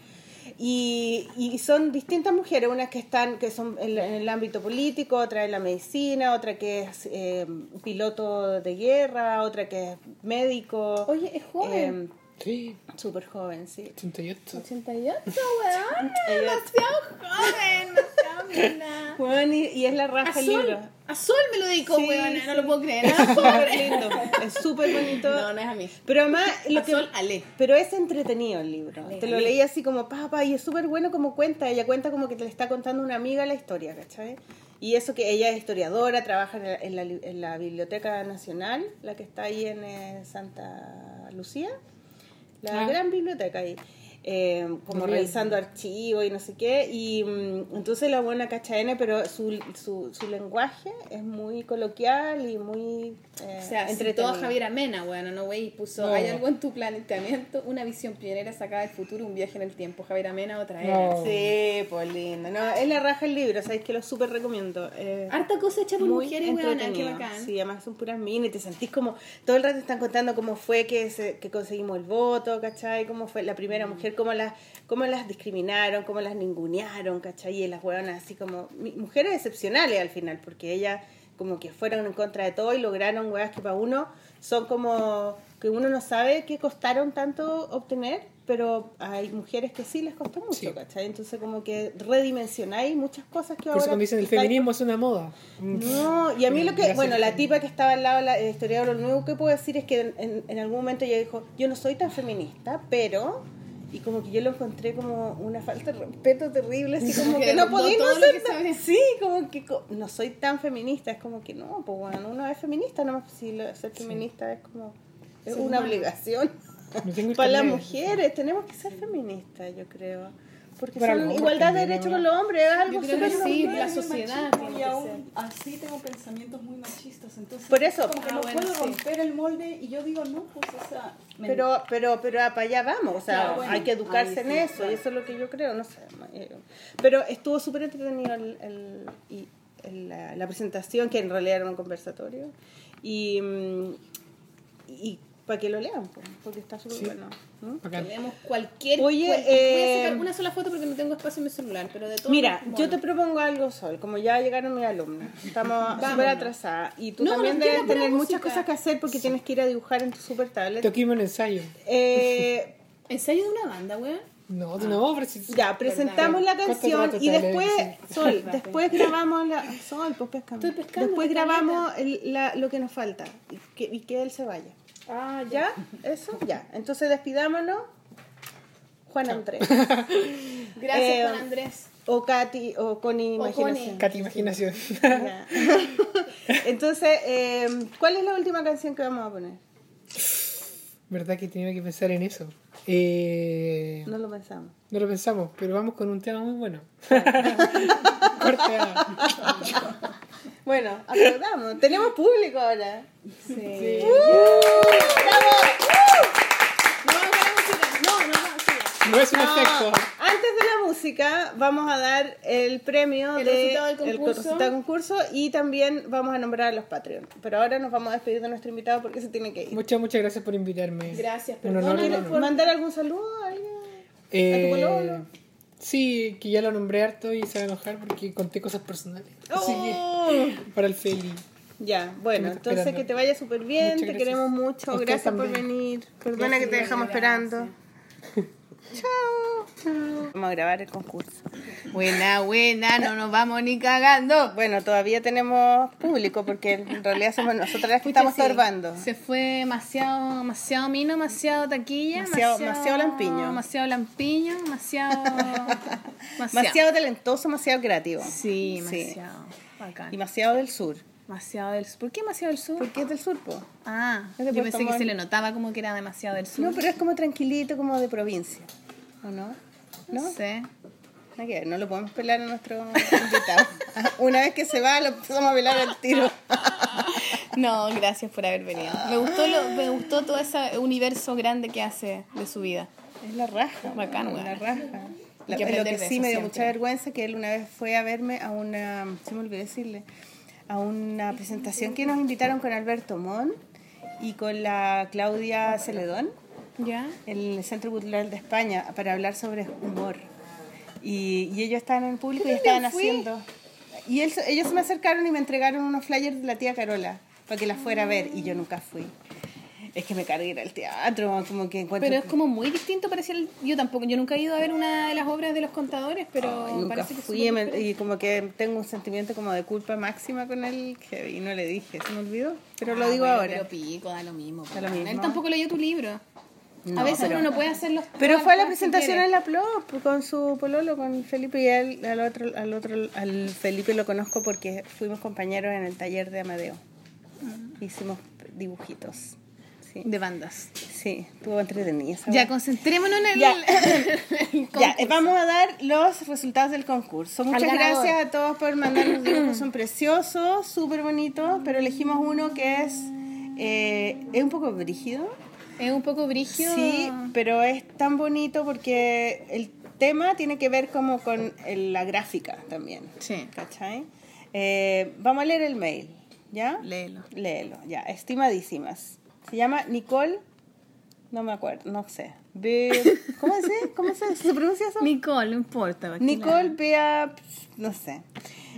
[0.58, 5.16] Y, y son distintas mujeres, unas que están que son en, en el ámbito político,
[5.16, 7.46] otra en la medicina, otra que es eh,
[7.82, 11.04] piloto de guerra, otra que es médico.
[11.08, 11.84] Oye, es joven.
[11.84, 12.08] Em,
[12.42, 13.92] Sí, Súper joven, sí.
[13.96, 14.58] 88.
[14.58, 15.20] 88,
[15.62, 16.12] weón.
[16.28, 19.14] Demasiado joven, demasiado mina.
[19.16, 20.80] Bueno, y, y es la raja el libro.
[21.06, 22.32] a Sol me lo dedicó, Sí, weón.
[22.34, 22.40] sí.
[22.46, 23.04] No lo puedo creer.
[23.06, 24.10] Es súper lindo,
[24.44, 25.30] es súper bonito.
[25.30, 25.88] No, no es a mí.
[26.04, 27.44] Pero además, lo A que, Sol, Ale.
[27.58, 29.04] pero es entretenido el libro.
[29.06, 29.44] Ale, te lo ale.
[29.46, 31.68] leí así como papá y es súper bueno como cuenta.
[31.68, 34.34] Ella cuenta como que te le está contando una amiga la historia, ¿cachai?
[34.80, 38.24] Y eso que ella es historiadora, trabaja en la, en la, li- en la Biblioteca
[38.24, 41.68] Nacional, la que está ahí en eh, Santa Lucía,
[42.62, 42.86] la Ah.
[42.88, 43.76] gran biblioteca ahí.
[44.24, 45.16] Eh, como Bien.
[45.18, 49.58] revisando archivos y no sé qué, y mm, entonces la buena cacha N, pero su,
[49.74, 54.32] su, su lenguaje es muy coloquial y muy eh, O sea, entretenido.
[54.32, 56.12] todo Javier Amena, bueno, no güey, puso, No.
[56.14, 59.72] hay algo en tu planteamiento, una visión pionera sacada del futuro, un viaje en el
[59.74, 60.04] tiempo.
[60.04, 61.14] Javier Amena, otra era.
[61.14, 61.24] No.
[61.24, 62.50] Sí, pues lindo.
[62.50, 64.90] No, es la raja el libro, sabéis que lo súper recomiendo.
[64.96, 67.44] Eh, Harta cosa hecha por mujeres, weón, qué bacán.
[67.44, 70.54] Sí, además son puras minas y te sentís como, todo el rato están contando cómo
[70.56, 73.06] fue que, se- que conseguimos el voto, ¿cachai?
[73.06, 74.54] Cómo fue la primera mujer, cómo las,
[74.86, 77.62] cómo las discriminaron, cómo las ningunearon, ¿cachai?
[77.62, 81.02] Y las hueonas así como, mujeres excepcionales al final, porque ellas
[81.38, 84.06] como que fueron en contra de todo y lograron hueas que para uno
[84.38, 90.02] son como, que uno no sabe qué costaron tanto obtener, pero hay mujeres que sí
[90.02, 90.72] les costó mucho, Sí.
[90.72, 91.06] ¿cachai?
[91.06, 93.80] Entonces como que redimensionáis muchas cosas que Por ahora...
[93.80, 95.32] eso cuando dicen el feminismo es una moda.
[95.60, 96.96] no, y a mí lo que, Gracias.
[96.96, 99.76] bueno, la tipa que estaba al lado de la historiadora, lo único que puedo decir
[99.76, 103.42] es que en- en algún momento ella dijo, yo no soy tan feminista, pero,
[103.92, 107.44] y como que yo lo encontré como una falta de respeto terrible, así como que
[107.46, 111.18] que no podía no ser tan- sí, como que co- no soy tan feminista, es
[111.18, 114.92] como que no, pues bueno, uno es feminista, no si lo- ser feminista es como,
[115.44, 116.50] es una obligación.
[117.36, 120.30] Para las mujeres tenemos que ser feministas, yo creo.
[120.82, 124.50] Porque son igualdad de derechos con los hombres, es algo súper que sí, la sociedad
[124.50, 128.08] machismo y aún así tengo pensamientos muy machistas entonces Por eso.
[128.08, 128.80] como que Ah, no bueno, puedo sí.
[128.80, 132.82] romper el molde y yo digo no pues o sea Pero, pero, pero para allá
[132.82, 134.90] vamos, o sea, Claro, bueno, hay que educarse en sí, eso, claro.
[134.90, 136.00] y eso es lo que yo creo, no sé.
[136.32, 136.50] eh,
[137.00, 139.46] Pero estuvo súper entretenido el, el- y
[139.84, 142.50] el- la, la presentación, que en realidad era un conversatorio,
[143.04, 143.94] y, mm,
[144.88, 146.08] y para que lo lean,
[146.44, 147.04] porque está súper Sí.
[147.04, 147.26] bueno.
[147.60, 147.78] ¿no?
[147.90, 149.00] Tenemos cualquier.
[149.00, 151.88] Oye, voy a eh, sacar una sola foto porque no tengo espacio en mi celular,
[151.92, 152.30] pero de todo.
[152.30, 157.12] Mira, yo te propongo algo, Sol, como ya llegaron mis alumnos, estamos súper atrasadas, y
[157.12, 160.02] tú No, también debes tener muchas cosas que hacer porque tienes que ir a dibujar
[160.02, 160.82] en tu super tablet.
[160.82, 161.62] Toquemos un ensayo.
[161.86, 162.74] Eh,
[163.08, 164.20] ¿Ensayo de una banda, weón?
[164.48, 165.40] No, no, pero si...
[165.54, 167.70] Ya, presentamos la ¿Cuánto canción y después?
[168.12, 169.62] Sol, después grabamos la...
[169.80, 170.66] Sol, pues pescando.
[170.66, 174.30] Estoy pescando, Después grabamos el- la- lo que nos falta y que, y que él
[174.30, 174.70] se vaya.
[175.08, 175.72] Ah, ¿Ya?
[176.02, 176.38] ¿Eso?
[176.46, 176.66] Ya.
[176.72, 177.82] Entonces despidámonos.
[179.12, 179.60] Juan Andrés.
[179.68, 181.86] Gracias, Eh, Juan Andrés.
[182.06, 183.98] O Katy, o Connie O Imaginación.
[183.98, 184.74] Katy Imaginación.
[186.66, 187.68] Entonces, eh,
[187.98, 189.52] ¿cuál es la última canción que vamos a poner?
[191.10, 192.48] ¿Verdad que tenía que pensar en eso?
[192.86, 194.70] Eh, No lo pensamos.
[194.90, 196.80] no lo pensamos, pero vamos con un tema muy bueno.
[200.64, 201.80] Bueno, aplaudamos.
[201.80, 203.02] Tenemos público ahora.
[203.46, 204.00] Sí.
[204.02, 204.06] ¡Uh!
[207.06, 207.18] No, no,
[208.04, 209.01] no, no, no, sí.
[209.12, 209.92] No es un No, efecto.
[210.18, 214.56] Antes de la música vamos a dar el premio El de- resultado del el concurso.
[214.58, 217.28] del concurso y también vamos a nombrar a los Patreon.
[217.42, 219.72] Pero ahora nos vamos a despedir de nuestro invitado porque se tiene que ir.
[219.72, 221.14] Muchas, muchas gracias por invitarme.
[221.14, 222.40] Gracias, Un honor, perdóname un ¿Quieres honor.
[222.40, 223.72] mandar algún saludo a alguien?
[224.32, 225.26] Eh, ¿A tu pololo?
[225.78, 229.28] sí, que ya lo nombré harto y se va a enojar porque conté cosas personales.
[229.50, 230.30] Así que, Oh.
[230.74, 231.32] para el Feli.
[231.80, 232.98] Ya, bueno, entonces esperando.
[233.00, 236.04] que te vaya súper bien, te queremos mucho, usted gracias por venir.
[236.22, 237.68] Perdona que te dejamos esperando.
[238.94, 240.30] Chao.
[240.34, 241.30] Vamos a grabar el concurso.
[241.92, 244.52] Buena, buena, no nos vamos ni cagando.
[244.54, 248.96] Bueno, todavía tenemos público porque en realidad somos nosotras las que Pucha, estamos sí, estorbando.
[248.96, 253.46] Se fue demasiado, demasiado mino, demasiado taquilla, Demasiado- demasiado lampiño.
[253.46, 255.22] Demasiado lampiño, demasiado.
[256.38, 258.22] Demasiado talentoso, demasiado creativo.
[258.22, 258.96] Sí, Sí.
[258.98, 259.44] demasiado.
[259.78, 260.08] Bacán.
[260.08, 260.96] Y demasiado del sur.
[261.26, 261.98] Demasiado del sur.
[261.98, 262.78] ¿Por qué demasiado del sur?
[262.78, 263.62] ¿Por qué es del sur, po?
[263.86, 266.64] Ah, yo pensé que se le notaba como que era demasiado del sur.
[266.64, 268.60] No, pero es como tranquilito, como de provincia.
[269.24, 269.48] ¿O no?
[270.08, 270.22] ¿No?
[270.22, 270.62] no sé.
[271.36, 273.66] Que no lo podemos pelar a nuestro invitado.
[274.18, 276.30] Una vez que se va, lo empezamos a pelar al tiro.
[277.56, 278.90] No, gracias por haber venido.
[279.10, 282.88] Me gustó, lo, me gustó todo ese universo grande que hace de su vida.
[283.28, 283.92] Es la raja.
[283.94, 284.42] Bacán, weón.
[284.44, 284.80] La raja.
[285.46, 286.42] La- que lo que sí me dio siempre.
[286.42, 290.02] mucha vergüenza que él una vez fue a verme a una, se me olvidó decirle,
[290.68, 293.52] a una presentación que nos invitaron con Alberto Mon
[294.22, 296.30] y con la Claudia Celedón
[296.78, 297.06] ¿Ya?
[297.26, 300.16] en el Centro Cultural de España para hablar sobre humor.
[301.02, 303.40] Y, y ellos estaban en el público y estaban haciendo...
[304.08, 307.20] Y él- ellos se me acercaron y me entregaron unos flyers de la tía Carola
[307.46, 309.04] para que la fuera a ver y yo nunca fui.
[309.94, 312.08] Es que me cargué ir al teatro, como que encuentro...
[312.08, 313.32] Pero es como muy distinto, parece.
[313.32, 315.70] el- yo tampoco, yo nunca he ido a ver una de las obras de los
[315.70, 319.52] contadores, pero Ay, nunca parece que fui me- y como que tengo un sentimiento como
[319.52, 323.04] de culpa máxima con él que, y no le dije, se me olvidó, pero lo
[323.04, 323.52] Ah, digo bueno, ahora.
[323.54, 324.64] Pero pico, da lo mismo.
[324.72, 324.94] Da lo po.
[324.94, 325.20] Él mismo.
[325.20, 326.18] tampoco leyó tu libro.
[326.84, 329.30] No, a veces pero- uno no puede hacer los Pero fue a la presentación en
[329.30, 333.94] la Plop con su pololo, con Felipe y él, al otro, al otro, al Felipe
[333.94, 336.74] lo conozco porque fuimos compañeros en el taller de Amadeo.
[337.80, 338.18] Hicimos
[338.56, 339.36] dibujitos.
[339.92, 340.70] Sí, de bandas.
[340.74, 343.52] sí, estuvo entretenida Ya, concentrémonos en el, Ya.
[344.52, 347.44] el Ya, vamos a dar los resultados del concurso.
[347.44, 352.84] Muchas gracias a todos por mandarnos dibujos, son preciosos, súper bonitos, pero elegimos uno que
[352.84, 352.94] es,
[353.58, 355.28] eh, es un poco brígido,
[355.78, 356.74] Es un poco brígido.
[356.74, 362.04] sí, pero es tan bonito porque el tema tiene que ver como con el- la
[362.04, 363.48] gráfica también, Sí.
[363.54, 364.04] ¿cachai?
[364.52, 366.08] Eh, vamos a leer el mail,
[366.50, 366.78] ¿ya?
[366.82, 367.22] Léelo.
[367.34, 369.18] Léelo, ya, estimadísimas.
[369.50, 370.38] Se llama Nicole,
[371.30, 372.32] no me acuerdo, no sé.
[372.54, 375.00] Be- ¿Cómo se, cómo se, se pronuncia eso?
[375.02, 376.18] Nicole, no importa.
[376.18, 377.34] Nicole Bea,
[377.78, 378.20] no sé.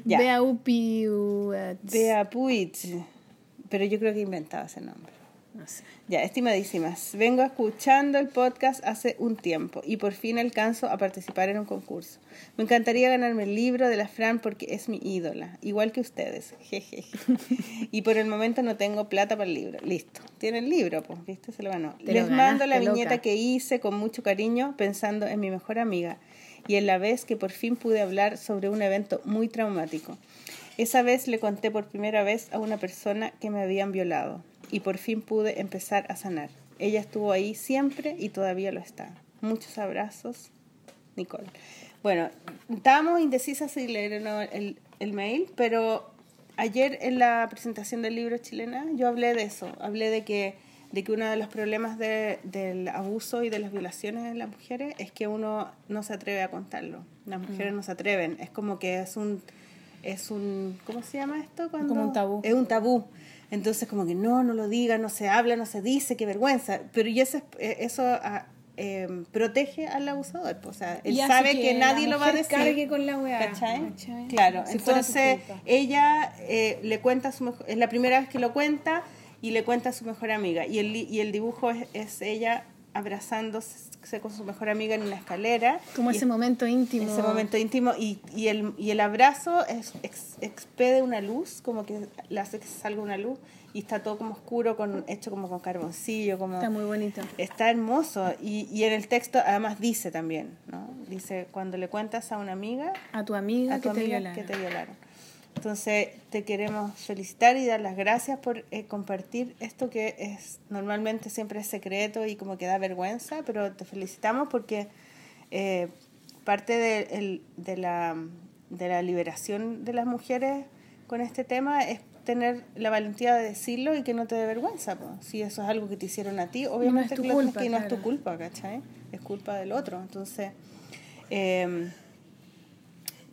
[0.04, 1.08] Ya, Bea Upi.
[1.08, 1.52] uh,
[1.82, 2.72] Bea Puig,
[3.68, 5.12] pero yo creo que inventaba ese nombre.
[5.55, 5.85] No sé.
[6.09, 11.48] Ya, estimadísimas, vengo escuchando el podcast hace un tiempo y por fin alcanzo a participar
[11.48, 12.18] en un concurso.
[12.56, 16.55] Me encantaría ganarme el libro de la Fran porque es mi ídola, igual que ustedes.
[16.60, 17.05] Jejeje.
[17.93, 19.78] Y por el momento no tengo plata para el libro.
[19.85, 20.20] Listo.
[20.39, 21.52] Tiene el libro, pues, ¿viste?
[21.52, 21.94] Se lo ganó.
[21.98, 23.22] Te lo Les mando la viñeta loca.
[23.22, 26.18] que hice con mucho cariño pensando en mi mejor amiga
[26.66, 30.18] y en la vez que por fin pude hablar sobre un evento muy traumático.
[30.78, 34.81] Esa vez le conté por primera vez a una persona que me habían violado y
[34.81, 36.51] por fin pude empezar a sanar.
[36.78, 39.15] Ella estuvo ahí siempre y todavía lo está.
[39.41, 40.51] Muchos abrazos,
[41.16, 41.47] Nicole.
[42.03, 42.28] Bueno,
[42.74, 46.11] estábamos indecisas si leer el, el mail, pero
[46.57, 50.55] ayer en la presentación del libro chilena yo hablé de eso, hablé de que,
[50.93, 54.49] de que uno de los problemas de- del abuso y de las violaciones en las
[54.51, 57.05] mujeres es que uno no se atreve a contarlo.
[57.27, 59.41] Las mujeres no se atreven, es como que es un
[60.03, 61.70] es un ¿cómo se llama esto?
[61.70, 62.41] Cuando, Como un tabú.
[62.45, 63.07] Es un tabú.
[63.50, 66.80] Entonces como que no, no lo diga, no se habla, no se dice, qué vergüenza.
[66.92, 68.02] Pero y eso, es- eso
[68.76, 70.56] eh, protege al abusador.
[70.60, 72.56] pues, O sea, él sabe que, nadie lo va a decir.
[72.56, 73.90] cargue con la weá, ¿Cachai?
[73.90, 74.26] ¿cachai?
[74.28, 78.38] Claro, Si entonces ella eh, le cuenta a su mejor, es la primera vez que
[78.40, 79.02] lo cuenta
[79.40, 80.66] y le cuenta a su mejor amiga.
[80.66, 82.64] Y el, y el dibujo es, es ella
[82.94, 83.90] abrazándose
[84.20, 85.81] con su mejor amiga en una escalera.
[85.97, 87.10] Como ese momento íntimo.
[87.10, 91.85] ese momento íntimo y, y, el, y el abrazo es, ex- expede una luz, como
[91.86, 93.39] que le hace que salga una luz
[93.72, 96.55] y está todo como oscuro, con, hecho como con carboncillo, como...
[96.55, 97.22] Está muy bonito.
[97.39, 100.89] Está hermoso y, y en el texto además dice también, ¿no?
[101.09, 104.18] Dice, cuando le cuentas a una amiga, A tu amiga a tu que te amiga
[104.18, 104.35] violaron.
[104.36, 104.94] que te violaron.
[105.56, 111.31] Entonces te queremos felicitar y dar las gracias por eh, compartir esto que es normalmente
[111.31, 114.89] siempre es secreto y como que da vergüenza, pero te felicitamos porque
[115.51, 115.89] eh,
[116.44, 118.16] parte de, el- de la,
[118.70, 120.66] de la liberación de las mujeres
[121.06, 124.97] con este tema es tener la valentía de decirlo y que no te dé vergüenza.
[124.97, 125.06] po.
[125.20, 127.76] Si eso es algo que te hicieron a ti, obviamente lo tienes culpa, que- no
[127.76, 128.82] es tu culpa, ¿cachai?
[129.12, 130.01] Es culpa del otro.
[130.01, 130.51] Entonces,
[131.31, 131.90] eh,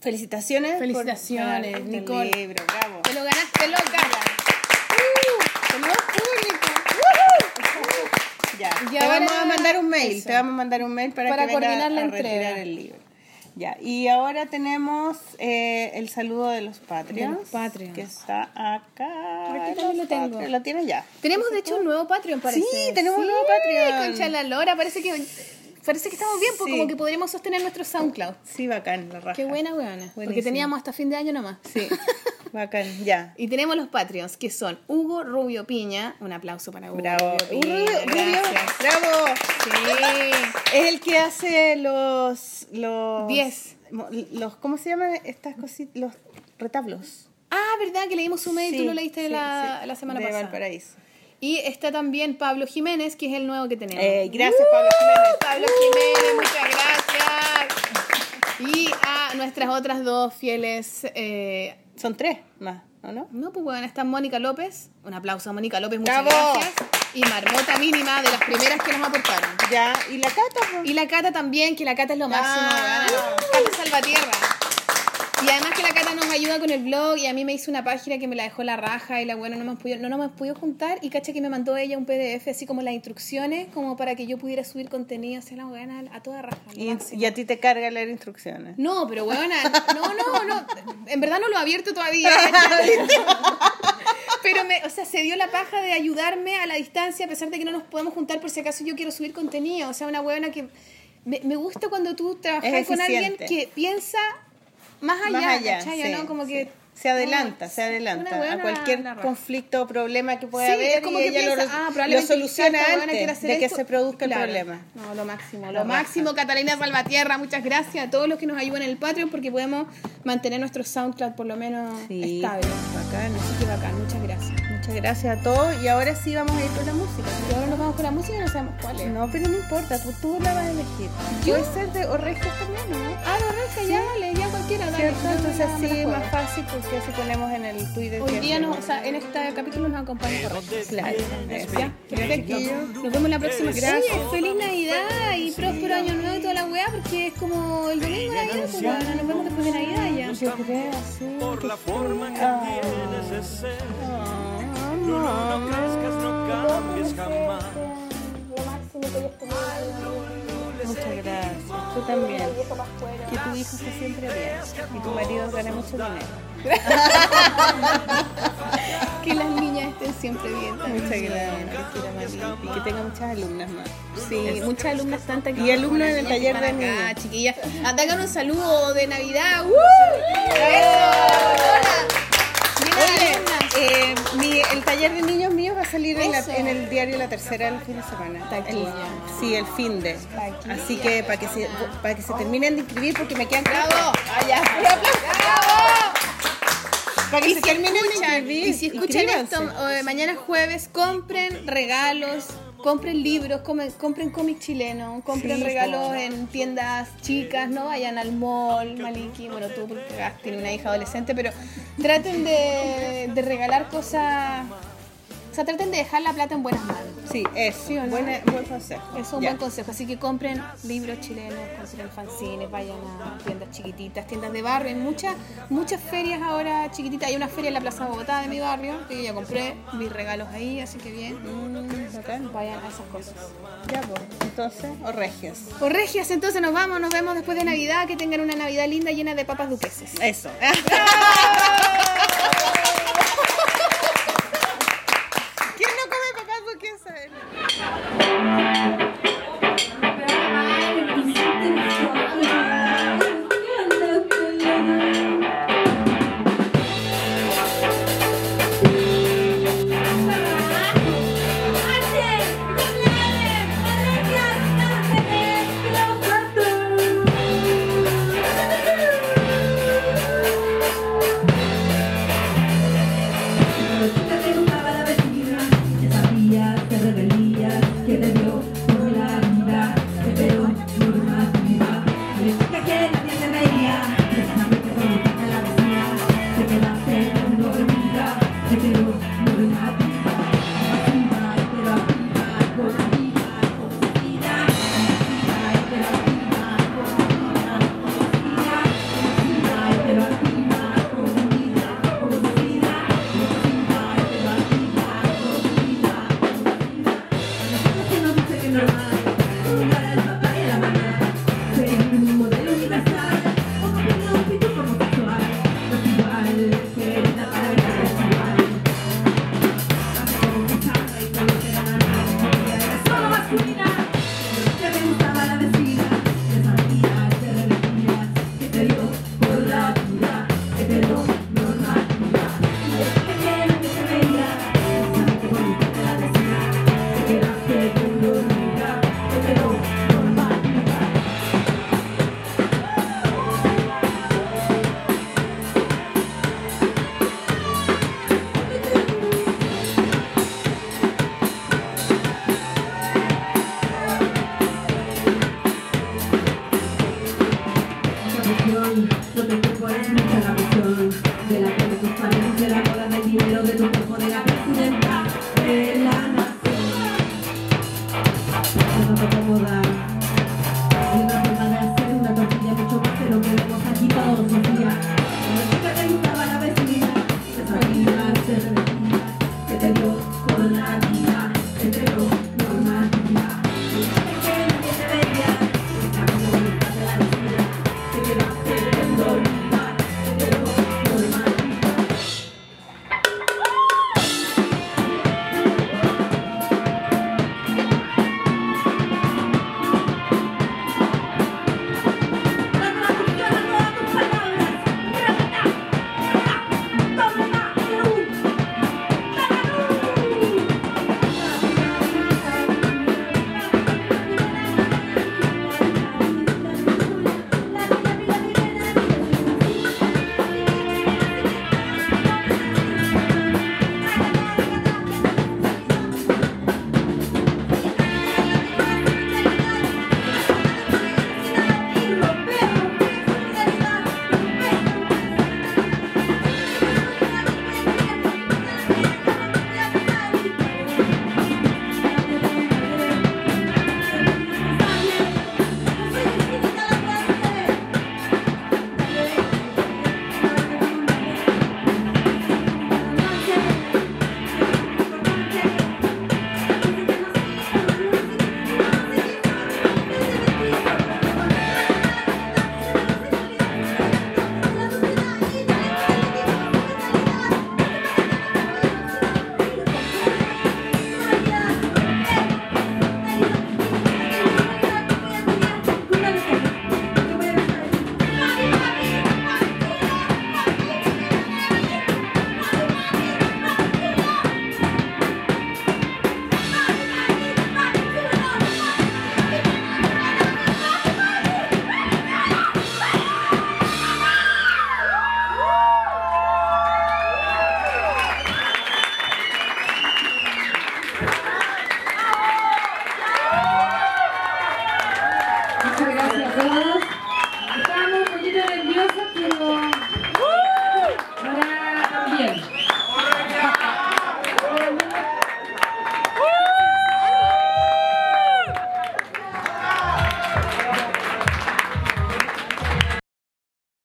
[0.01, 0.71] felicitaciones.
[0.71, 2.31] por Felicitaciones, ganar este Nicole.
[2.31, 3.01] libro, bravo.
[3.03, 4.09] Te lo ganaste, loca.
[5.71, 6.67] ¡Tenemos público!
[8.59, 10.27] Ya, Y te ahora- vamos a mandar un mail, eso.
[10.27, 12.29] te vamos a mandar un mail para, Para que coordinar la a entrega.
[12.29, 12.97] retirar el libro.
[13.55, 17.35] Ya, y ahora tenemos eh, el saludo de los Patreons.
[17.35, 17.93] De los Patreons.
[17.93, 19.45] Que está acá.
[19.47, 20.29] Por aquí también lo tengo.
[20.29, 20.51] Patreons.
[20.51, 21.03] Lo tienes ya.
[21.21, 22.61] Tenemos de hecho un nuevo Patreon, parece.
[22.71, 24.07] Sí, tenemos un nuevo Patreon.
[24.07, 25.21] Concha la lora, parece que
[25.85, 26.77] parece que estamos bien, pues Sí.
[26.77, 28.33] como que podríamos sostener nuestro SoundCloud.
[28.43, 29.35] Sí, bacán, la raja.
[29.35, 30.11] Qué buena, weona.
[30.15, 31.57] Porque teníamos hasta fin de año nomás.
[31.73, 31.87] Sí,
[32.53, 33.33] bacán, ya.
[33.37, 36.15] Y tenemos los Patreons, que son Hugo Rubio Piña.
[36.19, 37.37] Un aplauso para Hugo Bravo.
[37.49, 37.75] Rubio Piña.
[37.85, 38.77] Rubio, Gracias.
[38.79, 39.27] bravo.
[39.63, 40.31] Sí.
[40.73, 42.67] Es el que hace los.
[42.71, 43.75] los Diez.
[43.91, 45.95] mo- Los, ¿Cómo se llaman estas cositas?
[45.95, 46.13] Los
[46.57, 47.27] retablos.
[47.49, 48.07] Ah, ¿verdad?
[48.07, 50.43] Que leímos su mail, tú Sí, lo leíste sí, la, la semana de pasada.
[50.43, 50.93] Valparaíso.
[51.43, 54.03] Y está también Pablo Jiménez, que es el nuevo que tenemos.
[54.03, 55.37] Eh, gracias, Pablo Jiménez.
[55.39, 57.07] Pablo Jiménez, muchas gracias.
[58.75, 61.03] Y a nuestras otras dos fieles.
[61.15, 63.27] eh, Son tres más, ¿o no?
[63.31, 64.91] no, pues bueno, está Mónica López.
[65.03, 66.53] Un aplauso a Mónica López, muchas ¡Bravo!
[66.53, 66.75] gracias.
[67.15, 69.49] Y Marmota Mínima, de las primeras que nos aportaron.
[69.71, 70.87] Ya, y la cata, pues.
[70.89, 73.07] Y la Cata también, que la Cata es lo máximo, Ah.
[73.51, 74.31] Cata Salvatierra.
[75.43, 77.71] Y además que la Cata nos ayuda con el blog y a mí me hizo
[77.71, 80.09] una página que me la dejó la raja y la buena no nos pudimos, no
[80.09, 82.93] nos hemos podido juntar y cacha que me mandó ella un PDF así como las
[82.93, 86.61] instrucciones como para que yo pudiera subir contenido hacia la buena a toda raja.
[86.75, 86.89] Y,
[87.25, 88.77] a ti te carga leer instrucciones.
[88.77, 89.63] No, pero weona,
[89.95, 90.65] no, no, no,
[91.07, 92.29] en verdad no lo he abierto todavía.
[94.43, 97.51] Pero me, o sea, se dio la paja de ayudarme a la distancia a pesar
[97.51, 99.89] de que no nos podemos juntar por si acaso yo quiero subir contenido.
[99.89, 100.67] O sea, una huevona que
[101.25, 104.17] me, me gusta cuando tú trabajas con alguien que piensa
[105.01, 106.03] más allá, Más allá, ¿cachai?
[106.03, 106.25] sí, ¿no?
[106.27, 110.73] Como que se adelanta, no, se adelanta a cualquier conflicto o problema que pueda Sí,
[110.73, 113.77] haber es como y que ella lo, ah, lo soluciona antes de que esto.
[113.77, 114.43] se produzca Claro.
[114.43, 114.81] el problema.
[114.95, 116.35] No, lo máximo, lo máximo.
[116.35, 119.87] Catalina Salvatierra, muchas gracias a todos los que nos ayudan en el Patreon porque podemos
[120.25, 122.67] mantener nuestro SoundCloud por lo menos Sí, estable.
[122.93, 123.31] bacán.
[123.35, 124.70] Así que bacán, muchas gracias.
[124.91, 127.29] Muchas gracias a todos y ahora sí vamos a ir con la música.
[127.49, 129.07] Y ahora nos vamos con la música y no sabemos cuál es.
[129.09, 131.09] No, pero no importa, tú, tú la vas a elegir.
[131.45, 131.55] ¿Yo?
[131.57, 132.97] Puede ser de Orregios también, ¿no?
[133.25, 135.07] Ah, no, Reja, ya, dale, ya cualquiera, dale.
[135.07, 136.11] Entonces ya me la sí, juego.
[136.11, 138.21] más fácil porque así ponemos en el Twitter.
[138.21, 140.39] Hoy día, no, o sea, en este capítulo nos acompaña.
[140.89, 141.17] Claro.
[141.79, 142.57] Ya, perfecto.
[143.01, 143.71] Nos vemos la próxima.
[143.71, 144.03] Gracias.
[144.13, 148.01] Oye, feliz Navidad y próspero año nuevo y toda la weá, porque es como el
[148.01, 150.31] domingo de Navidad, pues bueno, nos vemos después de Navidad ya.
[150.33, 151.37] Yo creo, sí.
[151.39, 152.61] por la forma que Ah.
[152.81, 154.80] tienes de ser.
[155.01, 155.59] Ah, Tú no, no.
[155.59, 157.63] no crezcas, no cambies jamás.
[160.85, 161.93] Muchas gracias.
[161.93, 162.43] Tú también.
[163.29, 164.59] Que tu hijo esté siempre bien.
[164.95, 166.25] Y tu marido gane mucho dinero.
[169.23, 170.77] Que las niñas estén siempre bien.
[170.79, 171.03] también.
[171.03, 172.33] Muchas gracias.
[172.63, 173.87] Y que tenga muchas alumnas más.
[174.27, 177.55] Sí, muchas alumnas tantas que Y alumnos en el taller de acá, chiquillas.
[177.85, 179.65] Anda, hagan un saludo de Navidad.
[179.65, 179.73] ¡Uh!
[180.55, 180.99] ¡Eso!
[182.97, 183.50] Alumnas.
[183.81, 187.17] Eh, mi, el taller de niños míos va a salir en, la- en el diario
[187.17, 188.49] La Tercera el fin de semana.
[188.67, 188.87] El-
[189.39, 190.17] sí, el fin de.
[190.69, 191.67] Así que para que se
[192.01, 193.91] para que se terminen de inscribir porque me quedan ¡Bravo!
[194.29, 194.61] Ah, ya.
[194.79, 196.13] ¡Bravo!
[197.31, 198.67] Para que Y se si, terminen de inscribir.
[198.67, 202.45] y si escuchan esto eh, mañana jueves, compren regalos,
[202.81, 203.61] compren libros,
[203.97, 209.67] compren cómic chileno, compren Sí, regalos en tiendas chicas, no vayan al mall, Maliki, bueno
[209.67, 210.03] tú porque
[210.43, 211.51] tienes una hija adolescente, pero
[212.01, 214.65] traten de, de regalar cosas,
[215.51, 217.03] o sea, traten de dejar la plata en buenas manos.
[217.31, 218.07] Sí, es ¿Sí o no?
[218.09, 219.17] buena- buen consejo.
[219.17, 219.91] Es un buen consejo.
[219.91, 224.89] Así que compren libros chilenos, compren fanzines, vayan a tiendas chiquititas, tiendas de barrio.
[224.89, 225.35] Hay muchas,
[225.69, 227.29] muchas ferias ahora chiquititas.
[227.29, 230.11] Hay una feria en la Plaza Bogotá de mi barrio, que yo ya compré mis
[230.11, 231.35] regalos ahí, así que bien.
[231.41, 232.51] Mm, bacán.
[232.51, 233.33] Vayan a esas cosas.
[233.91, 234.21] Ya, pues.
[234.41, 235.57] Entonces, o regios.
[235.79, 238.07] Pues regias, entonces nos vamos, nos vemos después de Navidad.
[238.07, 240.11] Que tengan una Navidad linda llena de papas duqueses.
[240.21, 240.49] Eso.